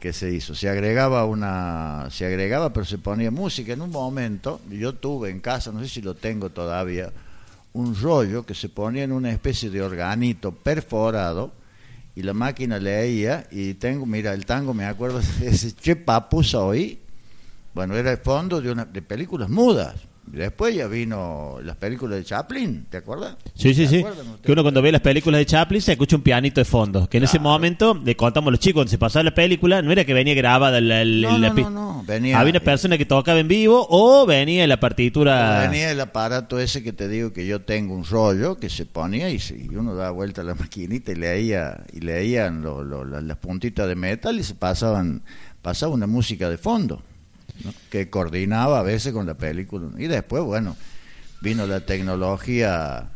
[0.00, 0.54] que, se hizo.
[0.54, 4.60] Se agregaba una, se agregaba, pero se ponía música en un momento.
[4.70, 7.12] Yo tuve en casa, no sé si lo tengo todavía,
[7.74, 11.52] un rollo que se ponía en una especie de organito perforado
[12.16, 16.98] y la máquina leía y tengo, mira, el tango me acuerdo ese che papu soy.
[17.74, 19.94] Bueno, era el fondo de, una, de películas mudas.
[20.32, 23.36] Después ya vino las películas de Chaplin, ¿te acuerdas?
[23.54, 24.04] Sí, sí, ¿Se sí.
[24.42, 27.08] Que uno cuando ve las películas de Chaplin se escucha un pianito de fondo.
[27.08, 29.90] Que en ese momento, le contamos a los chicos, cuando se pasaba la película, no
[29.92, 32.96] era que venía grabada la, la- No, la no, no, no, venía- Había una persona
[32.98, 35.60] que tocaba en vivo o venía la partitura.
[35.68, 39.30] Venía el aparato ese que te digo que yo tengo un rollo que se ponía
[39.30, 43.20] y, y uno daba vuelta a la maquinita y leía y leían lo- lo- la-
[43.20, 45.22] las puntitas de metal y se pasaban
[45.62, 47.02] pasaba una música de fondo
[47.90, 50.76] que coordinaba a veces con la película y después bueno
[51.40, 53.10] vino la tecnología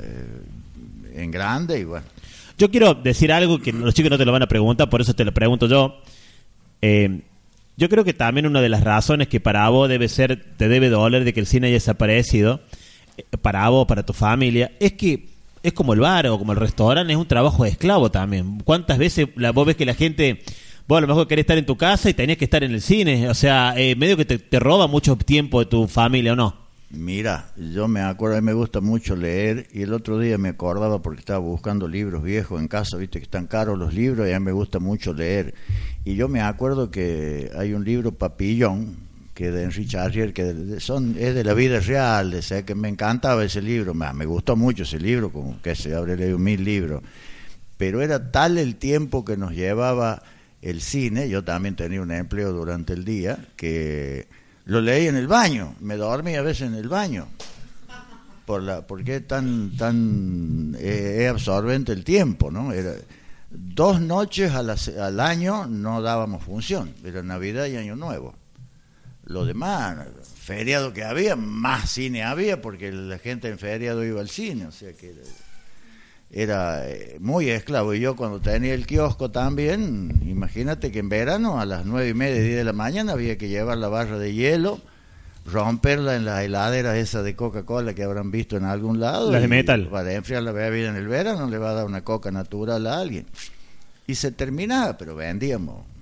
[0.00, 2.06] eh, en grande y bueno
[2.58, 5.14] Yo quiero decir algo que los chicos no te lo van a preguntar, por eso
[5.14, 6.00] te lo pregunto yo.
[6.82, 7.22] Eh,
[7.76, 10.88] yo creo que también una de las razones que para vos debe ser, te debe
[10.90, 12.60] doler de que el cine haya desaparecido,
[13.16, 15.28] eh, para vos, para tu familia, es que
[15.62, 18.60] es como el bar o como el restaurante, es un trabajo de esclavo también.
[18.60, 20.42] ¿Cuántas veces la, vos ves que la gente,
[20.86, 22.80] vos a lo mejor querés estar en tu casa y tenés que estar en el
[22.80, 23.28] cine?
[23.28, 26.64] O sea, eh, medio que te, te roba mucho tiempo de tu familia, ¿o no?
[26.96, 30.50] Mira, yo me acuerdo, a mí me gusta mucho leer y el otro día me
[30.50, 34.32] acordaba porque estaba buscando libros viejos en casa, viste que están caros los libros y
[34.32, 35.54] a mí me gusta mucho leer.
[36.04, 38.96] Y yo me acuerdo que hay un libro Papillón,
[39.34, 42.88] que de Henri Charrier, que son, es de la vida real, o sea, que me
[42.88, 46.62] encantaba ese libro, me, me gustó mucho ese libro, como que se habré leído mil
[46.62, 47.02] libros.
[47.76, 50.22] Pero era tal el tiempo que nos llevaba
[50.64, 54.26] el cine, yo también tenía un empleo durante el día, que
[54.64, 57.28] lo leí en el baño, me dormí a veces en el baño.
[58.46, 62.72] Por la, porque tan, tan eh, absorbente el tiempo, ¿no?
[62.72, 62.94] Era,
[63.50, 68.34] dos noches a la al año no dábamos función, era Navidad y Año Nuevo.
[69.26, 69.98] Lo demás,
[70.34, 74.72] feriado que había, más cine había, porque la gente en feriado iba al cine, o
[74.72, 75.14] sea que
[76.36, 77.94] era, eh, muy esclavo.
[77.94, 82.14] Y yo cuando tenía el kiosco también, imagínate que en verano a las nueve y
[82.14, 84.80] media, diez de la mañana había que llevar la barra de hielo,
[85.46, 89.30] romperla en las heladeras esa de Coca-Cola que habrán visto en algún lado.
[89.30, 89.88] Las de metal.
[89.88, 92.98] Para enfriar la bebida en el verano le va a dar una coca natural a
[92.98, 93.26] alguien.
[94.08, 95.93] Y se terminaba, pero vendíamos.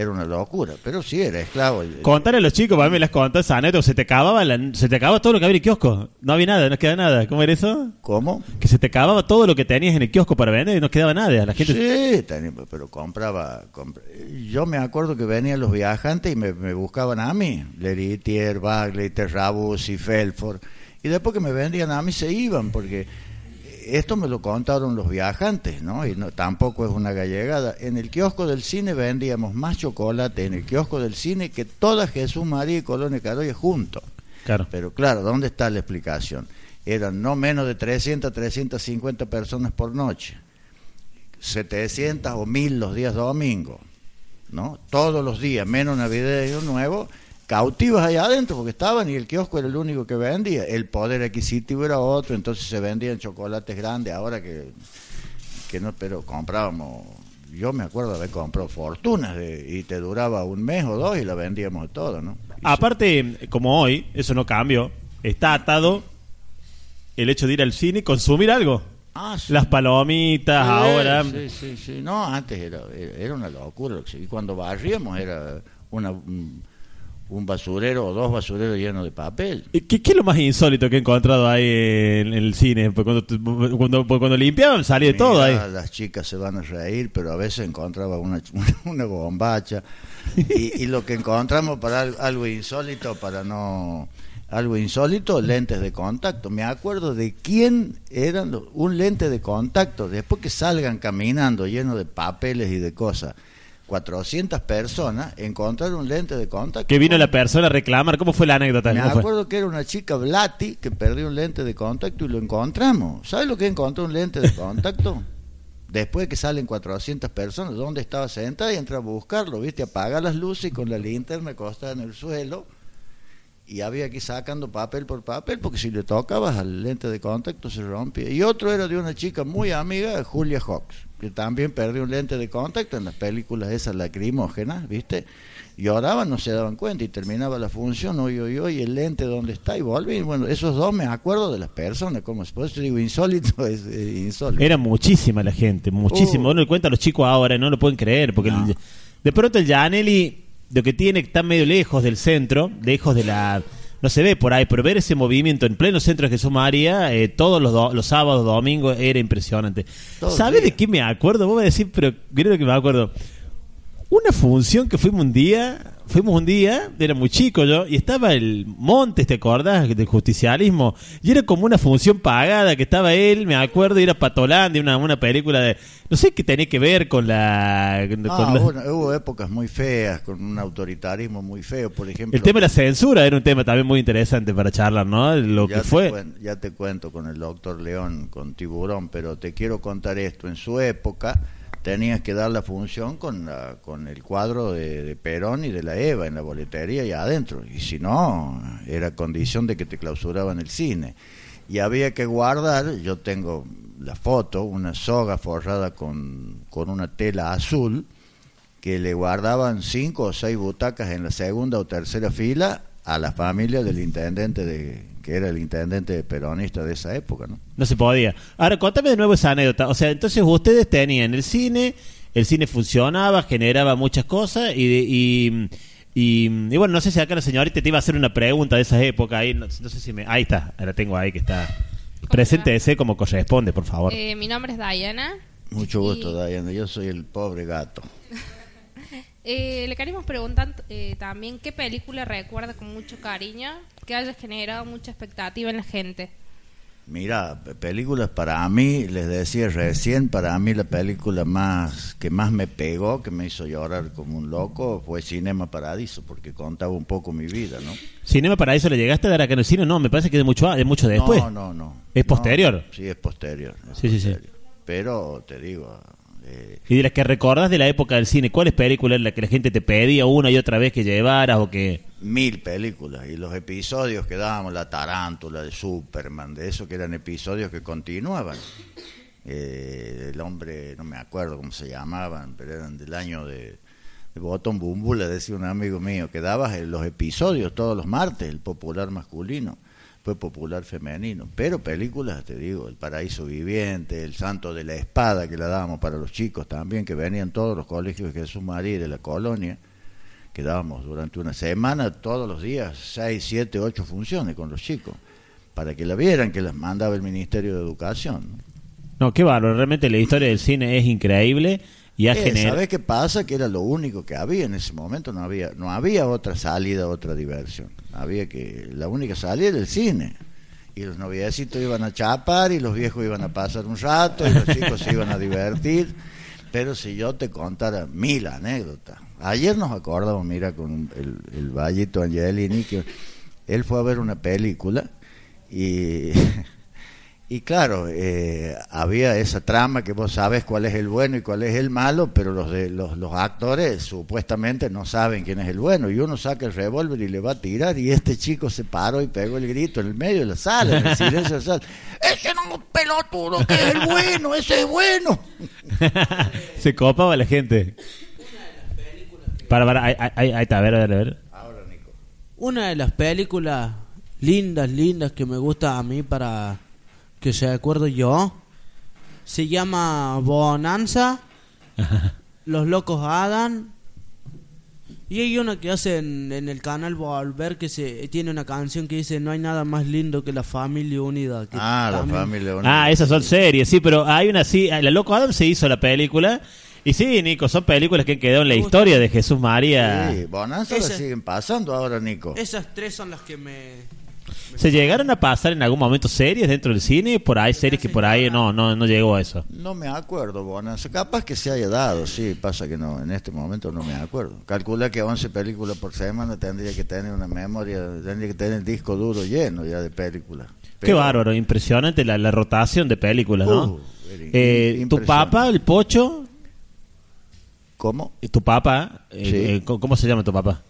[0.00, 1.82] Era una locura, pero sí, era esclavo.
[2.00, 4.58] Contale a los chicos, para mí me las contás esa anécdota, se te acababa la-
[4.72, 6.08] se te acababa todo lo que había en el kiosco.
[6.22, 7.26] No había nada, no quedaba nada.
[7.26, 7.90] ¿Cómo era eso?
[8.00, 8.42] ¿Cómo?
[8.58, 10.90] Que se te acababa todo lo que tenías en el kiosco para vender y no
[10.90, 11.44] quedaba nada.
[11.44, 14.02] La gente Sí, tenía- pero compraba, compra-
[14.50, 17.64] Yo me acuerdo que venían los viajantes y me, me buscaban a mí.
[17.78, 20.60] Leritier, Bagley, Terrabus y Felford.
[21.02, 23.06] Y después que me vendían a mí se iban, porque
[23.96, 26.06] esto me lo contaron los viajantes, ¿no?
[26.06, 27.74] Y no, tampoco es una gallegada.
[27.78, 32.06] En el kiosco del cine vendíamos más chocolate en el kiosco del cine que toda
[32.06, 34.02] Jesús María y Colonia Carolla juntos.
[34.44, 34.66] Claro.
[34.70, 36.48] Pero claro, ¿dónde está la explicación?
[36.86, 40.38] Eran no menos de 300, 350 personas por noche.
[41.40, 43.80] 700 o 1000 los días domingos,
[44.50, 44.78] ¿no?
[44.90, 47.08] Todos los días, menos Navidad y Año Nuevo,
[47.50, 50.62] cautivas allá adentro porque estaban y el kiosco era el único que vendía.
[50.62, 54.70] El poder adquisitivo era otro, entonces se vendían chocolates grandes, ahora que,
[55.68, 57.04] que no, pero comprábamos,
[57.52, 61.24] yo me acuerdo haber comprado fortunas de- y te duraba un mes o dos y
[61.24, 62.38] la vendíamos todo, ¿no?
[62.62, 64.92] Aparte, como hoy, eso no cambió,
[65.24, 66.04] está atado
[67.16, 68.80] el hecho de ir al cine y consumir algo.
[69.12, 69.52] Ah, sí.
[69.52, 71.24] Las palomitas, Sí, ahora.
[71.24, 72.00] Sí, sí, sí.
[72.00, 72.82] No, antes era,
[73.18, 73.96] era una locura.
[74.14, 76.62] Y cuando barríamos era una, un,
[77.30, 79.64] un basurero o dos basureros llenos de papel.
[79.72, 82.90] ¿Qué, qué es lo más insólito que he encontrado ahí en, el cine?
[82.92, 85.54] Porque cuando, cuando, cuando limpiaban salía todo ahí.
[85.72, 88.42] Las chicas se van a reír, pero a veces encontraba una,
[88.84, 89.82] una bombacha.
[90.36, 94.08] Y, y lo que encontramos para al- algo insólito, para no.
[94.48, 96.50] Algo insólito, lentes de contacto.
[96.50, 100.08] Me acuerdo de quién eran los- un lente de contacto.
[100.08, 103.36] Después que salgan caminando lleno de papeles y de cosas,
[103.90, 106.86] 400 personas, encontrar un lente de contacto.
[106.86, 108.18] Que vino la persona a reclamar.
[108.18, 108.92] ¿Cómo fue la anécdota?
[108.92, 112.38] Me acuerdo que era una chica Blati que perdió un lente de contacto y lo
[112.38, 113.28] encontramos.
[113.28, 115.24] ¿Sabes lo que encontró un lente de contacto?
[115.88, 118.72] Después de que salen 400 personas, ¿dónde estaba sentada?
[118.72, 119.82] Y entra a buscarlo, ¿viste?
[119.82, 122.66] Apaga las luces y con la linterna acostada en el suelo.
[123.72, 127.20] Y había que ir sacando papel por papel, porque si le tocabas al lente de
[127.20, 128.28] contacto se rompía.
[128.28, 132.36] Y otro era de una chica muy amiga, Julia Hawks, que también perdió un lente
[132.36, 135.24] de contacto en las películas esas lacrimógenas, ¿viste?
[135.76, 139.52] Lloraban, no se daban cuenta y terminaba la función, hoy, hoy, hoy, el lente dónde
[139.52, 140.20] está y volví.
[140.20, 144.24] Bueno, esos dos me acuerdo de las personas, como por eso digo insólito, es eh,
[144.26, 144.64] insólito.
[144.64, 146.48] Era muchísima la gente, muchísimo.
[146.48, 146.50] Uh.
[146.50, 148.34] Uno le cuenta a los chicos ahora, no lo pueden creer.
[148.34, 148.76] Porque el-
[149.22, 153.62] de pronto el Gianelli, lo que tiene, está medio lejos del centro, lejos de la.
[154.02, 157.12] No se ve por ahí, pero ver ese movimiento en pleno centro de Jesús María,
[157.12, 159.84] eh, todos los, do- los sábados, domingos, era impresionante.
[160.30, 161.46] ¿Sabes de qué me acuerdo?
[161.46, 163.12] Vos me decís, pero creo que me acuerdo.
[164.10, 168.32] Una función que fuimos un día, fuimos un día, era muy chico yo, y estaba
[168.34, 169.88] el Montes, ¿te acordás?
[169.88, 170.96] Del justicialismo.
[171.22, 174.96] Y era como una función pagada, que estaba él, me acuerdo, y era Patolandia, una,
[174.96, 175.76] una película de...
[176.08, 178.04] No sé qué tenía que ver con la...
[178.10, 182.36] con Ah, la- bueno, hubo épocas muy feas, con un autoritarismo muy feo, por ejemplo.
[182.36, 185.36] el tema de la censura era un tema también muy interesante para charlar, ¿no?
[185.36, 186.12] Lo ya que fue...
[186.42, 190.48] ya te cuento con el doctor León, con Tiburón, pero te quiero contar esto.
[190.48, 191.40] En su época
[191.82, 195.96] tenías que dar la función con, la- con el cuadro de, Perón y de la
[195.96, 197.62] Eva en la boletería y adentro.
[197.64, 201.14] Y si no, era condición de que te clausuraban el cine.
[201.68, 203.64] Y había que guardar, yo tengo
[204.00, 208.06] la foto, una soga forrada con, con una tela azul,
[208.80, 213.30] que le guardaban cinco o seis butacas en la segunda o tercera fila a la
[213.32, 217.58] familia del intendente de que era el intendente peronista de esa época, ¿no?
[217.76, 218.34] No se podía.
[218.56, 219.86] Ahora, contame de nuevo esa anécdota.
[219.88, 221.94] O sea, entonces ustedes tenían el cine,
[222.34, 225.68] el cine funcionaba, generaba muchas cosas y, de- y,
[226.14, 228.74] y, y bueno, no sé si acá la señorita te iba a hacer una pregunta
[228.76, 229.38] de esa época.
[229.38, 230.24] Ahí, no, no sé si me...
[230.26, 231.68] Ahí está, la tengo ahí que está.
[232.28, 234.12] Preséntese como corresponde, por favor.
[234.12, 235.34] Eh, mi nombre es Diana.
[235.70, 236.72] Mucho gusto, Diana.
[236.72, 238.02] Yo soy el pobre gato.
[239.44, 243.70] Eh, le queríamos preguntar eh, también qué película recuerda con mucho cariño,
[244.06, 246.30] que haya generado mucha expectativa en la gente.
[247.06, 252.52] Mira, pe- películas para mí, les decía recién, para mí la película más que más
[252.52, 257.06] me pegó, que me hizo llorar como un loco, fue Cinema Paradiso, porque contaba un
[257.06, 257.92] poco mi vida, ¿no?
[258.22, 259.86] ¿Cinema Paraíso le llegaste a dar acá en el cine?
[259.86, 261.40] No, me parece que de mucho, de mucho después.
[261.40, 261.96] No, no, no.
[262.14, 262.84] ¿Es No, posterior?
[262.92, 263.74] sí, es posterior.
[263.90, 264.28] es Sí, sí, sí.
[264.28, 264.54] posterior.
[264.84, 266.00] Pero te digo,
[266.88, 269.46] Y de que recordás de la época del cine, ¿cuáles películas en las que la
[269.46, 272.02] gente te pedía una y otra vez que llevaras o que...
[272.20, 277.14] mil películas y los episodios que dábamos, la tarántula de Superman, de eso que eran
[277.14, 278.56] episodios que continuaban.
[279.44, 283.78] Eh, el hombre, no me acuerdo cómo se llamaban, pero eran del año de,
[284.34, 288.06] de Botón Bumbu, le decía un amigo mío, que daba eh, los episodios todos los
[288.06, 289.78] martes, el popular masculino,
[290.22, 295.48] fue popular femenino, pero películas, te digo, El Paraíso Viviente, El Santo de la Espada,
[295.48, 298.98] que la dábamos para los chicos también, que venían todos los colegios de Jesús María
[298.98, 299.78] de la colonia,
[300.52, 305.14] que dábamos durante una semana, todos los días, seis, siete, ocho funciones con los chicos,
[305.72, 308.62] para que la vieran, que las mandaba el Ministerio de Educación.
[309.18, 311.80] No, qué bárbaro, realmente la historia del cine es increíble
[312.16, 312.62] y Eh.
[312.62, 313.44] ¿Sabés qué pasa?
[313.44, 317.08] Que era lo único que había en ese momento, no había, no había otra salida,
[317.08, 317.92] otra diversión.
[318.12, 320.36] Había que, la única salida era el cine.
[320.94, 324.52] Y los noviecitos iban a chapar y los viejos iban a pasar un rato y
[324.52, 326.14] los chicos se iban a divertir.
[326.72, 329.18] Pero si yo te contara mil anécdotas.
[329.40, 333.04] Ayer nos acordamos, mira, con el, el Vallito Angelini, que
[333.66, 335.10] él fue a ver una película
[335.70, 336.32] y
[337.52, 341.64] Y claro, eh, había esa trama que vos sabes cuál es el bueno y cuál
[341.64, 345.80] es el malo, pero los, de, los, los actores supuestamente no saben quién es el
[345.80, 346.08] bueno.
[346.10, 349.20] Y uno saca el revólver y le va a tirar y este chico se paró
[349.20, 351.60] y pegó el grito en el medio de la sala, en el silencio de la
[351.60, 351.80] sala.
[352.32, 355.40] Ese no es un pelotudo, que es el bueno, ese es bueno.
[356.78, 357.96] Se copaba la gente.
[359.68, 361.38] Para, para, ahí, ahí- ahí está, a ver, a ver, a ver.
[362.58, 363.90] Una de las películas
[364.38, 366.78] lindas, lindas que me gusta a mí para
[367.40, 368.54] que se acuerdo yo
[369.44, 371.40] se llama Bonanza,
[372.66, 373.88] Los Locos Adam.
[375.28, 379.06] Y hay una que hace en, en el canal Volver que se tiene una canción
[379.06, 381.66] que dice no hay nada más lindo que la familia unida.
[381.66, 383.04] que Ah, la familia unida.
[383.04, 386.00] Ah, esas son series, sí, pero hay una sí, la Loco Adam se hizo la
[386.00, 386.60] película.
[387.04, 390.32] Y sí, Nico, son películas que han quedado en la historia de Jesús María.
[390.32, 392.54] Sí, Bonanza la Ese- siguen pasando ahora, Nico.
[392.56, 393.94] Esas tres son las que me...
[394.76, 397.38] ¿Se llegaron a pasar en algún momento series dentro del cine?
[397.40, 399.64] Por ahí, series que por ahí no, no, no llegó a eso.
[399.70, 400.64] No me acuerdo.
[401.12, 404.54] Capaz que se haya dado, sí, pasa que no, en este momento no me acuerdo.
[404.66, 408.84] Calcula que 11 películas por semana tendría que tener una memoria, tendría que tener el
[408.84, 410.68] disco duro lleno ya de películas.
[411.00, 413.84] Qué bárbaro, impresionante la, la rotación de películas, ¿no?
[413.84, 414.00] Uh,
[414.52, 416.44] Eh, tu papá, el pocho.
[417.96, 418.32] ¿Cómo?
[418.50, 419.56] Tu papá, eh, Sí.
[419.56, 420.82] eh, ¿cómo cómo se llama tu papá?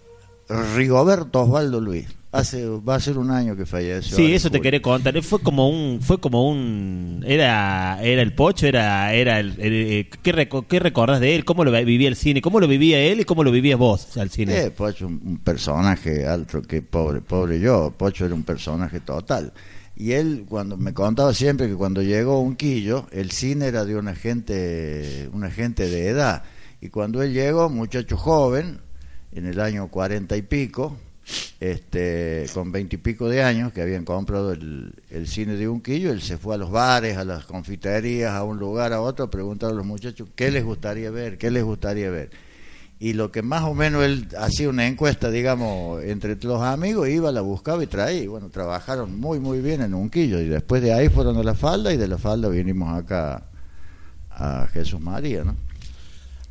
[0.77, 2.07] Rigoberto Osvaldo Luis.
[2.33, 4.17] Hace, va a ser un año que falleció.
[4.17, 5.21] Sí, eso te quería contar.
[5.21, 10.11] Fue como un, fue como un, era, era el pocho, era, era el, el- eh,
[10.23, 11.45] ¿qué, reco- ¿qué recordás de él?
[11.45, 12.41] ¿Cómo lo vivía el cine?
[12.41, 14.57] ¿Cómo lo vivía él y cómo lo vivías vos al cine?
[14.67, 17.93] Eh, Pocho, un, un personaje alto que pobre, pobre yo.
[17.97, 19.53] Pocho era un personaje total.
[19.97, 23.97] Y él cuando me contaba siempre que cuando llegó a Unquillo, el cine era de
[23.97, 26.45] una gente, una gente de edad.
[26.81, 28.79] Y cuando él llegó, muchacho joven,
[29.33, 30.97] en el año cuarenta y pico,
[31.61, 36.39] este, con veintipico de años, que habían comprado el, el cine de Unquillo, él se
[36.39, 39.75] fue a los bares, a las confiterías, a un lugar, a otro, a preguntar a
[39.75, 42.31] los muchachos qué les gustaría ver, qué les gustaría ver.
[43.03, 47.33] y lo que más o menos él hacía una encuesta, digamos, entre los amigos, iba,
[47.33, 48.23] la buscaba y traía.
[48.23, 50.39] Y bueno, trabajaron muy, muy bien en Unquillo.
[50.39, 53.45] Y después de ahí fueron a la falda y de la falda vinimos acá
[54.31, 55.57] a Jesús María, ¿no?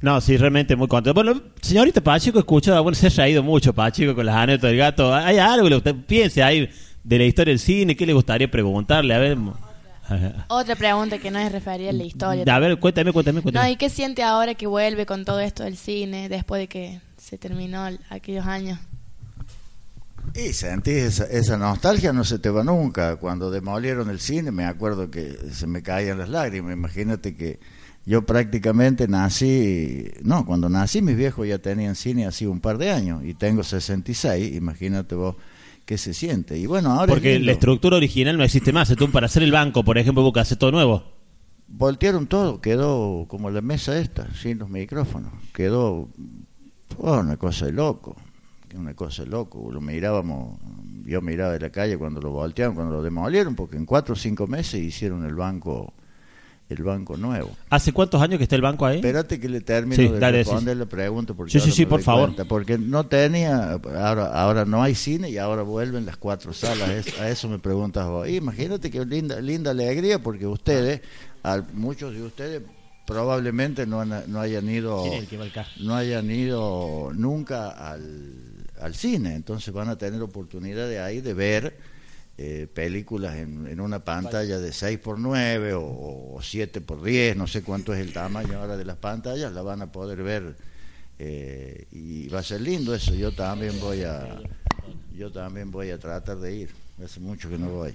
[0.01, 1.13] No, sí, realmente muy contento.
[1.13, 5.13] Bueno, señorita Pacheco, escucha, bueno, se ha reído mucho Pacheco con las anécdotas del gato.
[5.13, 6.69] ¿Hay algo que usted piense ahí
[7.03, 7.95] de la historia del cine?
[7.97, 9.13] ¿Qué le gustaría preguntarle?
[9.13, 9.37] A ver.
[10.47, 12.55] Otra pregunta que no es referida a la historia.
[12.55, 13.65] A ver, cuéntame, cuéntame, cuéntame.
[13.67, 17.01] No, ¿y qué siente ahora que vuelve con todo esto del cine después de que
[17.17, 18.79] se terminó el- aquellos años?
[20.33, 23.17] Y sentí esa, esa nostalgia, no se te va nunca.
[23.17, 26.73] Cuando demolieron el cine, me acuerdo que se me caían las lágrimas.
[26.73, 27.59] Imagínate que
[28.09, 32.89] yo prácticamente nací, no, cuando nací mis viejos ya tenían cine así un par de
[32.89, 35.35] años y tengo 66, imagínate vos
[35.85, 36.57] qué se siente.
[36.57, 38.89] Y bueno, ahora Porque la estructura original no existe más.
[38.89, 41.03] Entonces, para hacer el banco, por ejemplo, vos que haces todo nuevo.
[41.67, 46.09] voltearon todo, quedó como la mesa esta, sin los micrófonos, quedó
[46.97, 48.15] oh, una cosa de loco,
[48.73, 50.57] una cosa de loco, lo mirábamos,
[51.05, 54.17] yo miraba de la calle cuando lo voltearon, cuando lo demolieron, porque en cuatro o
[54.17, 55.93] cinco meses hicieron el banco,
[56.69, 57.51] el banco nuevo.
[57.69, 58.97] ¿Hace cuántos años que está el banco ahí?
[58.97, 60.79] Espérate que le termino Sí, de dale, responder sí.
[60.79, 62.25] la pregunta porque Sí, sí, sí, por favor.
[62.29, 66.89] cuenta, porque no tenía, ahora, ahora no hay cine y ahora vuelven las cuatro salas,
[66.91, 68.29] es- a eso me preguntas vos.
[68.29, 71.01] Imagínate qué linda, linda alegría porque ustedes,
[71.43, 72.61] a muchos de ustedes
[73.05, 75.03] probablemente no, han- no hayan ido
[75.79, 78.33] no hayan ido nunca al,
[78.79, 81.77] al cine, entonces van a tener oportunidad de ahí de ver
[82.41, 87.35] eh, películas en, en una pantalla de 6 por 9 o, o 7 por 10,
[87.35, 90.55] no sé cuánto es el tamaño ahora de las pantallas, la van a poder ver
[91.19, 93.13] eh, y va a ser lindo eso.
[93.13, 94.39] Yo también voy a
[95.13, 96.69] yo también voy a tratar de ir.
[97.03, 97.93] Hace mucho que no voy.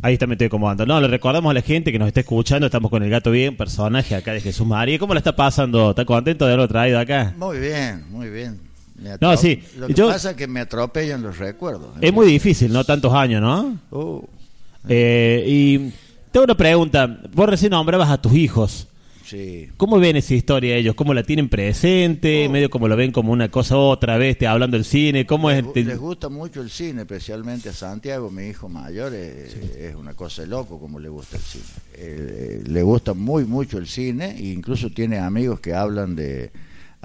[0.00, 0.86] Ahí está metido como anda.
[0.86, 2.66] No, le recordamos a la gente que nos está escuchando.
[2.66, 4.96] Estamos con el gato bien, personaje acá de Jesús María.
[5.00, 5.90] ¿Cómo la está pasando?
[5.90, 7.34] ¿Está contento de haberlo traído acá?
[7.36, 8.73] Muy bien, muy bien.
[9.20, 11.88] No, sí, Lo que yo- pasa es que me atropellan los recuerdos.
[12.00, 12.84] Es muy difícil, ¿no?
[12.84, 13.78] Tantos años, ¿no?
[13.90, 14.22] Uh.
[14.88, 15.78] Eh, y
[16.30, 17.20] tengo una pregunta.
[17.32, 18.86] Vos recién nombrabas a tus hijos.
[19.24, 19.70] Sí.
[19.78, 20.94] ¿Cómo ven esa historia ellos?
[20.94, 22.46] ¿Cómo la tienen presente?
[22.50, 25.24] Medio como lo ven como una cosa otra vez, te hablando del cine.
[25.26, 25.64] ¿Cómo es?
[25.74, 30.12] Les, les gusta mucho el cine, especialmente a Santiago, mi hijo mayor, es, es una
[30.12, 31.64] cosa de loco como le gusta el cine.
[31.94, 36.52] Eh, eh, le gusta muy mucho el cine, e incluso tiene amigos que hablan de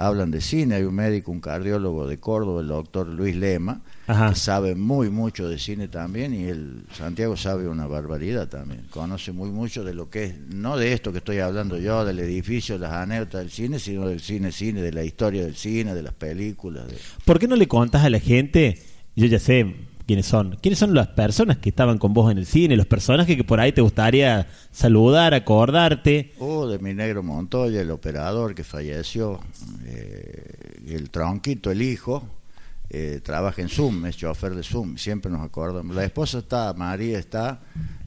[0.00, 0.76] hablan de cine.
[0.76, 4.30] Hay un médico, un cardiólogo de Córdoba, el doctor Luis Lema, Ajá.
[4.30, 8.86] que sabe muy mucho de cine también, y él, Santiago sabe una barbaridad también.
[8.90, 12.18] Conoce muy mucho de lo que es, no de esto que estoy hablando yo, del
[12.20, 16.02] edificio, las anécdotas del cine, sino del cine, cine, de la historia del cine, de
[16.02, 16.88] las películas.
[16.88, 16.96] de-
[17.26, 18.78] ¿Por qué no le contás a la gente?
[19.16, 19.74] Yo ya sé
[20.10, 20.56] quiénes son.
[20.60, 22.76] ¿Quiénes son las personas que estaban con vos en el cine?
[22.76, 26.32] Los personajes que por ahí te gustaría saludar, acordarte.
[26.40, 29.38] Oh, de mi negro Montoya, el operador que falleció,
[29.86, 32.24] eh, el tronquito, el hijo,
[32.88, 35.94] eh, trabaja en Zoom, es chofer de Zoom, siempre nos acordamos.
[35.94, 37.60] La esposa está, María está,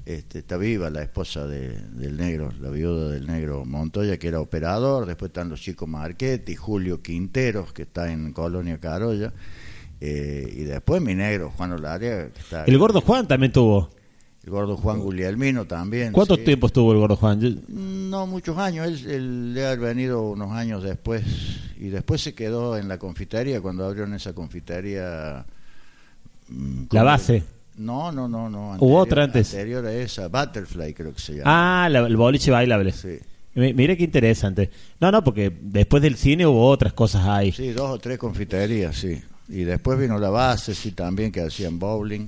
[0.06, 4.41] este, está viva, la esposa de- del negro, la viuda del negro Montoya, que era
[4.41, 9.32] operador, después están los chicos Marchetti, Julio Quinteros, que está en Colonia Carolla,
[10.05, 12.65] eh, y después mi negro, Juan Olaria, que está...
[12.65, 13.89] El gordo Juan también tuvo.
[14.43, 16.11] El gordo Juan Guglielmino también.
[16.11, 16.43] ¿Cuánto sí.
[16.43, 17.39] tiempo estuvo el gordo Juan?
[17.39, 21.23] Yo- No muchos años, él, él debe haber venido unos años después
[21.80, 25.45] y después se quedó en la confitería cuando abrieron esa confitería.
[26.49, 27.43] mm, La base.
[27.77, 28.75] No, no, no, no.
[28.80, 29.53] ¿Hubo otra antes?
[29.53, 31.85] Anterior a esa, Butterfly creo que se llama.
[31.85, 32.91] Ah, la- el boliche bailable.
[32.91, 33.19] Sí.
[33.55, 34.69] Mira qué interesante.
[34.99, 37.51] No, no, porque después del cine hubo otras cosas ahí.
[37.51, 39.21] Sí, dos o tres confiterías, sí.
[39.49, 42.28] Y después vino la base, sí, también que hacían bowling.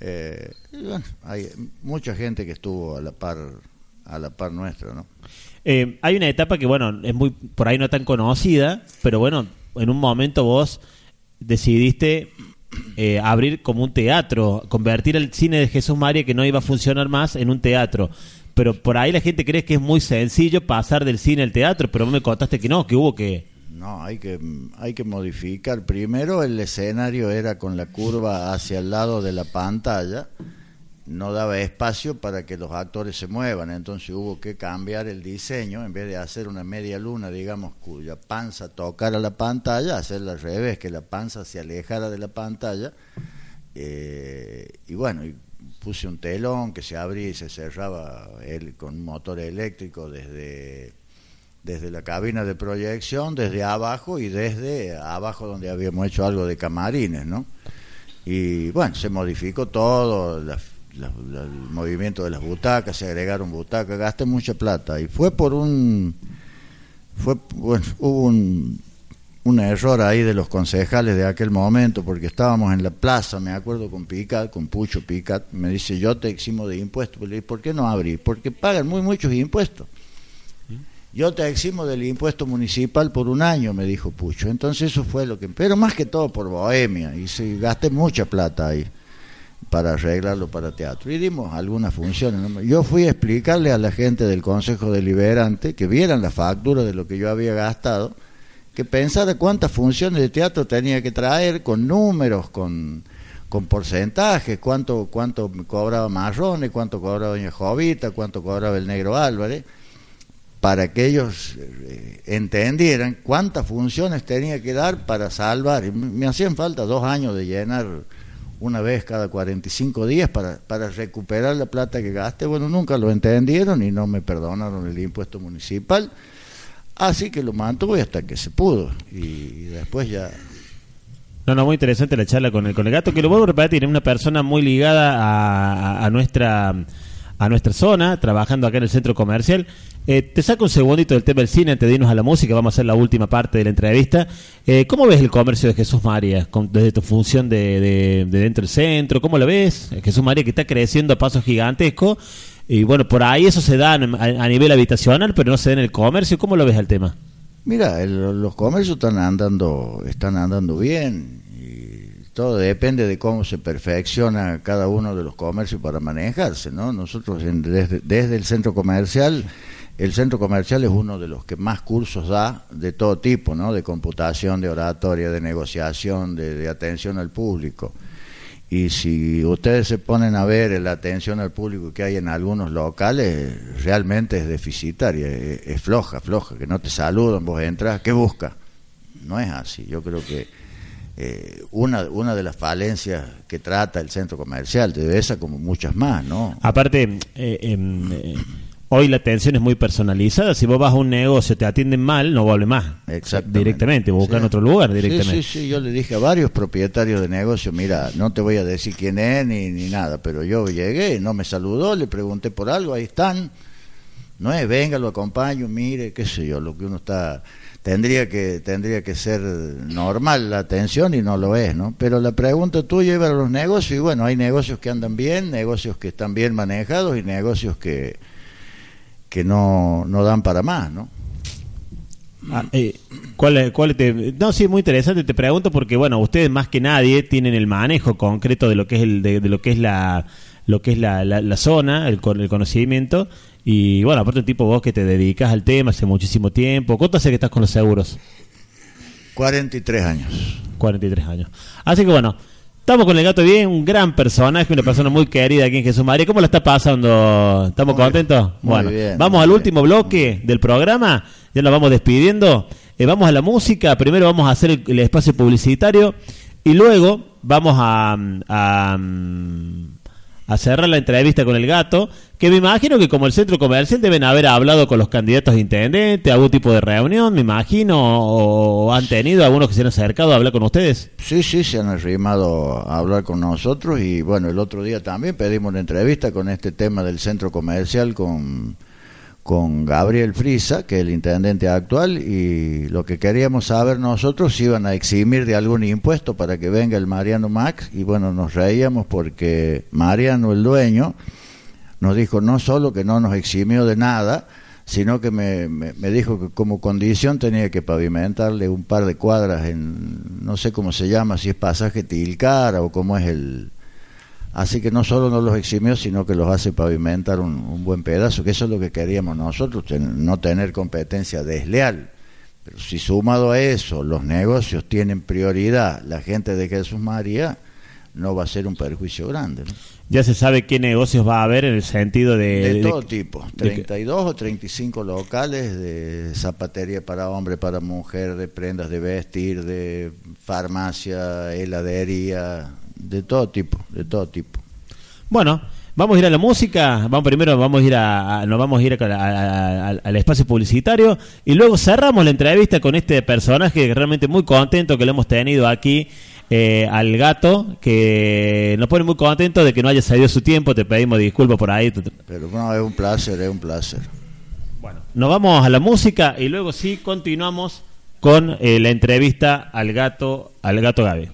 [0.00, 1.48] Eh, y bueno, hay
[1.82, 3.38] mucha gente que estuvo a la par,
[4.04, 5.06] a la par nuestra, ¿no?
[5.64, 9.46] Eh, hay una etapa que, bueno, es muy por ahí no tan conocida, pero bueno,
[9.76, 10.80] en un momento vos
[11.38, 12.32] decidiste
[12.96, 16.62] eh, abrir como un teatro, convertir el cine de Jesús María que no iba a
[16.62, 18.10] funcionar más en un teatro.
[18.54, 21.90] Pero por ahí la gente cree que es muy sencillo pasar del cine al teatro,
[21.90, 23.51] pero me contaste que no, que hubo que...
[23.82, 24.38] No, hay que,
[24.76, 25.84] hay que modificar.
[25.84, 30.28] Primero el escenario era con la curva hacia el lado de la pantalla,
[31.06, 35.84] no daba espacio para que los actores se muevan, entonces hubo que cambiar el diseño,
[35.84, 40.40] en vez de hacer una media luna, digamos, cuya panza tocara la pantalla, hacerla al
[40.40, 42.92] revés, que la panza se alejara de la pantalla.
[43.74, 45.34] Eh, y bueno, y
[45.80, 51.01] puse un telón que se abría y se cerraba él con un motor eléctrico desde
[51.62, 56.56] desde la cabina de proyección, desde abajo y desde abajo donde habíamos hecho algo de
[56.56, 57.46] camarines, ¿no?
[58.24, 64.54] Y bueno, se modificó todo, el movimiento de las butacas, se agregaron butacas, gasté mucha
[64.54, 66.14] plata y fue por un
[67.16, 68.80] fue bueno, hubo un,
[69.44, 73.52] un error ahí de los concejales de aquel momento porque estábamos en la plaza, me
[73.52, 77.42] acuerdo con Picat, con Pucho Picat, me dice, "Yo te eximo de impuestos." Le dije,
[77.42, 79.86] "¿Por qué no abrí?" Porque pagan muy muchos impuestos.
[81.14, 84.48] Yo te eximo del impuesto municipal por un año, me dijo Pucho.
[84.48, 85.46] Entonces eso fue lo que...
[85.48, 87.14] Pero más que todo por Bohemia.
[87.14, 88.86] Y sí, gasté mucha plata ahí
[89.68, 91.12] para arreglarlo para teatro.
[91.12, 92.66] Y dimos algunas funciones.
[92.66, 96.94] Yo fui a explicarle a la gente del Consejo Deliberante que vieran la factura de
[96.94, 98.16] lo que yo había gastado,
[98.74, 103.04] que pensara cuántas funciones de teatro tenía que traer con números, con,
[103.50, 109.62] con porcentajes, cuánto, cuánto cobraba Marrones, cuánto cobraba Doña Jovita, cuánto cobraba el Negro Álvarez
[110.62, 115.90] para que ellos eh, entendieran cuántas funciones tenía que dar para salvar.
[115.92, 118.04] Me hacían falta dos años de llenar
[118.60, 120.60] una vez cada 45 días para,
[120.90, 122.46] recuperar la plata que gasté.
[122.46, 126.12] Bueno, nunca lo entendieron y no me perdonaron el impuesto municipal.
[126.94, 128.92] Así que lo mantuve hasta que se pudo.
[129.10, 130.30] Y, después ya
[131.44, 133.48] No, no, muy interesante la charla con el, con el gato, que lo vuelvo a
[133.48, 136.86] repetir, es una persona muy ligada a nuestra
[137.44, 139.66] a nuestra zona, trabajando acá en el centro comercial.
[140.06, 142.54] Eh, te saco un segundito del tema del cine antes de irnos a la música,
[142.54, 144.26] vamos a hacer la última parte de la entrevista.
[144.66, 148.62] Eh, ¿Cómo ves el comercio de Jesús María desde tu función de, de- de dentro
[148.62, 149.20] del centro?
[149.20, 149.90] ¿Cómo lo ves?
[150.02, 152.18] Jesús María que está creciendo a pasos gigantescos.
[152.68, 155.78] Y bueno, por ahí eso se da a, nivel habitacional, pero no se da en
[155.80, 156.38] el comercio.
[156.38, 157.14] ¿Cómo lo ves el tema?
[157.64, 161.41] Mira, los comercios están andando, están andando bien
[162.32, 166.92] todo depende de cómo se perfecciona cada uno de los comercios para manejarse, ¿no?
[166.92, 169.44] Nosotros en- desde, desde el centro comercial,
[169.98, 173.72] el centro comercial es uno de los que más cursos da de todo tipo, ¿no?
[173.74, 177.92] De computación, de oratoria, de negociación, de, atención al público.
[178.70, 182.70] Y si ustedes se ponen a ver la atención al público que hay en algunos
[182.70, 188.12] locales, realmente es deficitaria, es, es floja, floja, que no te saludan, vos entras, ¿qué
[188.12, 188.56] busca?
[189.26, 190.48] No es así, yo creo que
[191.16, 195.94] eh, una, una de las falencias que trata el centro comercial, de esa como muchas
[195.94, 196.56] más, ¿no?
[196.62, 198.34] Aparte, eh, em, eh,
[198.88, 200.54] hoy la atención es muy personalizada.
[200.54, 202.86] Si vos vas a un negocio, te atienden mal, no vuelve más.
[203.06, 203.58] Exactamente.
[203.58, 204.46] Directamente, buscan Sí.
[204.46, 205.42] otro lugar Sí, directamente.
[205.42, 208.64] Sí, sí, yo le dije a varios propietarios de negocio, mira, no te voy a
[208.64, 212.70] decir quién es ni, ni nada, pero yo llegué, no me saludó, le pregunté por
[212.70, 213.50] algo, ahí están.
[214.38, 217.44] No es, venga, lo acompaño, mire, qué sé yo, lo que uno está
[217.82, 221.94] tendría que tendría que ser normal la atención y no lo es, ¿no?
[221.98, 225.50] Pero la pregunta tuya iba a los negocios y bueno, hay negocios que andan bien,
[225.50, 228.16] negocios que están bien manejados y negocios que
[229.28, 231.08] que no no dan para más, ¿no?
[232.50, 232.96] Ah, eh,
[233.36, 235.22] ¿cuál, cuál te- no, sí, muy interesante.
[235.22, 238.96] Te pregunto porque, bueno, ustedes más que nadie tienen el manejo concreto de lo que
[238.96, 240.26] es el, de, lo que es la,
[240.66, 243.28] lo que es la, la- la zona, el, el conocimiento.
[243.64, 246.98] Y bueno, aparte un tipo vos que te dedicas al tema hace muchísimo tiempo.
[246.98, 248.18] ¿Cuánto hace que estás con los seguros?
[249.34, 250.58] 43 años.
[250.78, 251.50] 43 años.
[251.84, 252.36] Así que bueno,
[252.80, 256.04] estamos con el gato bien, un gran personaje, una persona muy querida aquí en Jesús
[256.04, 256.26] María.
[256.26, 257.66] ¿Cómo la está pasando?
[257.68, 258.52] ¿Estamos contentos?
[258.62, 261.24] muy bueno, bien, vamos al último bloque del programa,
[261.54, 262.68] ya nos vamos despidiendo.
[262.98, 266.14] Eh, vamos a la música, primero vamos a hacer el, el espacio publicitario
[266.62, 268.16] y luego vamos a,
[268.48, 268.98] a, a
[270.58, 272.08] cerrar la entrevista con el gato,
[272.38, 275.58] que me imagino que como el centro comercial deben haber hablado con los candidatos a
[275.58, 280.32] intendente, algún tipo de reunión, me imagino, o han tenido algunos que se han acercado
[280.32, 281.10] a hablar con ustedes.
[281.18, 285.36] Sí, sí, se han arrimado a hablar con nosotros y bueno, el otro día también
[285.36, 288.76] pedimos una entrevista con este tema del centro comercial con,
[289.42, 294.64] con Gabriel Frisa, que es el intendente actual, y lo que queríamos saber nosotros si
[294.64, 298.54] iban a eximir de algún impuesto para que venga el Mariano Max y bueno, nos
[298.54, 301.14] reíamos porque Mariano, el dueño,
[301.98, 304.46] nos dijo no solo que no nos eximió de nada,
[304.84, 309.16] sino que me, me, me dijo que como condición tenía que pavimentarle un par de
[309.16, 313.72] cuadras en, no sé cómo se llama, si es pasaje Tilcara o cómo es el...
[314.52, 318.02] Así que no solo no los eximió, sino que los hace pavimentar un, un buen
[318.02, 322.10] pedazo, que eso es lo que queríamos nosotros, ten- no tener competencia desleal.
[322.64, 327.58] Pero si sumado a eso los negocios tienen prioridad, la gente de Jesús María,
[328.14, 329.64] no va a ser un perjuicio grande.
[329.64, 329.72] ¿no?
[330.10, 332.60] Ya se sabe qué negocios va a haber en el sentido de...
[332.60, 337.80] De, de- todo tipo, de que- 32 o 35 locales de zapatería para hombre, para
[337.80, 342.70] mujer, de prendas de vestir, de farmacia, heladería,
[343.02, 344.60] de todo tipo, de todo tipo.
[345.28, 345.60] Bueno,
[345.96, 346.98] vamos a ir a la música.
[347.08, 351.18] Vamos primero, vamos a ir a, a- nos vamos a ir a- al espacio publicitario
[351.44, 355.26] y luego cerramos la entrevista con este personaje que realmente muy contento que lo hemos
[355.26, 356.08] tenido aquí
[356.50, 360.74] eh, al gato, que nos pone muy contentos de que no haya salido su tiempo.
[360.74, 361.90] Te pedimos disculpas por ahí.
[362.26, 364.00] Pero no, es un placer, es un placer.
[365.14, 367.82] Nos vamos a la música y luego sí continuamos
[368.20, 371.28] con eh, la entrevista al gato, al gato Gaby.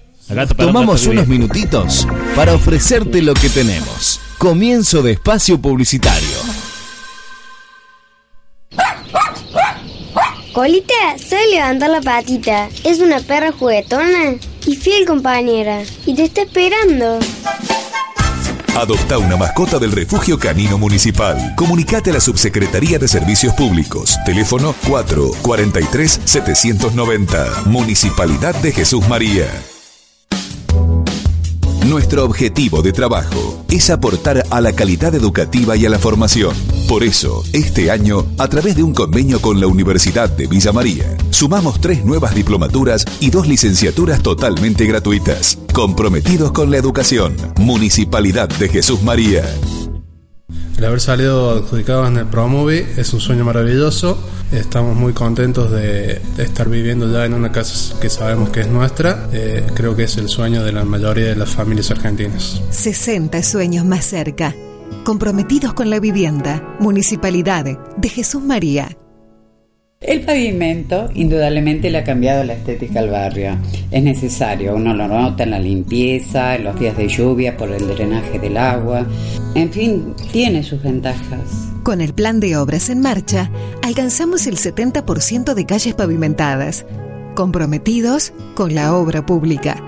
[0.55, 4.19] Tomamos unos minutitos para ofrecerte lo que tenemos.
[4.37, 6.37] Comienzo de espacio publicitario.
[10.53, 12.69] Colita sabe levantar la patita.
[12.83, 14.35] Es una perra juguetona
[14.67, 15.81] y fiel compañera.
[16.05, 17.19] Y te está esperando.
[18.75, 21.55] Adopta una mascota del Refugio Canino Municipal.
[21.55, 24.17] Comunicate a la Subsecretaría de Servicios Públicos.
[24.25, 27.63] Teléfono 443 790.
[27.65, 29.47] Municipalidad de Jesús María.
[31.89, 36.55] Nuestro objetivo de trabajo es aportar a la calidad educativa y a la formación.
[36.87, 41.17] Por eso, este año, a través de un convenio con la Universidad de Villa María,
[41.31, 45.57] sumamos tres nuevas diplomaturas y dos licenciaturas totalmente gratuitas.
[45.73, 47.35] Comprometidos con la educación.
[47.57, 49.43] Municipalidad de Jesús María.
[50.79, 54.17] El haber salido adjudicados en el Promovi es un sueño maravilloso.
[54.49, 59.27] Estamos muy contentos de, estar viviendo ya en una casa que sabemos que es nuestra.
[59.33, 62.61] Eh, creo que es el sueño de la mayoría de las familias argentinas.
[62.69, 64.55] 60 sueños más cerca.
[65.03, 66.77] Comprometidos con la vivienda.
[66.79, 68.87] Municipalidad de Jesús María.
[70.01, 73.57] El pavimento indudablemente le ha cambiado la estética al barrio.
[73.91, 77.85] Es necesario, uno lo nota en la limpieza, en los días de lluvia por el
[77.85, 79.05] drenaje del agua.
[79.55, 81.67] En fin, tiene sus ventajas.
[81.83, 83.51] Con el plan de obras en marcha,
[83.83, 86.85] alcanzamos el 70% de calles pavimentadas.
[87.35, 89.83] Comprometidos con la obra pública.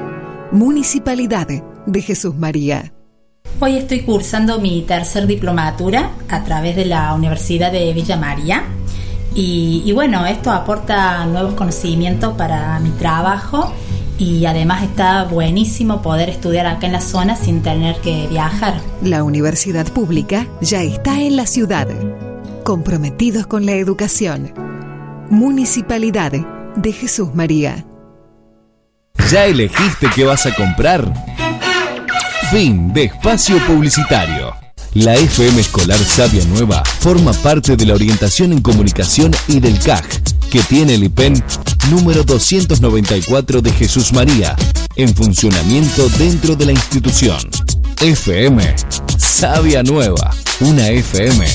[0.52, 1.48] Municipalidad
[1.86, 2.92] de Jesús María.
[3.62, 8.66] Hoy estoy cursando mi tercer diplomatura a través de la Universidad de Villa María.
[9.34, 13.74] Y, y bueno, esto aporta nuevos conocimientos para mi trabajo
[14.22, 18.80] y además está buenísimo poder estudiar acá en la zona sin tener que viajar.
[19.02, 21.88] La universidad pública ya está en la ciudad.
[22.64, 24.54] Comprometidos con la educación.
[25.32, 26.34] Municipalidad
[26.76, 27.84] de Jesús María.
[29.32, 31.12] ¿Ya elegiste qué vas a comprar?
[32.52, 34.54] Fin de espacio publicitario.
[34.94, 40.06] La FM Escolar Sabia Nueva forma parte de la orientación en comunicación y del CAG,
[40.50, 41.42] que tiene el IPEN
[41.90, 44.54] número 294 de Jesús María,
[44.98, 47.40] en funcionamiento dentro de la institución.
[48.02, 48.76] FM
[49.18, 51.46] Sabia Nueva, una FM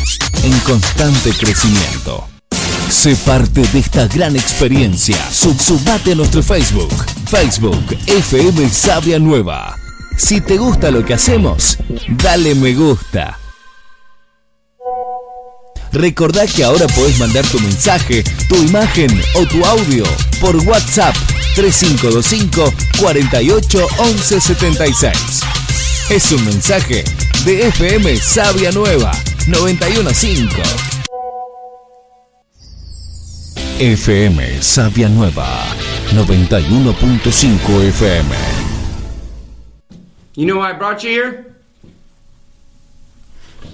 [0.43, 2.27] en constante crecimiento.
[2.89, 5.19] Sé parte de esta gran experiencia.
[5.31, 7.05] Sub sumate a nuestro Facebook.
[7.29, 9.77] Facebook FM Sabia Nueva.
[10.17, 11.79] Si te gusta lo que hacemos,
[12.09, 13.39] dale me gusta.
[15.93, 20.05] Recordá que ahora podés mandar tu mensaje, tu imagen o tu audio
[20.41, 21.15] por WhatsApp
[21.55, 25.41] 3525 48 11 76.
[26.11, 27.05] Es un mensaje
[27.45, 29.13] de FM Sabia Nueva
[29.47, 30.63] 915.
[33.79, 35.67] FM Sabia Nueva
[36.13, 38.66] 91.5 FM.
[40.37, 41.57] You know why I brought you here?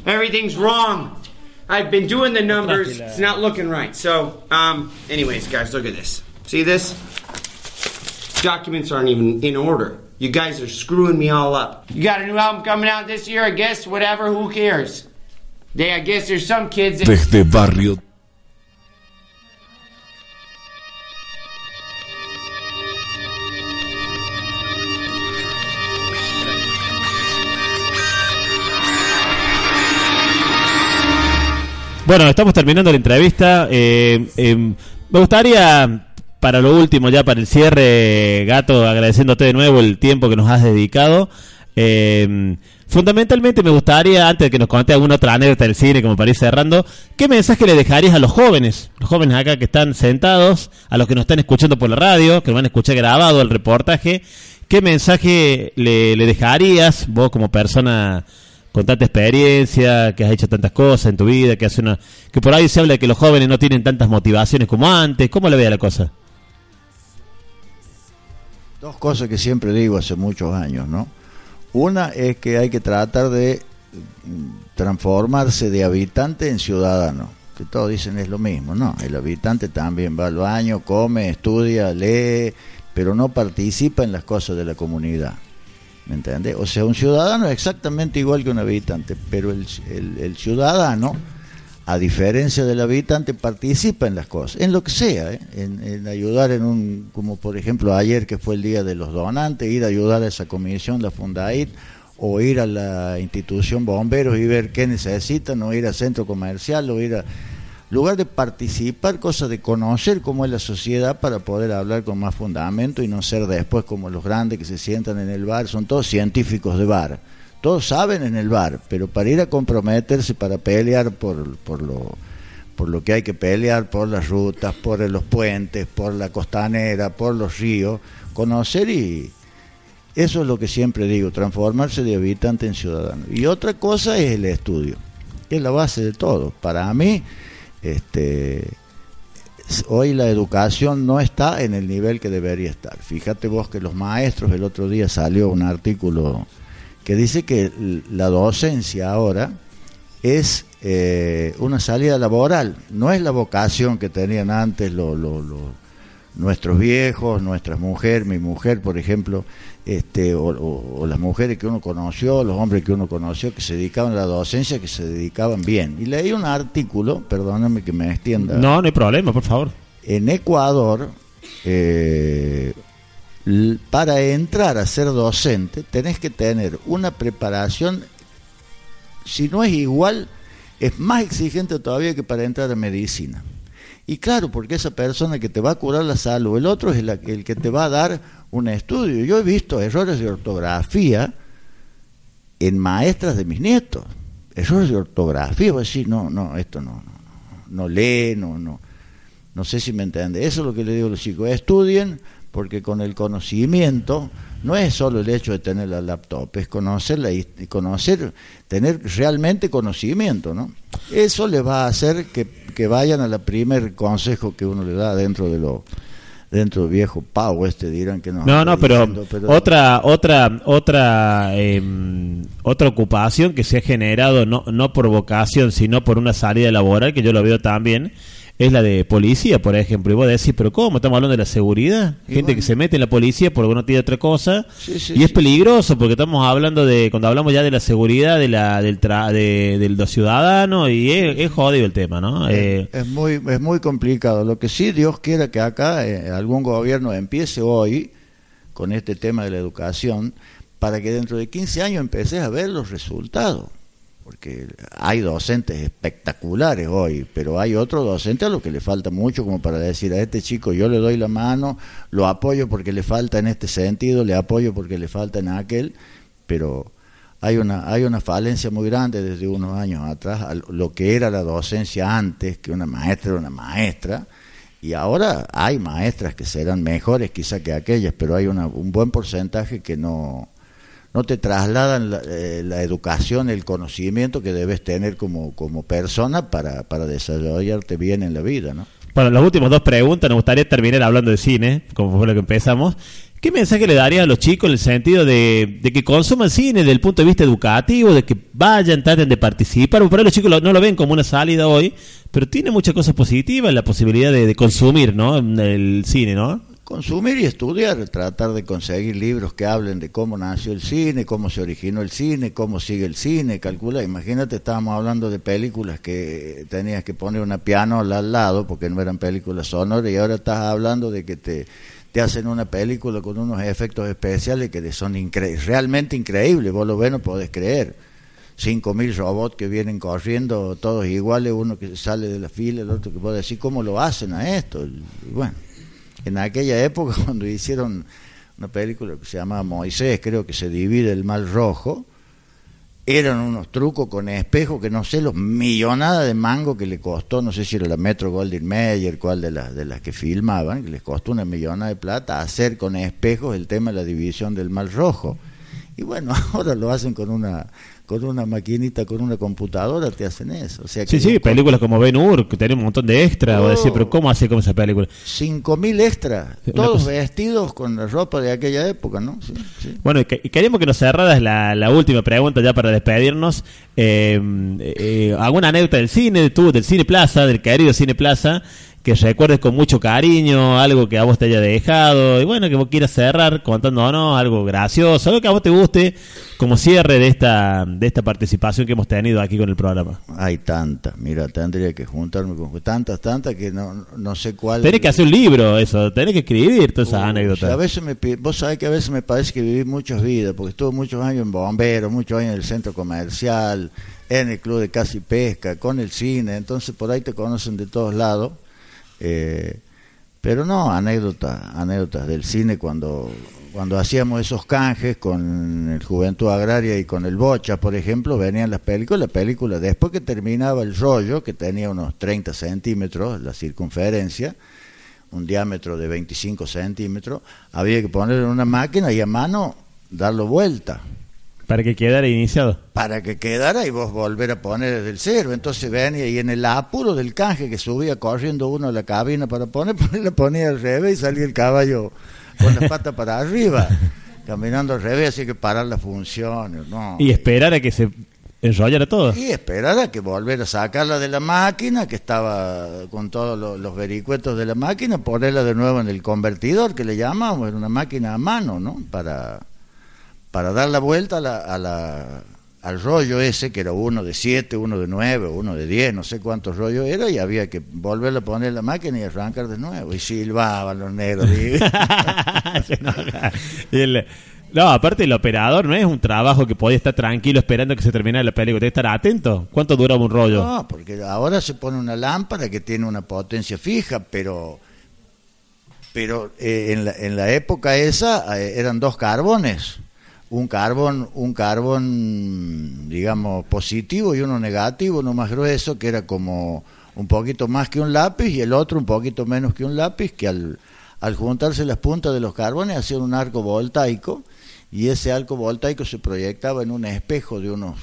[0.06, 1.20] Everything's wrong.
[1.68, 3.00] I've been doing the numbers.
[3.00, 3.94] It's not looking right.
[3.96, 6.22] So, um, anyways, guys, look at this.
[6.46, 6.92] See this?
[8.42, 9.98] Documents aren't even in order.
[10.18, 11.90] You guys are screwing me all up.
[11.90, 13.86] You got a new album coming out this year, I guess.
[13.86, 14.32] Whatever.
[14.32, 15.08] Who cares?
[15.74, 17.06] They, I guess there's some kids that.
[17.06, 17.96] Desde Barrio
[32.12, 33.68] Bueno, estamos terminando la entrevista.
[33.70, 36.08] Eh, eh, me gustaría,
[36.40, 40.50] para lo último, ya para el cierre, Gato, agradeciéndote de nuevo el tiempo que nos
[40.50, 41.30] has dedicado.
[41.74, 46.14] Eh, fundamentalmente me gustaría, antes de que nos conté alguna otra anécdota del cine, como
[46.14, 46.84] para ir cerrando,
[47.16, 48.90] ¿qué mensaje le dejarías a los jóvenes?
[49.00, 52.42] Los jóvenes acá que están sentados, a los que nos están escuchando por la radio,
[52.42, 54.20] que van a escuchar grabado el reportaje.
[54.68, 58.26] ¿Qué mensaje le, le dejarías vos como persona
[58.72, 61.98] con tanta experiencia, que has hecho tantas cosas en tu vida, que hace una,
[62.30, 65.28] que por ahí se habla de que los jóvenes no tienen tantas motivaciones como antes.
[65.28, 66.10] ¿Cómo le ve la cosa?
[68.80, 71.06] Dos cosas que siempre digo hace muchos años, ¿no?
[71.74, 73.60] Una es que hay que tratar de
[74.24, 78.96] mm, transformarse de habitante en ciudadano, que todos dicen es lo mismo, ¿no?
[79.04, 82.54] El habitante también va al baño, come, estudia, lee,
[82.94, 85.34] pero no participa en las cosas de la comunidad.
[86.12, 86.56] ¿Me entiendes?
[86.58, 89.66] O sea, un ciudadano es exactamente igual que un habitante, pero el,
[90.20, 91.16] el- ciudadano
[91.86, 95.40] a diferencia del habitante, participa en las cosas, en lo que sea, ¿eh?
[95.56, 99.12] en, en ayudar en un, como por ejemplo ayer que fue el día de los
[99.14, 101.68] donantes, ir a ayudar a esa comisión, la Fundaid,
[102.18, 106.88] o ir a la institución bomberos y ver qué necesitan, o ir al centro comercial,
[106.90, 107.24] o ir a
[107.92, 112.34] lugar de participar, cosa de conocer cómo es la sociedad para poder hablar con más
[112.34, 115.84] fundamento y no ser después como los grandes que se sientan en el bar, son
[115.84, 117.20] todos científicos de bar,
[117.60, 122.16] todos saben en el bar, pero para ir a comprometerse, para pelear por, por lo
[122.76, 127.10] por lo que hay que pelear, por las rutas, por los puentes, por la costanera,
[127.10, 128.00] por los ríos,
[128.32, 129.30] conocer y
[130.14, 133.26] eso es lo que siempre digo, transformarse de habitante en ciudadano.
[133.30, 134.96] Y otra cosa es el estudio,
[135.50, 136.54] que es la base de todo.
[136.62, 137.22] Para mí,
[137.82, 138.68] este,
[139.88, 142.96] hoy la educación no está en el nivel que debería estar.
[142.98, 146.46] Fíjate vos que los maestros, el otro día salió un artículo
[147.04, 149.52] que dice que la docencia ahora
[150.22, 155.81] es eh, una salida laboral, no es la vocación que tenían antes lo- lo- lo-
[156.34, 159.44] nuestros viejos, nuestras mujeres, mi mujer, por ejemplo,
[159.84, 163.60] este, o, o- o las mujeres que uno conoció, los hombres que uno conoció, que
[163.60, 165.96] se dedicaban a la docencia, que se dedicaban bien.
[166.00, 168.56] Y leí un artículo, perdóname que me extienda.
[168.56, 169.70] No, no hay problema, por favor.
[170.04, 171.10] En Ecuador,
[171.64, 172.72] eh,
[173.90, 178.04] para entrar a ser docente, tenés que tener una preparación,
[179.24, 180.28] si no es igual,
[180.80, 183.42] es más exigente todavía que para entrar a medicina.
[184.06, 186.98] Y claro, porque esa persona que te va a curar la salud, el otro es
[186.98, 188.20] el que te va a dar
[188.50, 189.24] un estudio.
[189.24, 191.34] Yo he visto errores de ortografía
[192.58, 194.04] en maestras de mis nietos.
[194.54, 198.58] Errores de ortografía, voy a decir, no, no, esto no, no, no, no lee, no,
[198.58, 198.80] no.
[199.54, 200.46] No sé si me entiende.
[200.46, 201.48] Eso es lo que le digo a los chicos.
[201.48, 202.20] Estudien,
[202.50, 204.30] porque con el conocimiento
[204.62, 208.32] no es solo el hecho de tener la laptop, es conocerla y conocer,
[208.68, 210.70] tener realmente conocimiento, ¿no?
[211.10, 214.94] Eso les va a hacer que, que vayan a la primer consejo que uno le
[214.94, 215.84] da dentro de lo
[216.50, 221.56] dentro del viejo pavo este dirán que no No, no, pero, diciendo, otra otra otra
[221.56, 226.70] em, otra ocupación que se ha generado no no por vocación, sino por una salida
[226.70, 228.12] laboral que yo lo veo también
[228.58, 230.12] es la de policía, por ejemplo.
[230.12, 230.98] Y vos decís, pero ¿cómo?
[230.98, 232.14] Estamos hablando de la seguridad.
[232.28, 232.56] Y Gente bueno.
[232.56, 234.66] que se mete en la policía porque no tiene otra cosa.
[234.78, 235.34] Sí, sí, y es sí.
[235.34, 239.32] peligroso porque estamos hablando de, cuando hablamos ya de la seguridad de la, del tra-
[239.32, 242.48] de, de los ciudadanos y es, es jodido el tema, ¿no?
[242.48, 244.44] Eh, es muy es muy complicado.
[244.44, 248.12] Lo que sí Dios quiera que acá eh, algún gobierno empiece hoy
[248.74, 250.34] con este tema de la educación
[250.78, 253.66] para que dentro de 15 años empeces a ver los resultados.
[254.24, 259.44] Porque hay docentes espectaculares hoy, pero hay otros docentes a los que le falta mucho
[259.44, 261.78] como para decir a este chico yo le doy la mano,
[262.10, 265.94] lo apoyo porque le falta en este sentido, le apoyo porque le falta en aquel,
[266.46, 266.92] pero
[267.42, 271.28] hay una hay una falencia muy grande desde unos años atrás a lo que era
[271.28, 274.26] la docencia antes que una maestra era una maestra
[274.80, 279.10] y ahora hay maestras que serán mejores quizá que aquellas pero hay una, un buen
[279.10, 280.51] porcentaje que no
[281.14, 286.50] no te trasladan la, eh, la educación el conocimiento que debes tener como como persona
[286.50, 290.66] para para desarrollarte bien en la vida no Bueno, las últimas dos preguntas, nos gustaría
[290.68, 292.96] terminar hablando de cine, como fue lo que empezamos.
[293.42, 296.80] ¿Qué mensaje le daría a los chicos en el sentido de, de que consuman cine
[296.80, 300.08] desde el punto de vista educativo, de que vayan, traten de participar?
[300.08, 301.92] Por ahí los chicos lo- no lo ven como una salida hoy,
[302.30, 305.36] pero tiene muchas cosas positivas la posibilidad de, de consumir ¿no?
[305.38, 306.62] el cine, ¿no?
[306.92, 311.48] Consumir y estudiar, tratar de conseguir libros que hablen de cómo nació el cine, cómo
[311.48, 316.66] se originó el cine, cómo sigue el cine, calcula, imagínate, estábamos hablando de películas que
[316.68, 320.58] tenías que poner una pianola al lado porque no eran películas sonoras y ahora estás
[320.58, 321.66] hablando de que te,
[322.12, 325.14] te hacen una película con unos efectos especiales que son
[325.64, 327.96] realmente increíbles, vos lo ves no podés creer.
[328.54, 332.90] Cinco mil robots que vienen corriendo, todos iguales, uno que sale de la fila, el
[332.90, 334.86] otro que puede decir cómo lo hacen a esto.
[335.32, 335.54] Bueno,
[336.24, 338.04] en aquella época cuando hicieron
[338.58, 342.04] una película que se llamaba Moisés, creo que se divide el mal rojo,
[343.04, 347.42] eran unos trucos con espejo que no sé los millonadas de mango que le costó,
[347.42, 350.84] no sé si era la Metro Golden Mayer, cuál de las de las que filmaban,
[350.84, 354.54] que les costó una millonada de plata hacer con espejos el tema de la división
[354.54, 355.36] del mal rojo.
[355.96, 357.66] Y bueno, ahora lo hacen con una
[358.20, 360.82] con una maquinita, con una computadora, te hacen eso.
[360.84, 363.60] O sea que Sí, sí, películas como Ben Hur, que tienen un montón de extra.
[363.60, 365.06] Vos decís, pero ¿cómo hace como esa película?
[365.24, 369.38] cinco mil extras, Una todos vestidos con la ropa de aquella época, ¿no?
[369.44, 369.94] Sí, sí.
[370.02, 373.64] Bueno, y, que- y queremos que nos cerraras la, la última pregunta ya para despedirnos.
[373.96, 374.40] Eh,
[374.80, 378.62] eh, ¿Alguna anécdota del cine, tú, del Cine Plaza, del querido Cine Plaza?
[379.02, 382.76] Que recuerdes con mucho cariño, algo que a vos te haya dejado, y bueno, que
[382.76, 386.14] vos quieras cerrar contándonos algo gracioso, algo que a vos te guste
[386.56, 390.20] como cierre de esta, de esta participación que hemos tenido aquí con el programa.
[390.36, 394.82] Hay tantas, mira, tendría que juntarme con tantas, tantas que no, no sé cuál.
[394.82, 397.70] Tenés que hacer un libro, eso, tenés que escribir todas esas Uy, anécdotas.
[397.70, 400.70] a veces me, vos sabés que a veces me parece que viví muchas vidas, porque
[400.70, 403.90] estuve muchos años en bombero, muchos años en el centro comercial,
[404.28, 407.86] en el club de casi pesca, con el cine, entonces por ahí te conocen de
[407.86, 408.52] todos lados.
[409.24, 409.78] Eh,
[410.40, 413.30] pero no, anécdotas, anécdotas del cine cuando,
[413.72, 418.70] cuando hacíamos esos canjes con el Juventud Agraria y con el Bocha, por ejemplo, venían
[418.70, 423.54] las películas, la película, después que terminaba el rollo, que tenía unos 30 centímetros, la
[423.54, 424.56] circunferencia,
[425.30, 429.76] un diámetro de 25 centímetros, había que ponerlo en una máquina y a mano
[430.10, 431.00] darlo vuelta
[431.66, 432.78] Para que quedara iniciado.
[432.92, 435.52] para que quedara y vos volver a poner desde el cero.
[435.52, 439.46] Entonces venía y en el apuro del canje que subía corriendo uno a la cabina
[439.46, 442.12] para poner, le ponía al revés y salía el caballo
[442.58, 443.88] con las patas para arriba,
[444.46, 446.88] caminando al revés, así que parar las funciones.
[446.88, 447.16] No.
[447.18, 448.10] Y esperar a que se
[448.60, 449.34] enrollara todo.
[449.34, 453.78] Y esperar a que volver a sacarla de la máquina, que estaba con todos los,
[453.80, 457.76] los vericuetos de la máquina, ponerla de nuevo en el convertidor, que le llamamos, era
[457.76, 458.98] una máquina a mano, ¿no?
[459.10, 459.60] Para,
[460.52, 462.42] para dar la vuelta a la, a la-
[462.82, 466.24] al rollo ese, que era uno de siete, uno de nueve, uno de diez, no
[466.24, 469.78] sé cuántos rollos era, y había que volverle a poner la máquina y arrancar de
[469.78, 470.12] nuevo.
[470.12, 471.48] Y silbaban los negros.
[471.48, 471.78] digo.
[473.92, 474.26] Y el-
[474.72, 478.10] no, aparte el operador no es un trabajo que podía estar tranquilo esperando que se
[478.10, 478.80] terminara la película.
[478.80, 479.68] Tiene que estar atento.
[479.70, 480.64] ¿Cuánto duraba un rollo?
[480.64, 484.80] No, porque ahora se pone una lámpara que tiene una potencia fija, pero
[486.14, 489.98] pero eh, en, la, en la época esa eh, eran dos carbones,
[490.52, 496.84] un carbón un carbón digamos positivo y uno negativo, uno más grueso que era como
[497.14, 500.32] un poquito más que un lápiz y el otro un poquito menos que un lápiz
[500.32, 500.78] que al
[501.20, 504.42] al juntarse las puntas de los carbones hacían un arco voltaico
[504.90, 507.96] y ese arco voltaico se proyectaba en un espejo de unos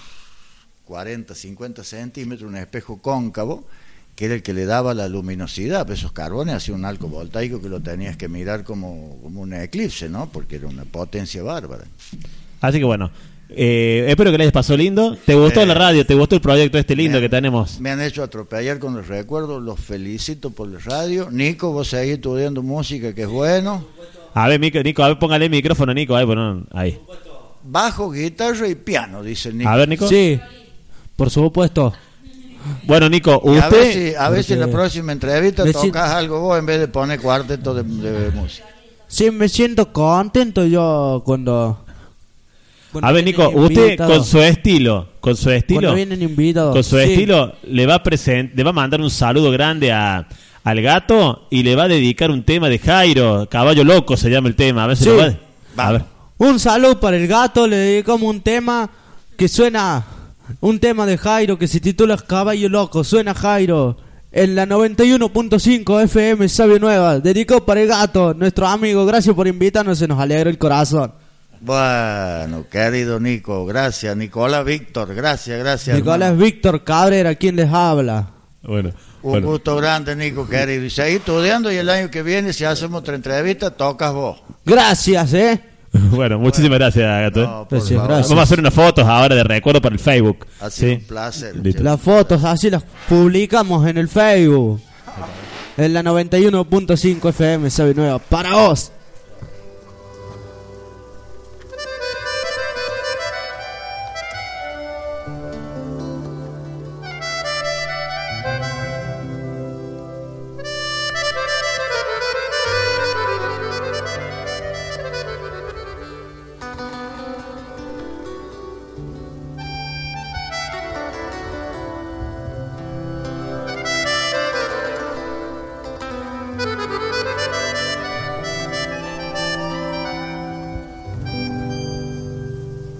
[0.85, 3.63] 40, 50 centímetros, un espejo cóncavo,
[4.15, 5.83] que era el que le daba la luminosidad.
[5.83, 9.53] Pero esos carbones hacían un arco voltaico que lo tenías que mirar como, como un
[9.53, 10.31] eclipse, ¿no?
[10.31, 11.85] Porque era una potencia bárbara.
[12.61, 13.09] Así que bueno,
[13.49, 15.15] eh, espero que les pasó lindo.
[15.25, 16.05] ¿Te gustó Eh, la radio?
[16.05, 17.79] ¿Te gustó el proyecto este lindo que tenemos?
[17.79, 21.29] Me han hecho atropellar con los recuerdos, los felicito por la radio.
[21.31, 23.85] Nico, vos seguís estudiando música, que es bueno.
[24.33, 26.15] A ver, Mico- Nico, a ver, póngale el micrófono, Nico.
[26.15, 26.99] Ahí, bueno, ahí.
[27.63, 29.69] Bajo, guitarra y piano, dice Nico.
[29.69, 30.07] A ver, Nico.
[30.07, 30.39] Sí,
[31.15, 31.93] por supuesto.
[32.83, 33.71] Bueno, Nico, Y a usted...
[33.71, 36.79] ver si, a ver si en la Porque- próxima entrevista tocas algo vos en vez
[36.79, 38.67] de poner cuarteto de, de música.
[39.07, 41.85] Sí, me siento contento yo cuando...
[43.01, 45.93] A ver, Nico, usted con su estilo, con su estilo,
[46.71, 47.03] con su sí.
[47.03, 50.27] estilo, le va a present, le va a mandar un saludo grande a
[50.63, 54.49] al gato y le va a dedicar un tema de Jairo, Caballo Loco se llama
[54.49, 55.09] el tema, a ver si Sí.
[55.09, 55.25] lo va
[55.77, 56.03] a- A ver.
[56.37, 58.89] Un saludo para el gato, le dedicamos un tema
[59.37, 60.05] que suena,
[60.59, 63.97] un tema de Jairo que se titula Caballo Loco, suena Jairo,
[64.31, 69.97] en la 91.5 FM Sabio Nueva, dedicado para el gato, nuestro amigo, gracias por invitarnos,
[69.97, 71.13] se nos alegra el corazón.
[71.61, 74.15] Bueno, querido Nico, gracias.
[74.15, 75.97] Nicolás Víctor, gracias, gracias.
[75.97, 76.45] Nicolás hermano.
[76.45, 78.29] Víctor Cabrera, quien les habla.
[78.63, 78.91] Bueno,
[79.21, 80.83] Un gusto grande, Nico, querido.
[80.85, 84.41] Y seguí estudiando y el año que viene, si hacemos otra entrevista, tocas vos.
[84.65, 85.61] Gracias, eh.
[85.91, 87.41] Bueno, muchísimas gracias, gato.
[87.41, 88.29] No, por Gracias, gracias.
[88.29, 90.45] Vamos a hacer unas fotos ahora de recuerdo para el Facebook.
[90.61, 90.95] Ha sido ¿sí?
[90.97, 91.55] un placer.
[91.57, 91.83] Listo.
[91.83, 94.81] Las fotos así las publicamos en el Facebook.
[95.77, 98.19] En la 91.5 FM Sabio Nueva.
[98.19, 98.91] Para vos.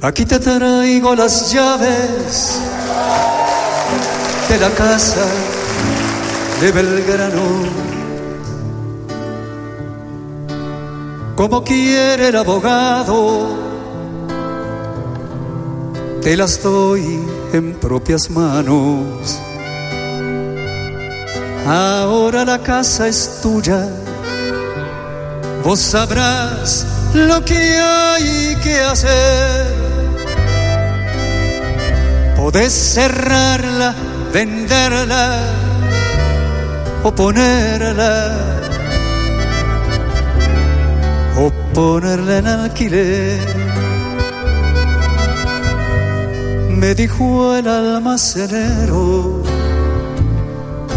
[0.09, 2.59] Aquí te traigo las llaves
[4.49, 5.23] de la casa
[6.59, 7.47] de Belgrano.
[11.35, 13.55] Como quiere el abogado,
[16.23, 17.19] te las doy
[17.53, 19.37] en propias manos.
[21.67, 23.87] Ahora la casa es tuya,
[25.63, 26.83] vos sabrás
[27.13, 29.78] lo que hay que hacer.
[32.39, 33.93] Podés cerrarla,
[34.33, 35.25] venderla
[37.03, 38.13] o ponerla
[41.35, 43.39] o ponerla en alquiler.
[46.69, 49.43] Me dijo el almacenero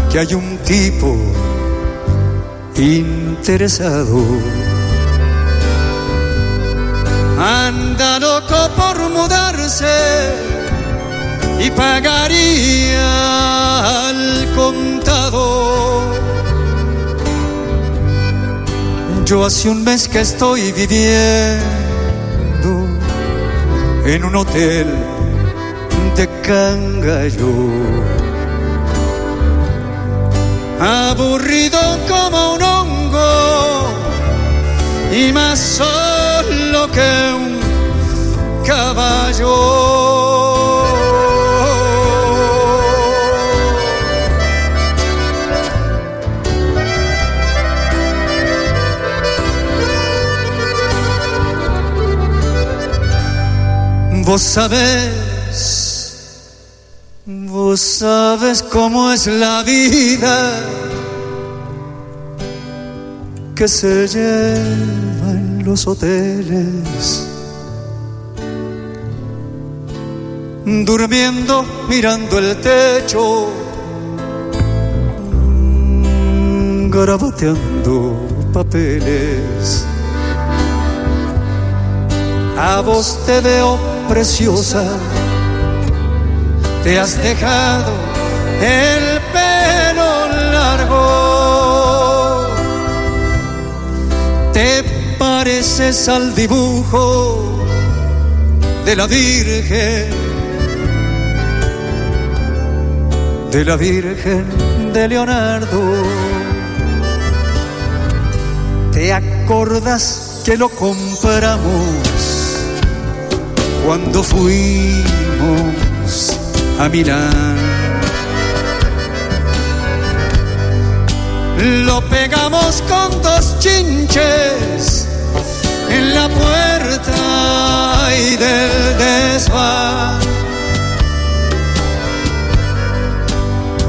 [0.09, 1.13] que hay un tipo
[2.77, 4.23] interesado.
[7.37, 10.52] Anda loco por mudarse
[11.63, 13.09] y pagaría
[14.09, 16.01] al contado.
[19.25, 21.63] Yo hace un mes que estoy viviendo
[24.05, 24.87] en un hotel
[26.17, 27.53] de Cangallo.
[30.81, 31.79] Aburrido
[32.09, 33.87] como un hongo
[35.13, 37.59] y más solo que un
[38.65, 40.02] caballo.
[54.25, 56.13] Vos sabés,
[57.25, 60.63] vos sabes cómo es la vida
[63.53, 67.27] que se lleva en los hoteles.
[70.65, 73.49] Durmiendo, mirando el techo,
[76.89, 79.85] garabateando papeles.
[82.57, 84.83] A vos te veo preciosa,
[86.83, 87.91] te has dejado
[88.61, 91.67] el pelo largo,
[94.53, 94.83] te
[95.17, 97.65] pareces al dibujo
[98.85, 100.09] de la Virgen,
[103.51, 105.81] de la Virgen de Leonardo.
[108.91, 112.12] ¿Te acordas que lo compramos?
[113.85, 115.03] Cuando fuimos
[116.79, 117.55] a Milán.
[121.85, 125.07] Lo pegamos con dos chinches
[125.89, 130.19] en la puerta y del desván.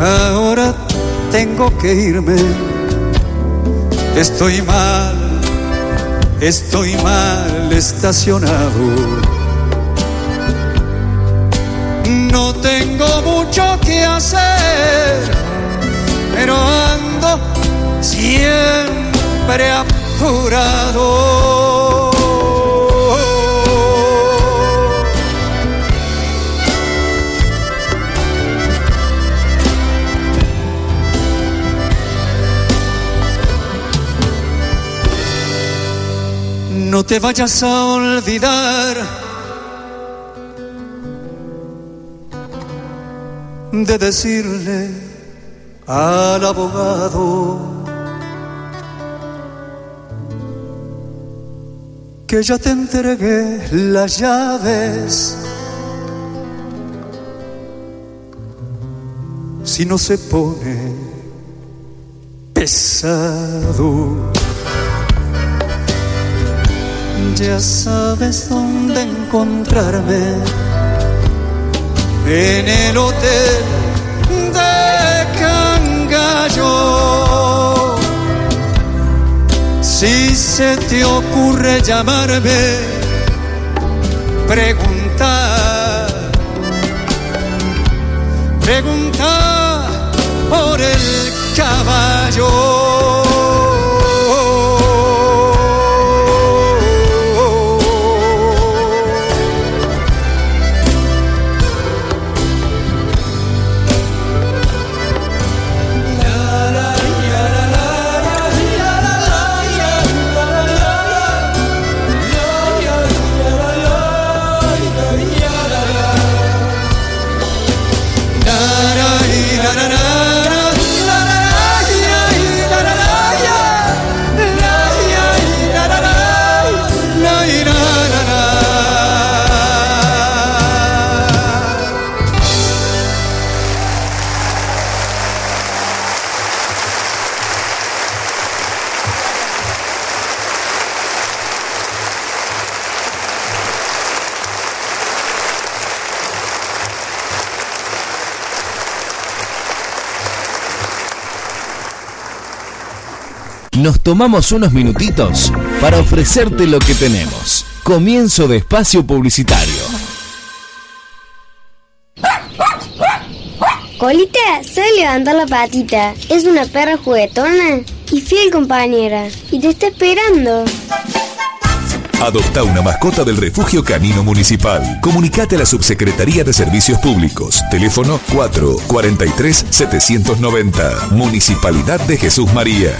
[0.01, 0.75] Ahora
[1.33, 2.37] tengo que irme,
[4.17, 5.41] estoy mal,
[6.41, 9.34] estoy mal estacionado.
[12.09, 15.31] No tengo mucho que hacer,
[16.35, 17.41] pero ando
[18.01, 21.15] siempre apurado.
[36.95, 38.94] No te vayas a olvidar
[43.83, 44.91] de decirle
[45.87, 47.59] al abogado.
[52.27, 55.37] Que ya te entregué las llaves.
[59.65, 60.93] Si no se pone
[62.53, 64.31] pesado,
[67.35, 70.74] ya sabes dónde encontrarme
[72.27, 73.63] en el hotel
[74.29, 76.75] de Cangallo.
[79.83, 82.79] Si se te ocurre llamarme,
[84.47, 86.07] pregunta,
[88.61, 89.87] pregunta
[90.49, 92.84] por el caballo.
[153.85, 157.67] Nos tomamos unos minutitos para ofrecerte lo que tenemos.
[157.83, 159.75] Comienzo de espacio publicitario.
[163.99, 166.15] Colita, sabe levantar la patita.
[166.31, 167.81] Es una perra juguetona
[168.11, 169.29] y fiel compañera.
[169.51, 170.65] Y te está esperando.
[172.23, 174.99] Adopta una mascota del Refugio Canino Municipal.
[175.03, 177.63] Comunicate a la Subsecretaría de Servicios Públicos.
[177.71, 181.09] Teléfono 443 790.
[181.11, 182.97] Municipalidad de Jesús María.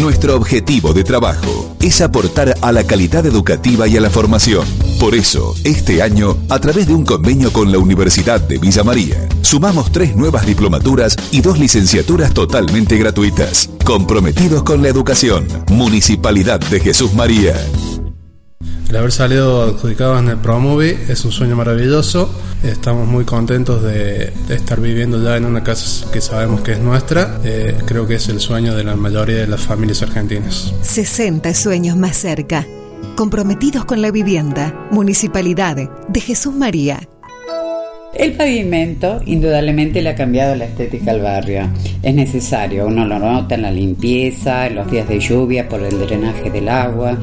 [0.00, 4.66] Nuestro objetivo de trabajo es aportar a la calidad educativa y a la formación.
[4.98, 9.28] Por eso, este año, a través de un convenio con la Universidad de Villa María,
[9.42, 13.68] sumamos tres nuevas diplomaturas y dos licenciaturas totalmente gratuitas.
[13.84, 15.46] Comprometidos con la educación.
[15.68, 17.54] Municipalidad de Jesús María.
[18.90, 22.28] El haber salido adjudicados en el Promove es un sueño maravilloso.
[22.64, 26.80] Estamos muy contentos de, de estar viviendo ya en una casa que sabemos que es
[26.80, 27.38] nuestra.
[27.44, 30.74] Eh, creo que es el sueño de la mayoría de las familias argentinas.
[30.82, 32.66] 60 sueños más cerca.
[33.14, 34.88] Comprometidos con la vivienda.
[34.90, 36.98] Municipalidad de Jesús María.
[38.14, 41.70] El pavimento indudablemente le ha cambiado la estética al barrio.
[42.02, 45.98] Es necesario, uno lo nota en la limpieza, en los días de lluvia por el
[45.98, 47.16] drenaje del agua.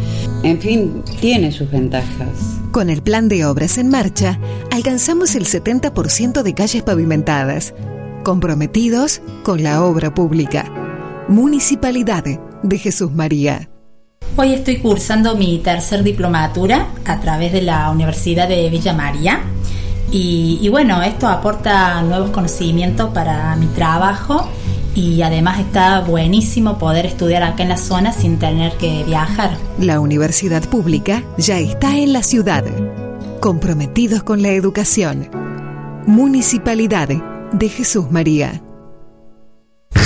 [0.43, 2.59] En fin, tiene sus ventajas.
[2.71, 4.39] Con el plan de obras en marcha,
[4.71, 7.73] alcanzamos el 70% de calles pavimentadas.
[8.23, 10.71] Comprometidos con la obra pública.
[11.27, 12.23] Municipalidad
[12.63, 13.69] de Jesús María.
[14.37, 19.41] Hoy estoy cursando mi tercer diplomatura a través de la Universidad de Villa María.
[20.11, 24.49] Y, y bueno, esto aporta nuevos conocimientos para mi trabajo
[24.97, 29.55] y además está buenísimo poder estudiar acá en la zona sin tener que viajar.
[29.79, 32.65] La universidad pública ya está en la ciudad.
[33.39, 35.29] Comprometidos con la educación.
[36.07, 37.09] Municipalidad
[37.51, 38.63] de Jesús María.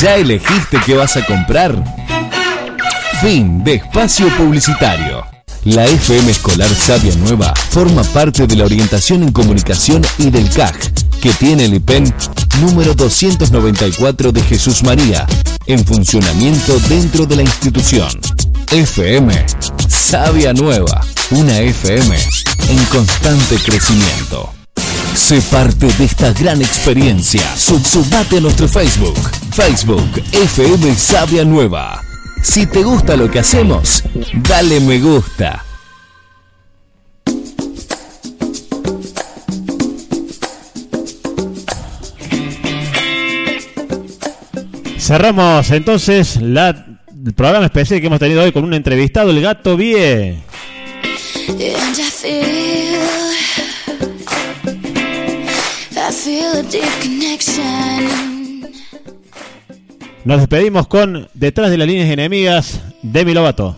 [0.01, 1.81] ¿Ya elegiste qué vas a comprar?
[3.21, 5.23] Fin de espacio publicitario.
[5.65, 10.75] La FM Escolar Sabia Nueva forma parte de la orientación en comunicación y del CAG,
[11.21, 12.11] que tiene el IPEN
[12.61, 15.27] número 294 de Jesús María,
[15.67, 18.09] en funcionamiento dentro de la institución.
[18.71, 19.45] FM
[19.87, 22.17] Sabia Nueva, una FM
[22.69, 24.51] en constante crecimiento.
[25.13, 27.43] Sé parte de esta gran experiencia.
[27.55, 29.19] Sub sumate a nuestro Facebook.
[29.51, 32.01] Facebook FM Sabia Nueva.
[32.41, 34.03] Si te gusta lo que hacemos,
[34.47, 35.63] dale me gusta.
[44.97, 49.77] Cerramos entonces la, el programa especial que hemos tenido hoy con un entrevistado, el gato
[49.77, 50.43] Vie.
[56.11, 58.30] I feel a deep connection.
[60.23, 63.75] Nos despedimos con Detrás de las líneas enemigas, Demi Lovato.